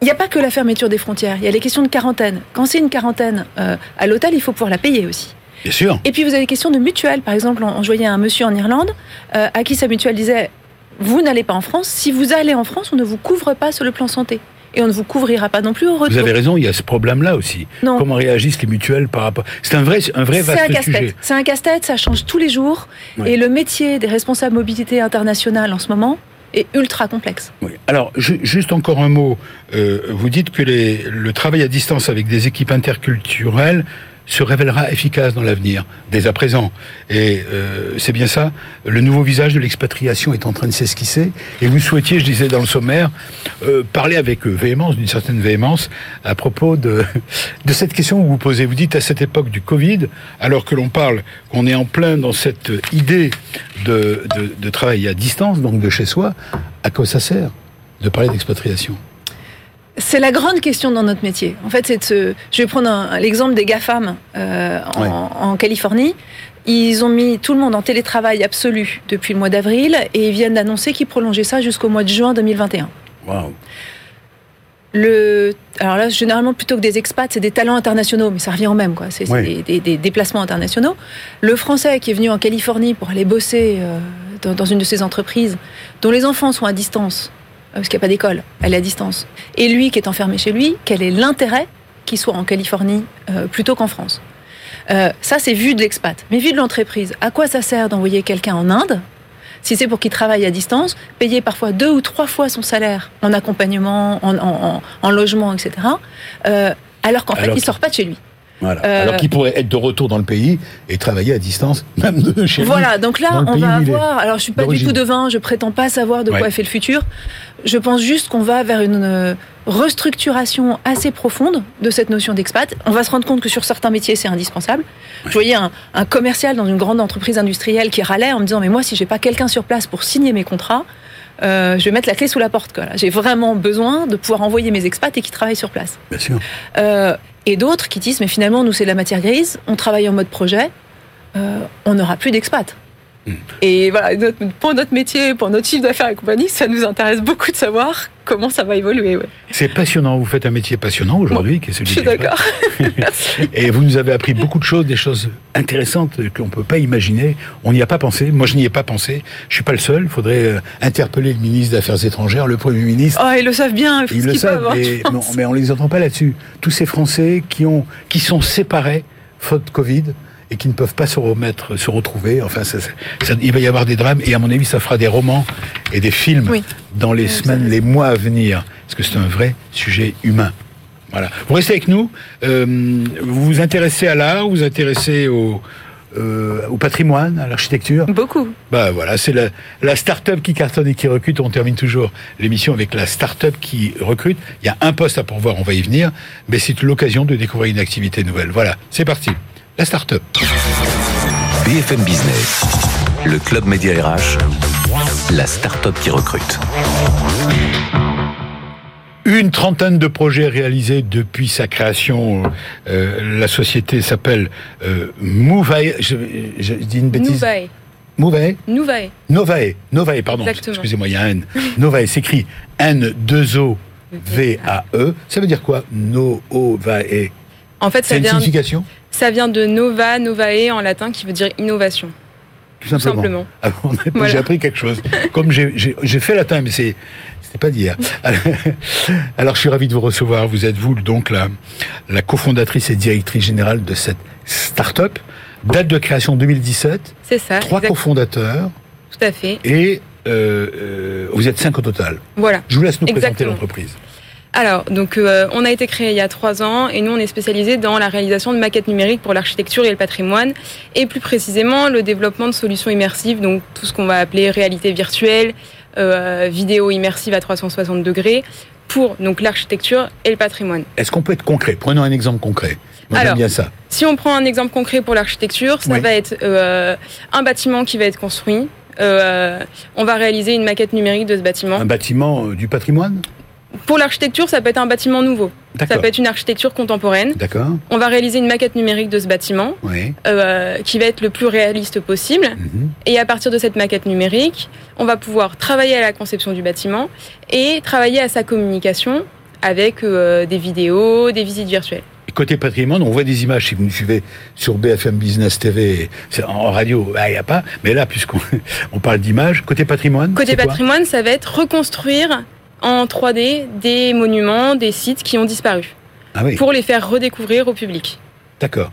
il 0.00 0.04
n'y 0.04 0.12
a 0.12 0.14
pas 0.14 0.28
que 0.28 0.38
la 0.38 0.50
fermeture 0.50 0.88
des 0.88 0.98
frontières. 0.98 1.34
Il 1.38 1.42
y 1.42 1.48
a 1.48 1.50
les 1.50 1.58
questions 1.58 1.82
de 1.82 1.88
quarantaine. 1.88 2.42
Quand 2.52 2.66
c'est 2.66 2.78
une 2.78 2.88
quarantaine 2.90 3.44
euh, 3.58 3.76
à 3.98 4.06
l'hôtel, 4.06 4.30
il 4.34 4.40
faut 4.40 4.52
pouvoir 4.52 4.70
la 4.70 4.78
payer 4.78 5.04
aussi. 5.08 5.34
Bien 5.62 5.72
sûr. 5.72 5.98
Et 6.04 6.12
puis 6.12 6.22
vous 6.24 6.30
avez 6.30 6.40
les 6.40 6.46
questions 6.46 6.70
de 6.70 6.78
mutuelle. 6.78 7.20
Par 7.22 7.34
exemple, 7.34 7.62
on, 7.64 7.68
on 7.78 7.82
voyait 7.82 8.06
un 8.06 8.18
monsieur 8.18 8.46
en 8.46 8.54
Irlande 8.54 8.90
euh, 9.34 9.48
à 9.52 9.64
qui 9.64 9.74
sa 9.76 9.88
mutuelle 9.88 10.14
disait 10.14 10.50
vous 11.00 11.22
n'allez 11.22 11.44
pas 11.44 11.54
en 11.54 11.60
France. 11.60 11.86
Si 11.88 12.10
vous 12.10 12.32
allez 12.32 12.54
en 12.54 12.64
France, 12.64 12.90
on 12.92 12.96
ne 12.96 13.04
vous 13.04 13.16
couvre 13.18 13.54
pas 13.54 13.70
sur 13.72 13.84
le 13.84 13.92
plan 13.92 14.08
santé. 14.08 14.40
Et 14.74 14.82
on 14.82 14.86
ne 14.86 14.92
vous 14.92 15.02
couvrira 15.04 15.48
pas 15.48 15.62
non 15.62 15.72
plus 15.72 15.86
au 15.88 15.94
retour. 15.96 16.12
Vous 16.12 16.18
avez 16.18 16.32
raison, 16.32 16.56
il 16.58 16.64
y 16.64 16.68
a 16.68 16.72
ce 16.74 16.82
problème-là 16.82 17.36
aussi. 17.36 17.66
Non. 17.82 17.96
Comment 17.98 18.16
réagissent 18.16 18.60
les 18.60 18.68
mutuelles 18.68 19.08
par 19.08 19.22
rapport. 19.22 19.44
C'est 19.62 19.76
un 19.76 19.82
vrai, 19.82 19.98
un 20.14 20.24
vrai 20.24 20.42
C'est 20.42 20.52
un 20.52 20.54
vaste 20.68 20.82
sujet. 20.82 20.92
casse-tête. 20.92 21.16
C'est 21.22 21.34
un 21.34 21.42
casse-tête, 21.42 21.84
ça 21.86 21.96
change 21.96 22.26
tous 22.26 22.36
les 22.38 22.48
jours. 22.50 22.86
Et 23.24 23.36
le 23.38 23.48
métier 23.48 23.98
des 23.98 24.06
responsables 24.08 24.54
mobilité 24.54 25.00
internationale 25.00 25.72
en 25.72 25.78
ce 25.78 25.88
moment 25.88 26.18
est 26.52 26.66
ultra 26.74 27.08
complexe. 27.08 27.52
Oui. 27.62 27.72
Alors, 27.86 28.12
ju- 28.16 28.40
juste 28.42 28.72
encore 28.72 28.98
un 29.00 29.08
mot. 29.08 29.38
Euh, 29.74 30.00
vous 30.10 30.28
dites 30.28 30.50
que 30.50 30.62
les, 30.62 30.98
le 31.10 31.32
travail 31.32 31.62
à 31.62 31.68
distance 31.68 32.08
avec 32.10 32.26
des 32.26 32.46
équipes 32.46 32.70
interculturelles 32.70 33.84
se 34.28 34.42
révélera 34.42 34.92
efficace 34.92 35.34
dans 35.34 35.42
l'avenir, 35.42 35.84
dès 36.12 36.26
à 36.26 36.32
présent. 36.32 36.70
Et 37.08 37.42
euh, 37.50 37.94
c'est 37.98 38.12
bien 38.12 38.26
ça. 38.26 38.52
Le 38.84 39.00
nouveau 39.00 39.22
visage 39.22 39.54
de 39.54 39.58
l'expatriation 39.58 40.34
est 40.34 40.46
en 40.46 40.52
train 40.52 40.66
de 40.66 40.72
s'esquisser. 40.72 41.32
Et 41.62 41.66
vous 41.66 41.80
souhaitiez, 41.80 42.20
je 42.20 42.24
disais 42.26 42.46
dans 42.46 42.60
le 42.60 42.66
sommaire, 42.66 43.10
euh, 43.62 43.82
parler 43.90 44.16
avec 44.16 44.46
euh, 44.46 44.50
véhémence, 44.50 44.96
d'une 44.96 45.08
certaine 45.08 45.40
véhémence, 45.40 45.88
à 46.24 46.34
propos 46.34 46.76
de, 46.76 47.04
cette 47.68 47.94
question 47.94 48.22
que 48.22 48.28
vous 48.28 48.36
posez. 48.36 48.66
Vous 48.66 48.74
dites 48.74 48.94
à 48.94 49.00
cette 49.00 49.22
époque 49.22 49.50
du 49.50 49.62
Covid, 49.62 50.08
alors 50.40 50.66
que 50.66 50.74
l'on 50.74 50.90
parle 50.90 51.22
qu'on 51.48 51.66
est 51.66 51.74
en 51.74 51.86
plein 51.86 52.18
dans 52.18 52.32
cette 52.32 52.70
idée 52.92 53.30
de, 53.86 54.24
de, 54.36 54.54
de 54.58 54.70
travail 54.70 55.08
à 55.08 55.14
distance, 55.14 55.60
donc 55.60 55.80
de 55.80 55.88
chez 55.88 56.04
soi, 56.04 56.34
à 56.82 56.90
quoi 56.90 57.06
ça 57.06 57.18
sert 57.18 57.50
de 58.02 58.10
parler 58.10 58.28
d'expatriation? 58.28 58.96
C'est 59.98 60.20
la 60.20 60.30
grande 60.32 60.60
question 60.60 60.90
dans 60.90 61.02
notre 61.02 61.22
métier. 61.24 61.56
En 61.64 61.70
fait, 61.70 61.86
c'est 61.86 62.10
de. 62.12 62.34
Je 62.52 62.62
vais 62.62 62.66
prendre 62.68 62.88
l'exemple 63.20 63.54
des 63.54 63.64
GAFAM 63.64 64.16
euh, 64.36 64.80
en, 64.96 65.02
Ouais. 65.02 65.08
en 65.08 65.56
Californie. 65.56 66.14
Ils 66.66 67.04
ont 67.04 67.08
mis 67.08 67.38
tout 67.38 67.54
le 67.54 67.60
monde 67.60 67.74
en 67.74 67.82
télétravail 67.82 68.42
absolu 68.44 69.00
depuis 69.08 69.32
le 69.32 69.38
mois 69.38 69.48
d'avril 69.48 69.96
et 70.14 70.28
ils 70.28 70.34
viennent 70.34 70.54
d'annoncer 70.54 70.92
qu'ils 70.92 71.06
prolongeaient 71.06 71.44
ça 71.44 71.60
jusqu'au 71.60 71.88
mois 71.88 72.04
de 72.04 72.08
juin 72.10 72.34
2021. 72.34 72.88
Waouh 73.26 73.52
Le... 74.92 75.52
Alors 75.80 75.96
là, 75.96 76.08
généralement, 76.08 76.54
plutôt 76.54 76.76
que 76.76 76.80
des 76.80 76.98
expats, 76.98 77.30
c'est 77.32 77.40
des 77.40 77.50
talents 77.50 77.76
internationaux, 77.76 78.30
mais 78.30 78.38
ça 78.38 78.50
revient 78.50 78.66
au 78.66 78.74
même, 78.74 78.94
quoi. 78.94 79.06
C'est 79.10 79.24
des, 79.24 79.62
des- 79.62 79.80
des 79.80 79.96
déplacements 79.96 80.40
internationaux. 80.42 80.96
Le 81.40 81.56
Français 81.56 82.00
qui 82.00 82.10
est 82.10 82.14
venu 82.14 82.30
en 82.30 82.38
Californie 82.38 82.94
pour 82.94 83.10
aller 83.10 83.24
bosser 83.24 83.78
euh, 83.80 83.98
dans, 84.42 84.54
dans 84.54 84.64
une 84.64 84.78
de 84.78 84.84
ces 84.84 85.02
entreprises, 85.02 85.56
dont 86.02 86.10
les 86.10 86.24
enfants 86.24 86.52
sont 86.52 86.66
à 86.66 86.72
distance, 86.72 87.30
parce 87.72 87.88
qu'il 87.88 87.96
n'y 87.98 88.00
a 88.00 88.06
pas 88.06 88.08
d'école, 88.08 88.42
elle 88.62 88.74
est 88.74 88.78
à 88.78 88.80
distance, 88.80 89.26
et 89.56 89.68
lui 89.68 89.90
qui 89.90 89.98
est 89.98 90.08
enfermé 90.08 90.38
chez 90.38 90.52
lui, 90.52 90.76
quel 90.84 91.02
est 91.02 91.10
l'intérêt 91.10 91.66
qu'il 92.06 92.18
soit 92.18 92.34
en 92.34 92.44
Californie 92.44 93.04
euh, 93.30 93.46
plutôt 93.46 93.74
qu'en 93.74 93.86
France? 93.88 94.20
Euh, 94.90 95.10
Ça, 95.20 95.38
c'est 95.38 95.52
vu 95.54 95.74
de 95.74 95.80
l'expat. 95.82 96.24
Mais 96.30 96.38
vu 96.38 96.52
de 96.52 96.56
l'entreprise, 96.56 97.12
à 97.20 97.30
quoi 97.30 97.46
ça 97.46 97.60
sert 97.62 97.88
d'envoyer 97.90 98.22
quelqu'un 98.22 98.54
en 98.54 98.70
Inde 98.70 99.00
si 99.60 99.76
c'est 99.76 99.88
pour 99.88 99.98
qu'il 99.98 100.12
travaille 100.12 100.46
à 100.46 100.50
distance, 100.52 100.96
payer 101.18 101.40
parfois 101.40 101.72
deux 101.72 101.90
ou 101.90 102.00
trois 102.00 102.28
fois 102.28 102.48
son 102.48 102.62
salaire 102.62 103.10
en 103.22 103.32
accompagnement, 103.32 104.20
en, 104.22 104.38
en- 104.38 104.40
en- 104.76 104.82
en 105.02 105.10
logement, 105.10 105.52
etc., 105.52 105.72
euh, 106.46 106.72
alors 107.02 107.24
qu'en 107.24 107.34
fait, 107.34 107.48
il 107.56 107.60
sort 107.64 107.80
pas 107.80 107.88
de 107.88 107.94
chez 107.94 108.04
lui? 108.04 108.16
Voilà. 108.60 108.84
Euh, 108.84 109.02
Alors 109.02 109.16
qu'il 109.16 109.30
pourrait 109.30 109.52
être 109.56 109.68
de 109.68 109.76
retour 109.76 110.08
dans 110.08 110.18
le 110.18 110.24
pays 110.24 110.58
et 110.88 110.98
travailler 110.98 111.32
à 111.32 111.38
distance, 111.38 111.84
même 111.96 112.20
de 112.20 112.46
chez 112.46 112.62
lui. 112.62 112.68
Voilà, 112.68 112.98
donc 112.98 113.20
là, 113.20 113.44
on 113.46 113.56
va 113.56 113.74
avoir. 113.76 114.18
Alors, 114.18 114.38
je 114.38 114.42
suis 114.42 114.52
pas 114.52 114.66
du 114.66 114.84
tout 114.84 114.92
devin, 114.92 115.28
je 115.28 115.38
prétends 115.38 115.70
pas 115.70 115.88
savoir 115.88 116.24
de 116.24 116.30
quoi 116.30 116.40
Ouais. 116.42 116.50
fait 116.50 116.62
le 116.62 116.68
futur. 116.68 117.02
Je 117.64 117.76
pense 117.78 118.00
juste 118.02 118.28
qu'on 118.28 118.42
va 118.42 118.62
vers 118.62 118.80
une 118.80 119.02
euh, 119.02 119.34
restructuration 119.66 120.78
assez 120.84 121.10
profonde 121.10 121.62
de 121.82 121.90
cette 121.90 122.10
notion 122.10 122.34
d'expat. 122.34 122.74
On 122.86 122.90
va 122.90 123.02
se 123.04 123.10
rendre 123.10 123.26
compte 123.26 123.40
que 123.40 123.48
sur 123.48 123.64
certains 123.64 123.90
métiers, 123.90 124.16
c'est 124.16 124.28
indispensable. 124.28 124.84
Je 125.26 125.32
voyais 125.32 125.54
un, 125.54 125.70
un 125.94 126.04
commercial 126.04 126.56
dans 126.56 126.66
une 126.66 126.76
grande 126.76 127.00
entreprise 127.00 127.38
industrielle 127.38 127.90
qui 127.90 128.02
râlait 128.02 128.32
en 128.32 128.38
me 128.40 128.44
disant 128.44 128.60
Mais 128.60 128.68
moi, 128.68 128.82
si 128.82 128.94
j'ai 128.96 129.06
pas 129.06 129.18
quelqu'un 129.18 129.48
sur 129.48 129.64
place 129.64 129.86
pour 129.86 130.02
signer 130.04 130.32
mes 130.32 130.44
contrats, 130.44 130.84
euh, 131.42 131.78
je 131.78 131.84
vais 131.84 131.90
mettre 131.90 132.08
la 132.08 132.14
clé 132.14 132.28
sous 132.28 132.38
la 132.38 132.48
porte. 132.48 132.78
J'ai 132.96 133.10
vraiment 133.10 133.54
besoin 133.56 134.06
de 134.06 134.16
pouvoir 134.16 134.42
envoyer 134.42 134.70
mes 134.70 134.84
expats 134.86 135.16
et 135.16 135.22
qui 135.22 135.30
travaillent 135.30 135.56
sur 135.56 135.70
place. 135.70 135.98
Bien 136.10 136.18
sûr. 136.20 136.38
Euh, 136.76 137.16
et 137.48 137.56
d'autres 137.56 137.88
qui 137.88 137.98
disent, 137.98 138.20
mais 138.20 138.28
finalement, 138.28 138.62
nous, 138.62 138.72
c'est 138.74 138.84
de 138.84 138.88
la 138.88 138.94
matière 138.94 139.20
grise, 139.20 139.58
on 139.66 139.74
travaille 139.74 140.06
en 140.08 140.12
mode 140.12 140.28
projet, 140.28 140.70
euh, 141.34 141.60
on 141.86 141.94
n'aura 141.94 142.16
plus 142.16 142.30
d'expats. 142.30 142.76
Et 143.62 143.90
voilà, 143.90 144.14
notre- 144.16 144.38
pour 144.60 144.74
notre 144.74 144.92
métier, 144.94 145.34
pour 145.34 145.50
notre 145.50 145.66
chiffre 145.66 145.82
d'affaires 145.82 146.08
et 146.10 146.14
compagnie, 146.14 146.48
ça 146.48 146.66
nous 146.68 146.84
intéresse 146.84 147.20
beaucoup 147.20 147.50
de 147.50 147.56
savoir 147.56 148.08
comment 148.24 148.50
ça 148.50 148.62
va 148.64 148.76
évoluer. 148.76 149.16
ouais. 149.16 149.24
C'est 149.50 149.68
passionnant. 149.72 150.18
Vous 150.18 150.26
faites 150.26 150.44
un 150.44 150.50
métier 150.50 150.76
passionnant 150.76 151.18
aujourd'hui, 151.18 151.60
qui 151.60 151.70
est 151.70 151.72
Je 151.72 151.78
celui 151.78 151.90
suis 151.90 152.02
d'expat. 152.02 152.20
d'accord. 152.78 152.94
Et 153.54 153.70
vous 153.70 153.82
nous 153.82 153.96
avez 153.96 154.12
appris 154.12 154.34
beaucoup 154.34 154.58
de 154.58 154.64
choses, 154.64 154.84
des 154.86 154.96
choses 154.96 155.30
intéressantes 155.54 156.18
qu'on 156.36 156.44
ne 156.44 156.50
peut 156.50 156.62
pas 156.62 156.78
imaginer. 156.78 157.36
On 157.64 157.72
n'y 157.72 157.80
a 157.82 157.86
pas 157.86 157.98
pensé. 157.98 158.30
Moi, 158.30 158.46
je 158.46 158.56
n'y 158.56 158.64
ai 158.64 158.68
pas 158.68 158.82
pensé. 158.82 159.22
Je 159.48 159.54
suis 159.54 159.64
pas 159.64 159.72
le 159.72 159.78
seul. 159.78 160.02
Il 160.04 160.08
faudrait 160.08 160.44
euh, 160.44 160.60
interpeller 160.82 161.32
le 161.32 161.40
ministre 161.40 161.72
des 161.72 161.78
Affaires 161.78 162.04
étrangères, 162.04 162.46
le 162.46 162.56
Premier 162.58 162.82
ministre. 162.82 163.20
Oh, 163.24 163.32
ils 163.38 163.44
le 163.44 163.52
savent 163.52 163.72
bien, 163.72 164.04
ils 164.10 164.24
le 164.24 164.34
savent, 164.34 164.68
mais, 164.74 164.84
je 164.98 165.02
on- 165.06 165.48
on 165.48 165.52
les 165.54 165.70
entend 165.70 165.88
pas 165.88 165.98
là-dessus. 165.98 166.34
Tous 166.60 166.70
ces 166.70 166.84
Français 166.86 167.42
qui 167.48 167.64
ont, 167.64 167.86
qui 168.10 168.18
sont 168.20 168.40
séparés 168.42 169.04
faute 169.38 169.70
Covid 169.70 170.04
et 170.50 170.56
qui 170.56 170.68
ne 170.68 170.72
peuvent 170.72 170.94
pas 170.94 171.06
se 171.06 171.18
remettre, 171.20 171.76
se 171.76 171.90
retrouver. 171.90 172.40
Enfin, 172.42 172.64
ça, 172.64 172.80
ça- 172.80 172.90
ça- 173.22 173.34
il 173.40 173.52
va 173.52 173.58
y 173.60 173.66
avoir 173.66 173.84
des 173.86 173.96
drames 173.96 174.20
et 174.24 174.34
à 174.34 174.38
mon 174.38 174.50
avis, 174.50 174.64
ça 174.64 174.80
fera 174.80 174.96
des 174.98 175.06
romans 175.06 175.44
et 175.92 176.00
des 176.00 176.10
films 176.10 176.48
Oui. 176.50 176.64
dans 176.94 177.12
les 177.12 177.24
Oui, 177.24 177.28
semaines, 177.28 177.68
les 177.68 177.80
mois 177.80 178.08
à 178.08 178.14
venir, 178.14 178.64
parce 178.86 178.94
que 178.94 179.02
c'est 179.02 179.18
un 179.18 179.28
vrai 179.28 179.54
sujet 179.72 180.14
humain. 180.24 180.52
Voilà. 181.10 181.30
Vous 181.48 181.54
restez 181.54 181.72
avec 181.74 181.88
nous. 181.88 182.10
Euh, 182.44 182.66
vous 183.22 183.44
vous 183.46 183.60
intéressez 183.60 184.08
à 184.08 184.14
l'art, 184.14 184.44
vous 184.44 184.50
vous 184.56 184.62
intéressez 184.62 185.26
au, 185.28 185.60
euh, 186.18 186.66
au 186.68 186.76
patrimoine, 186.76 187.38
à 187.38 187.46
l'architecture. 187.46 188.06
Beaucoup. 188.06 188.48
Bah 188.72 188.90
voilà, 188.90 189.16
c'est 189.16 189.32
la, 189.32 189.48
la 189.82 189.96
start-up 189.96 190.40
qui 190.42 190.52
cartonne 190.54 190.86
et 190.88 190.94
qui 190.94 191.08
recrute. 191.08 191.40
On 191.40 191.48
termine 191.50 191.76
toujours 191.76 192.10
l'émission 192.40 192.72
avec 192.74 192.92
la 192.94 193.06
start-up 193.06 193.54
qui 193.60 193.94
recrute. 194.00 194.38
Il 194.62 194.66
y 194.66 194.68
a 194.68 194.76
un 194.82 194.92
poste 194.92 195.16
à 195.18 195.24
pourvoir, 195.24 195.58
on 195.58 195.62
va 195.62 195.72
y 195.74 195.80
venir, 195.82 196.10
mais 196.48 196.58
c'est 196.58 196.82
l'occasion 196.82 197.24
de 197.24 197.36
découvrir 197.36 197.70
une 197.70 197.78
activité 197.80 198.22
nouvelle. 198.24 198.48
Voilà, 198.50 198.76
c'est 198.90 199.04
parti. 199.06 199.30
La 199.78 199.84
start-up. 199.84 200.22
BFM 201.64 202.02
Business, 202.02 202.64
le 203.24 203.38
club 203.38 203.64
Média 203.66 203.92
RH, 203.94 204.38
la 205.32 205.46
start-up 205.46 205.94
qui 206.02 206.10
recrute. 206.10 206.58
Une 209.24 209.50
trentaine 209.50 209.98
de 209.98 210.06
projets 210.06 210.48
réalisés 210.48 211.02
depuis 211.02 211.48
sa 211.48 211.68
création. 211.68 212.42
Euh, 212.88 213.38
la 213.38 213.46
société 213.48 214.00
s'appelle 214.02 214.48
euh, 214.82 215.12
Movae. 215.20 215.94
Je, 216.00 216.16
je- 216.58 216.62
je 216.62 216.74
dis 216.74 216.98
une 216.98 217.10
bêtise. 217.10 217.32
Nouvae. 217.42 217.68
Movae 218.16 218.54
Nouvae. 218.66 219.10
Novae. 219.28 219.74
Novae, 219.92 220.22
pardon. 220.22 220.44
Exactement. 220.46 220.74
Excusez-moi, 220.74 221.08
il 221.08 221.12
y 221.12 221.16
a 221.16 221.20
un 221.22 221.28
N. 221.28 221.44
Novae 221.78 222.06
s'écrit 222.06 222.46
N-2-O-V-A-E. 222.78 223.76
Ça 225.28 225.40
veut 225.40 225.46
dire 225.46 225.62
quoi? 225.62 225.84
Novae 225.92 227.30
En 227.80 227.90
fait, 227.90 228.04
C'est 228.04 228.14
ça 228.14 228.16
une 228.16 228.22
vient, 228.22 228.30
signification? 228.32 228.84
Ça 229.18 229.30
vient 229.30 229.48
de 229.48 229.66
nova, 229.66 230.18
novae 230.18 230.70
en 230.72 230.80
latin, 230.80 231.10
qui 231.12 231.26
veut 231.26 231.32
dire 231.32 231.48
innovation. 231.58 232.08
Tout 232.80 232.88
Tout 232.90 232.98
simplement. 233.00 233.46
Ah, 233.62 233.70
Voilà. 234.14 234.28
J'ai 234.32 234.38
appris 234.38 234.58
quelque 234.60 234.78
chose. 234.78 235.02
Comme 235.32 235.50
j'ai- 235.50 235.72
fait 236.20 236.34
latin, 236.36 236.60
mais 236.62 236.70
c'est 236.70 236.94
c'était 237.42 237.58
pas 237.58 237.70
d'hier. 237.70 237.96
Alors, 239.38 239.54
je 239.54 239.60
suis 239.60 239.68
ravi 239.68 239.88
de 239.88 239.94
vous 239.94 240.00
recevoir. 240.00 240.46
Vous 240.46 240.64
êtes 240.66 240.76
vous 240.76 240.94
donc 240.94 241.30
la, 241.30 241.48
la 242.08 242.22
cofondatrice 242.22 242.90
et 242.90 242.96
directrice 242.96 243.44
générale 243.44 243.84
de 243.84 243.94
cette 243.94 244.18
start-up. 244.44 245.18
Date 245.64 245.88
de 245.88 245.98
création 245.98 246.36
2017. 246.36 247.14
C'est 247.22 247.38
ça. 247.38 247.58
Trois 247.58 247.80
cofondateurs 247.80 248.70
Tout 249.10 249.24
à 249.24 249.32
fait. 249.32 249.58
et 249.64 250.00
euh, 250.28 250.66
euh, 250.74 251.28
vous 251.32 251.48
êtes 251.48 251.58
cinq 251.58 251.76
au 251.78 251.82
total. 251.82 252.18
Voilà. 252.36 252.62
Je 252.68 252.76
vous 252.76 252.82
laisse 252.84 253.00
nous 253.00 253.08
présenter 253.08 253.44
l'entreprise. 253.44 253.96
Alors, 254.54 254.84
donc, 254.84 255.18
euh, 255.18 255.46
on 255.52 255.64
a 255.64 255.70
été 255.70 255.86
créé 255.86 256.10
il 256.10 256.16
y 256.16 256.20
a 256.20 256.28
trois 256.28 256.62
ans 256.62 256.88
et 256.88 257.00
nous, 257.02 257.12
on 257.12 257.18
est 257.18 257.26
spécialisé 257.26 257.76
dans 257.76 257.98
la 257.98 258.08
réalisation 258.08 258.52
de 258.52 258.58
maquettes 258.58 258.88
numériques 258.88 259.22
pour 259.22 259.34
l'architecture 259.34 259.84
et 259.84 259.90
le 259.90 259.96
patrimoine 259.96 260.52
et 260.94 261.06
plus 261.06 261.20
précisément 261.20 261.88
le 261.88 262.02
développement 262.02 262.46
de 262.46 262.52
solutions 262.52 262.90
immersives, 262.90 263.40
donc 263.40 263.62
tout 263.74 263.86
ce 263.86 263.92
qu'on 263.92 264.06
va 264.06 264.18
appeler 264.18 264.50
réalité 264.50 264.92
virtuelle, 264.92 265.52
euh, 265.98 266.48
vidéo 266.50 266.90
immersive 266.90 267.34
à 267.34 267.40
360 267.40 268.02
degrés 268.02 268.42
pour 268.88 269.16
donc 269.20 269.42
l'architecture 269.42 270.08
et 270.24 270.30
le 270.30 270.36
patrimoine. 270.36 270.84
Est-ce 270.96 271.12
qu'on 271.12 271.22
peut 271.22 271.34
être 271.34 271.44
concret? 271.44 271.76
Prenons 271.78 272.02
un 272.02 272.10
exemple 272.10 272.40
concret. 272.40 272.78
Moi, 273.10 273.20
Alors, 273.20 273.34
bien 273.36 273.48
ça. 273.48 273.70
Si 273.90 274.06
on 274.06 274.16
prend 274.16 274.34
un 274.34 274.44
exemple 274.44 274.72
concret 274.72 275.02
pour 275.02 275.14
l'architecture, 275.14 275.82
ça 275.82 275.92
Oui. 275.94 276.00
va 276.00 276.12
être 276.14 276.36
euh, 276.42 276.96
un 277.32 277.42
bâtiment 277.42 277.84
qui 277.84 277.98
va 277.98 278.04
être 278.06 278.18
construit. 278.18 278.68
On 279.00 280.04
va 280.04 280.14
réaliser 280.16 280.54
une 280.54 280.64
maquette 280.64 280.92
numérique 280.92 281.26
de 281.26 281.36
ce 281.36 281.42
bâtiment. 281.42 281.76
Un 281.76 281.84
bâtiment 281.84 282.46
du 282.48 282.66
patrimoine? 282.66 283.20
Pour 283.86 283.98
l'architecture, 283.98 284.48
ça 284.48 284.60
peut 284.60 284.70
être 284.70 284.78
un 284.78 284.86
bâtiment 284.86 285.22
nouveau. 285.22 285.50
Ça 285.78 285.98
peut 285.98 286.06
être 286.06 286.18
une 286.18 286.26
architecture 286.26 286.72
contemporaine. 286.74 287.34
D'accord. 287.36 287.68
On 287.90 287.98
va 287.98 288.08
réaliser 288.08 288.38
une 288.38 288.46
maquette 288.46 288.74
numérique 288.74 289.10
de 289.10 289.18
ce 289.18 289.26
bâtiment 289.28 289.74
Oui. 289.82 290.14
euh, 290.26 290.78
qui 290.82 290.98
va 290.98 291.04
être 291.04 291.20
le 291.20 291.30
plus 291.30 291.46
réaliste 291.46 292.00
possible. 292.00 292.46
Mhm. 292.56 292.90
Et 293.06 293.18
à 293.18 293.24
partir 293.26 293.50
de 293.52 293.58
cette 293.58 293.76
maquette 293.76 294.06
numérique, 294.06 294.68
on 294.96 295.04
va 295.04 295.16
pouvoir 295.16 295.56
travailler 295.56 295.96
à 295.96 296.00
la 296.00 296.12
conception 296.12 296.52
du 296.52 296.62
bâtiment 296.62 297.08
et 297.50 297.80
travailler 297.82 298.20
à 298.20 298.28
sa 298.28 298.42
communication 298.42 299.24
avec 299.62 300.02
euh, 300.02 300.46
des 300.46 300.58
vidéos, 300.58 301.30
des 301.30 301.44
visites 301.44 301.68
virtuelles. 301.68 302.02
Et 302.28 302.32
Côté 302.32 302.56
patrimoine, 302.56 303.02
on 303.02 303.10
voit 303.10 303.24
des 303.24 303.42
images, 303.42 303.66
si 303.68 303.74
vous 303.74 303.84
nous 303.84 303.90
suivez 303.90 304.22
sur 304.54 304.74
BFM 304.74 305.16
Business 305.16 305.58
TV, 305.58 306.08
en 306.46 306.70
radio, 306.72 307.10
bah, 307.12 307.28
il 307.28 307.32
n'y 307.32 307.38
a 307.38 307.42
pas, 307.42 307.62
mais 307.84 307.94
là, 307.94 308.06
puisqu'on 308.06 308.40
on 308.92 308.98
parle 308.98 309.18
d'images, 309.18 309.62
côté 309.64 309.84
patrimoine, 309.84 310.34
Côté 310.34 310.56
patrimoine, 310.56 311.04
ça 311.04 311.22
va 311.22 311.30
être 311.30 311.58
reconstruire 311.60 312.44
en 312.82 313.04
3D 313.06 313.66
des 313.80 314.12
monuments, 314.14 314.74
des 314.74 314.92
sites 314.92 315.22
qui 315.22 315.36
ont 315.38 315.44
disparu, 315.44 315.94
Ah 316.34 316.42
oui, 316.44 316.56
pour 316.56 316.72
les 316.72 316.82
faire 316.82 317.08
redécouvrir 317.08 317.68
au 317.68 317.74
public. 317.74 318.18
d'accord. 318.60 318.90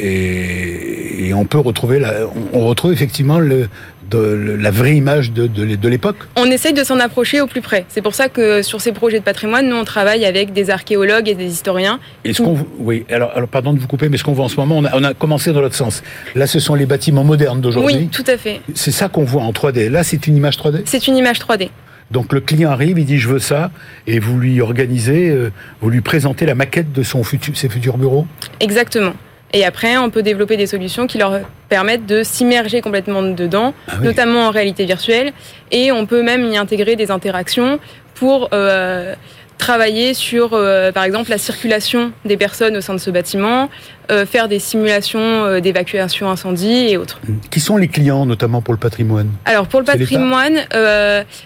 Et, 0.00 1.28
et 1.28 1.34
on 1.34 1.44
peut 1.44 1.58
retrouver, 1.58 2.00
la, 2.00 2.12
on, 2.52 2.66
retrouve 2.66 2.92
effectivement 2.92 3.38
le, 3.38 3.68
de- 4.10 4.18
le- 4.18 4.56
la 4.56 4.70
vraie 4.72 4.96
image 4.96 5.30
de, 5.32 5.46
de, 5.46 5.62
l'é- 5.62 5.76
de 5.76 5.88
l'époque? 5.88 6.16
On 6.34 6.46
essaye 6.46 6.72
de 6.72 6.82
s'en 6.82 6.98
approcher 6.98 7.40
au 7.40 7.46
plus 7.46 7.60
près. 7.60 7.84
C'est 7.88 8.02
pour 8.02 8.14
ça 8.14 8.28
que 8.28 8.62
sur 8.62 8.80
ces 8.80 8.90
projets 8.90 9.20
de 9.20 9.24
patrimoine, 9.24 9.68
nous 9.68 9.76
on 9.76 9.84
travaille 9.84 10.24
avec 10.24 10.52
des 10.52 10.70
archéologues 10.70 11.28
et 11.28 11.34
des 11.36 11.46
historiens. 11.46 12.00
Et 12.24 12.32
ce 12.32 12.42
qu'on, 12.42 12.58
oui, 12.78 13.04
alors, 13.10 13.30
alors 13.36 13.48
pardon 13.48 13.72
de 13.74 13.78
vous 13.78 13.86
couper, 13.86 14.08
mais 14.08 14.16
ce 14.16 14.24
qu'on 14.24 14.32
voit 14.32 14.46
en 14.46 14.48
ce 14.48 14.56
moment, 14.56 14.76
on 14.78 14.84
a, 14.84 14.90
on 14.96 15.04
a 15.04 15.14
commencé 15.14 15.52
dans 15.52 15.60
l'autre 15.60 15.76
sens. 15.76 16.02
Là, 16.34 16.48
ce 16.48 16.58
sont 16.58 16.74
les 16.74 16.86
bâtiments 16.86 17.22
modernes 17.24 17.60
d'aujourd'hui. 17.60 17.94
Oui, 17.96 18.08
tout 18.08 18.24
à 18.26 18.36
fait. 18.36 18.60
C'est 18.74 18.90
ça 18.92 19.08
qu'on 19.08 19.24
voit 19.24 19.42
en 19.42 19.52
3D. 19.52 19.88
Là, 19.88 20.02
c'est 20.02 20.26
une 20.26 20.36
image 20.36 20.56
3D. 20.58 20.82
C'est 20.84 21.06
une 21.06 21.16
image 21.16 21.38
3D. 21.38 21.68
Donc 22.12 22.32
le 22.32 22.40
client 22.40 22.70
arrive, 22.70 22.98
il 22.98 23.06
dit 23.06 23.18
je 23.18 23.28
veux 23.28 23.38
ça, 23.38 23.70
et 24.06 24.18
vous 24.18 24.38
lui 24.38 24.60
organisez, 24.60 25.30
euh, 25.30 25.50
vous 25.80 25.88
lui 25.90 26.02
présentez 26.02 26.44
la 26.46 26.54
maquette 26.54 26.92
de 26.92 27.02
son 27.02 27.24
futur, 27.24 27.56
ses 27.56 27.68
futurs 27.70 27.96
bureaux. 27.96 28.26
Exactement. 28.60 29.14
Et 29.54 29.64
après, 29.64 29.96
on 29.98 30.08
peut 30.10 30.22
développer 30.22 30.56
des 30.56 30.66
solutions 30.66 31.06
qui 31.06 31.18
leur 31.18 31.40
permettent 31.68 32.06
de 32.06 32.22
s'immerger 32.22 32.80
complètement 32.80 33.22
dedans, 33.22 33.74
Ah 33.88 33.94
oui. 33.98 34.06
notamment 34.06 34.46
en 34.46 34.50
réalité 34.50 34.84
virtuelle. 34.86 35.32
Et 35.70 35.92
on 35.92 36.06
peut 36.06 36.22
même 36.22 36.44
y 36.52 36.56
intégrer 36.56 36.96
des 36.96 37.10
interactions 37.10 37.78
pour 38.14 38.48
euh, 38.52 39.14
travailler 39.62 40.12
sur, 40.12 40.54
euh, 40.54 40.90
par 40.90 41.04
exemple, 41.04 41.30
la 41.30 41.38
circulation 41.38 42.10
des 42.24 42.36
personnes 42.36 42.76
au 42.76 42.80
sein 42.80 42.94
de 42.94 42.98
ce 42.98 43.10
bâtiment, 43.10 43.70
euh, 44.10 44.26
faire 44.26 44.48
des 44.48 44.58
simulations 44.58 45.20
euh, 45.20 45.60
d'évacuation 45.60 46.28
incendie 46.28 46.88
et 46.90 46.96
autres. 46.96 47.20
Qui 47.48 47.60
sont 47.60 47.76
les 47.76 47.86
clients, 47.86 48.26
notamment 48.26 48.60
pour 48.60 48.74
le 48.74 48.80
patrimoine? 48.80 49.30
Alors 49.44 49.68
pour 49.68 49.78
le 49.78 49.86
patrimoine, 49.86 50.58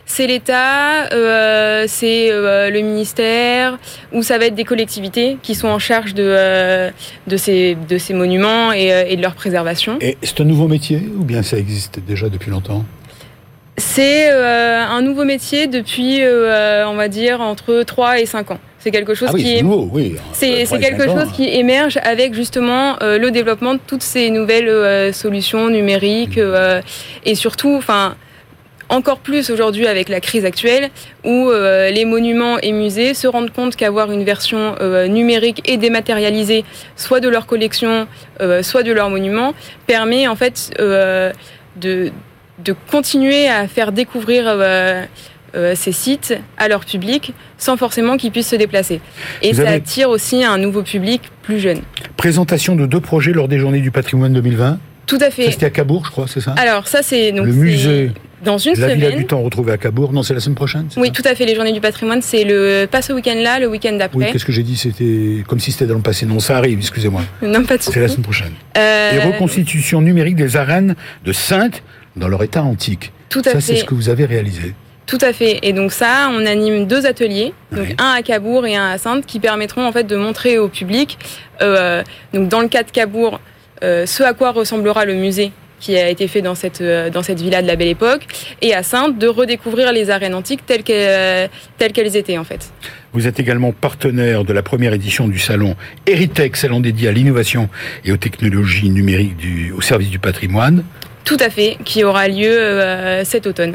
c'est 0.07 0.27
l'État, 0.27 1.09
c'est 1.87 2.31
le 2.31 2.81
ministère, 2.81 3.79
ou 4.13 4.23
ça 4.23 4.39
va 4.39 4.47
être 4.47 4.55
des 4.55 4.65
collectivités 4.65 5.37
qui 5.43 5.55
sont 5.55 5.69
en 5.69 5.79
charge 5.79 6.15
de, 6.15 6.91
de, 7.27 7.37
ces, 7.37 7.77
de 7.89 7.99
ces 7.99 8.15
monuments 8.15 8.73
et, 8.73 8.89
et 9.11 9.17
de 9.17 9.23
leur 9.23 9.35
préservation. 9.35 9.99
Et 10.01 10.17
c'est 10.23 10.41
un 10.41 10.45
nouveau 10.45 10.69
métier 10.69 11.03
ou 11.19 11.25
bien 11.25 11.43
ça 11.43 11.59
existe 11.59 12.01
déjà 12.01 12.31
depuis 12.31 12.51
longtemps? 12.51 12.85
C'est 13.79 14.31
euh, 14.33 14.83
un 14.83 15.03
nouveau 15.03 15.25
métier 15.25 15.67
depuis, 15.67 16.23
euh, 16.23 16.87
on 16.89 16.95
va 16.95 17.09
dire, 17.09 17.41
entre 17.41 17.83
3 17.83 18.21
et 18.21 18.27
5 18.27 18.51
ans. 18.53 18.59
C'est 18.79 18.91
quelque 18.91 19.15
chose 19.15 19.29
Ah 19.31 19.35
oui, 19.35 19.43
qui 19.43 19.57
est... 19.59 19.63
nouveau, 19.63 19.89
oui. 19.93 20.17
C'est 20.33 20.63
Euh, 20.73 20.79
quelque 20.79 21.09
ans, 21.09 21.21
chose 21.21 21.33
qui 21.33 21.49
émerge 21.49 21.99
avec 22.03 22.33
justement 22.35 22.97
euh, 23.03 23.19
le 23.19 23.31
développement 23.31 23.75
de 23.75 23.81
toutes 23.87 24.03
ces 24.03 24.31
nouvelles 24.31 24.69
euh, 24.69 25.13
solutions 25.13 25.69
numériques 25.69 26.39
euh, 26.39 26.81
et 27.25 27.35
surtout, 27.35 27.75
enfin, 27.77 28.15
encore 28.89 29.19
plus 29.19 29.51
aujourd'hui 29.51 29.89
avec 29.89 30.09
la 30.09 30.21
crise 30.21 30.45
actuelle, 30.45 30.89
où 31.25 31.51
euh, 31.51 31.91
les 31.91 32.05
monuments 32.05 32.59
et 32.61 32.71
musées 32.73 33.13
se 33.13 33.27
rendent 33.27 33.51
compte 33.53 33.75
qu'avoir 33.77 34.13
une 34.13 34.23
version 34.25 34.77
euh, 34.81 35.09
numérique 35.09 35.61
et 35.69 35.77
dématérialisée, 35.77 36.65
soit 36.95 37.19
de 37.21 37.29
leur 37.29 37.47
collection, 37.47 38.07
euh, 38.41 38.63
soit 38.63 38.85
de 38.85 38.93
leurs 38.93 39.11
monuments, 39.11 39.53
permet 39.89 40.29
en 40.29 40.37
fait 40.37 40.71
euh, 40.79 41.33
de, 41.75 42.13
de 42.65 42.75
continuer 42.91 43.49
à 43.49 43.69
faire 43.69 43.93
découvrir 43.93 44.45
euh, 44.47 45.03
euh, 45.55 45.75
ces 45.77 45.93
sites 45.93 46.35
à 46.59 46.69
leur 46.69 46.85
public 46.85 47.33
sans 47.59 47.77
forcément 47.77 48.17
qu'ils 48.17 48.31
puissent 48.33 48.49
se 48.49 48.57
déplacer. 48.57 49.01
Et 49.43 49.51
Vous 49.53 49.57
ça 49.63 49.69
avez- 49.69 49.77
attire 49.77 50.11
aussi 50.11 50.43
un 50.45 50.59
nouveau 50.59 50.83
public 50.83 51.23
plus 51.43 51.61
jeune. 51.61 51.81
Présentation 52.17 52.77
de 52.77 52.87
deux 52.87 53.01
projets 53.01 53.33
lors 53.33 53.49
des 53.49 53.59
Journées 53.59 53.81
du 53.81 53.91
patrimoine 53.91 54.33
2020. 54.33 54.79
Tout 55.07 55.19
à 55.21 55.31
fait. 55.31 55.51
c'était 55.53 55.67
à 55.67 55.71
Cabourg, 55.71 56.03
je 56.07 56.11
crois, 56.11 56.27
c'est 56.27 56.41
ça? 56.41 56.55
Alors 56.59 56.89
ça 56.89 57.01
c'est 57.03 57.31
Le 57.31 57.45
musée. 57.47 58.11
dans 58.45 58.59
une 58.59 58.75
La 58.75 58.89
Villa 58.95 59.07
semaine. 59.07 59.19
du 59.21 59.27
Temps 59.27 59.41
retrouvée 59.41 59.71
à 59.73 59.79
Cabourg. 59.79 60.13
Non, 60.13 60.25
c'est 60.25 60.35
la 60.35 60.41
semaine 60.41 60.57
prochaine 60.57 60.89
Oui, 60.97 61.13
tout 61.13 61.23
à 61.25 61.35
fait. 61.37 61.47
Les 61.47 61.55
journées 61.55 61.73
du 61.73 61.81
patrimoine, 61.81 62.23
c'est 62.23 62.43
le 62.43 62.87
pas 62.91 63.03
ce 63.03 63.13
week-end 63.13 63.37
là, 63.37 63.61
le 63.61 63.69
week-end 63.69 63.93
Oui, 63.93 63.99
d'après. 63.99 64.33
qu'est-ce 64.33 64.45
que 64.45 64.51
j'ai 64.53 64.65
dit? 64.65 64.77
C'était 64.77 65.45
comme 65.47 65.61
si 65.61 65.71
c'était 65.71 65.87
dans 65.87 65.95
le 65.95 66.01
passé. 66.01 66.27
Non, 66.27 66.41
ça 66.41 66.57
arrive, 66.57 66.79
excusez-moi. 66.81 67.23
non, 67.41 67.63
pas 67.65 67.77
de 67.77 67.83
C'est 67.83 68.01
la 68.01 68.09
semaine 68.09 68.25
prochaine. 68.25 68.53
Euh, 68.77 69.13
Et 69.13 69.19
reconstitution 69.21 70.01
numérique 70.01 70.35
des 70.37 70.57
arènes 70.57 70.97
de 71.25 71.33
Sainte 71.33 71.85
dans 72.17 72.29
leur 72.29 72.43
état 72.43 72.63
antique. 72.63 73.13
tout 73.29 73.43
à 73.45 73.51
Ça, 73.53 73.61
c'est 73.61 73.77
ce 73.77 73.85
que 73.85 73.95
vous 73.95 74.09
avez 74.09 74.25
réalisé. 74.25 74.75
Tout 75.07 75.19
à 75.21 75.33
fait. 75.33 75.61
Et 75.63 75.73
donc 75.73 75.93
ça, 75.93 76.31
on 76.33 76.45
anime 76.47 76.87
deux 76.87 77.07
ateliers, 77.07 77.53
donc 77.71 77.87
Oui. 77.89 77.95
un 77.99 78.11
à 78.11 78.23
Cabourg 78.23 78.67
et 78.67 78.75
un 78.75 78.89
à 78.91 78.99
Sainte, 78.99 79.25
qui 79.25 79.39
permettront 79.39 79.87
en 79.87 79.93
fait 79.93 80.05
de 80.05 80.17
montrer 80.17 80.59
au 80.59 80.69
public, 80.69 81.17
euh, 81.63 82.03
donc 82.35 82.49
dans 82.49 82.61
le 82.61 82.69
cas 82.69 82.83
de 82.83 82.91
Cabourg, 82.91 83.41
euh, 83.85 84.05
ce 84.07 84.25
à 84.25 84.33
quoi 84.33 84.51
ressemblera 84.51 85.05
le 85.05 85.15
musée 85.15 85.53
qui 85.79 85.97
a 85.97 86.09
été 86.09 86.27
fait 86.27 86.41
dans 86.41 86.55
cette 86.55 86.81
euh, 86.81 87.11
dans 87.11 87.23
cette 87.23 87.41
villa 87.41 87.63
de 87.63 87.69
la 87.69 87.77
Belle 87.77 87.89
Époque, 87.89 88.27
et 88.63 88.75
à 88.75 88.83
Sainte 88.83 89.17
de 89.17 89.29
redécouvrir 89.29 89.93
les 89.93 90.11
arènes 90.11 90.35
antiques 90.35 90.67
telles 90.67 90.83
qu'elles 90.83 91.51
telles 91.79 91.93
qu'elles 91.93 92.17
étaient 92.17 92.39
en 92.39 92.45
fait. 92.45 92.73
Vous 93.13 93.29
êtes 93.29 93.39
également 93.39 93.73
partenaire 93.73 94.45
de 94.45 94.53
la 94.53 94.63
première 94.63 94.93
édition 94.93 95.29
du 95.29 95.39
salon 95.39 95.77
Eritech, 96.07 96.57
salon 96.57 96.81
dédié 96.81 97.09
à 97.09 97.13
l'innovation 97.13 97.69
et 98.05 98.11
aux 98.11 98.17
technologies 98.17 98.91
numériques 98.91 99.37
du, 99.37 99.71
au 99.71 99.81
service 99.81 100.11
du 100.11 100.19
patrimoine. 100.19 100.83
Tout 101.27 101.37
à 101.41 101.51
fait, 101.51 101.77
qui 101.85 102.05
aura 102.05 102.29
lieu 102.29 102.47
euh, 102.47 103.25
cet 103.25 103.49
automne. 103.49 103.75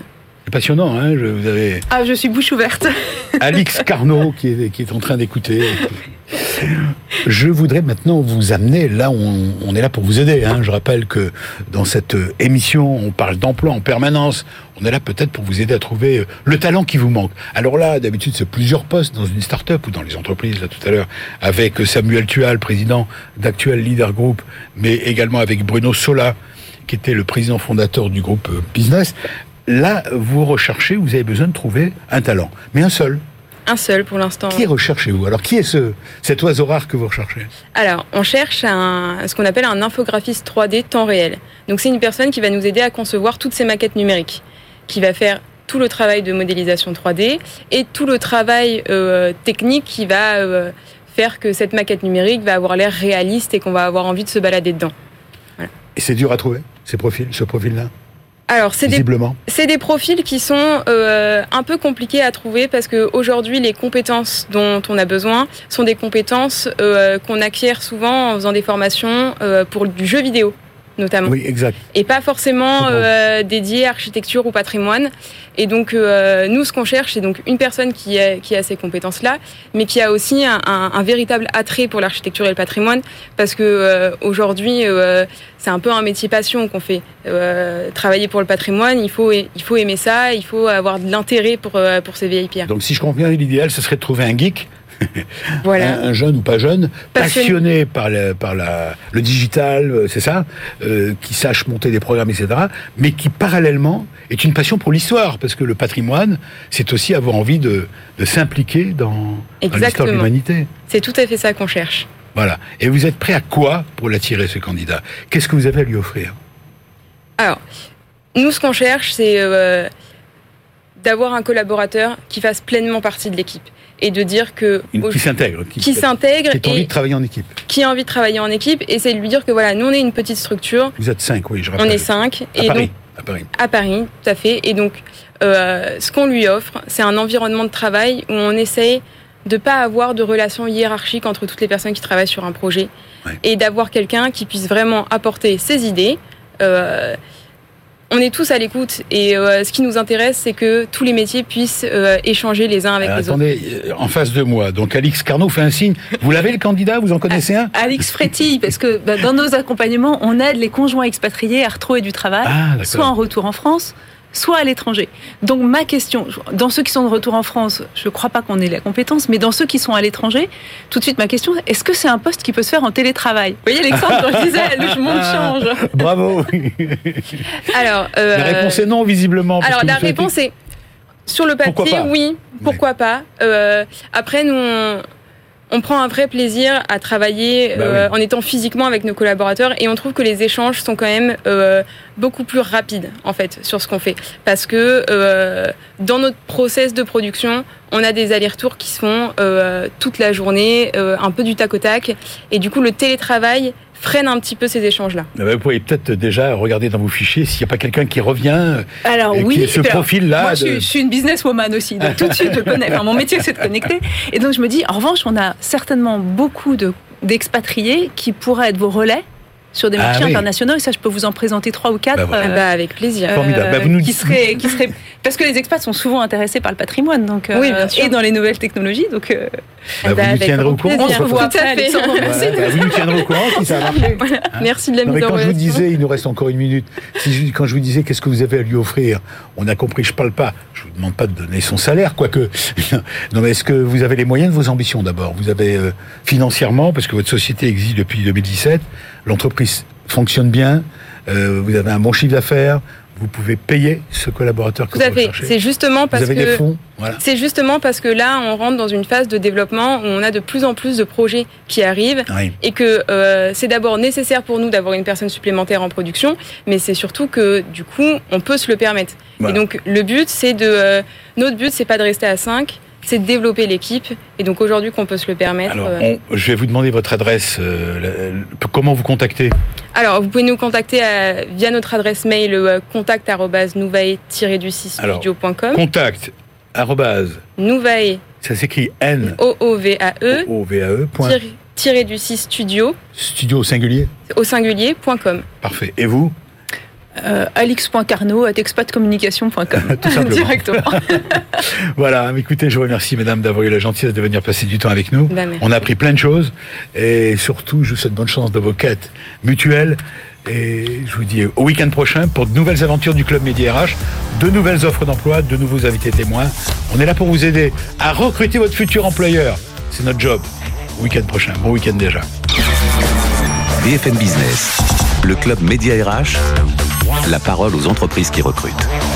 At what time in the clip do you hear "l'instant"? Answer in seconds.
34.18-34.50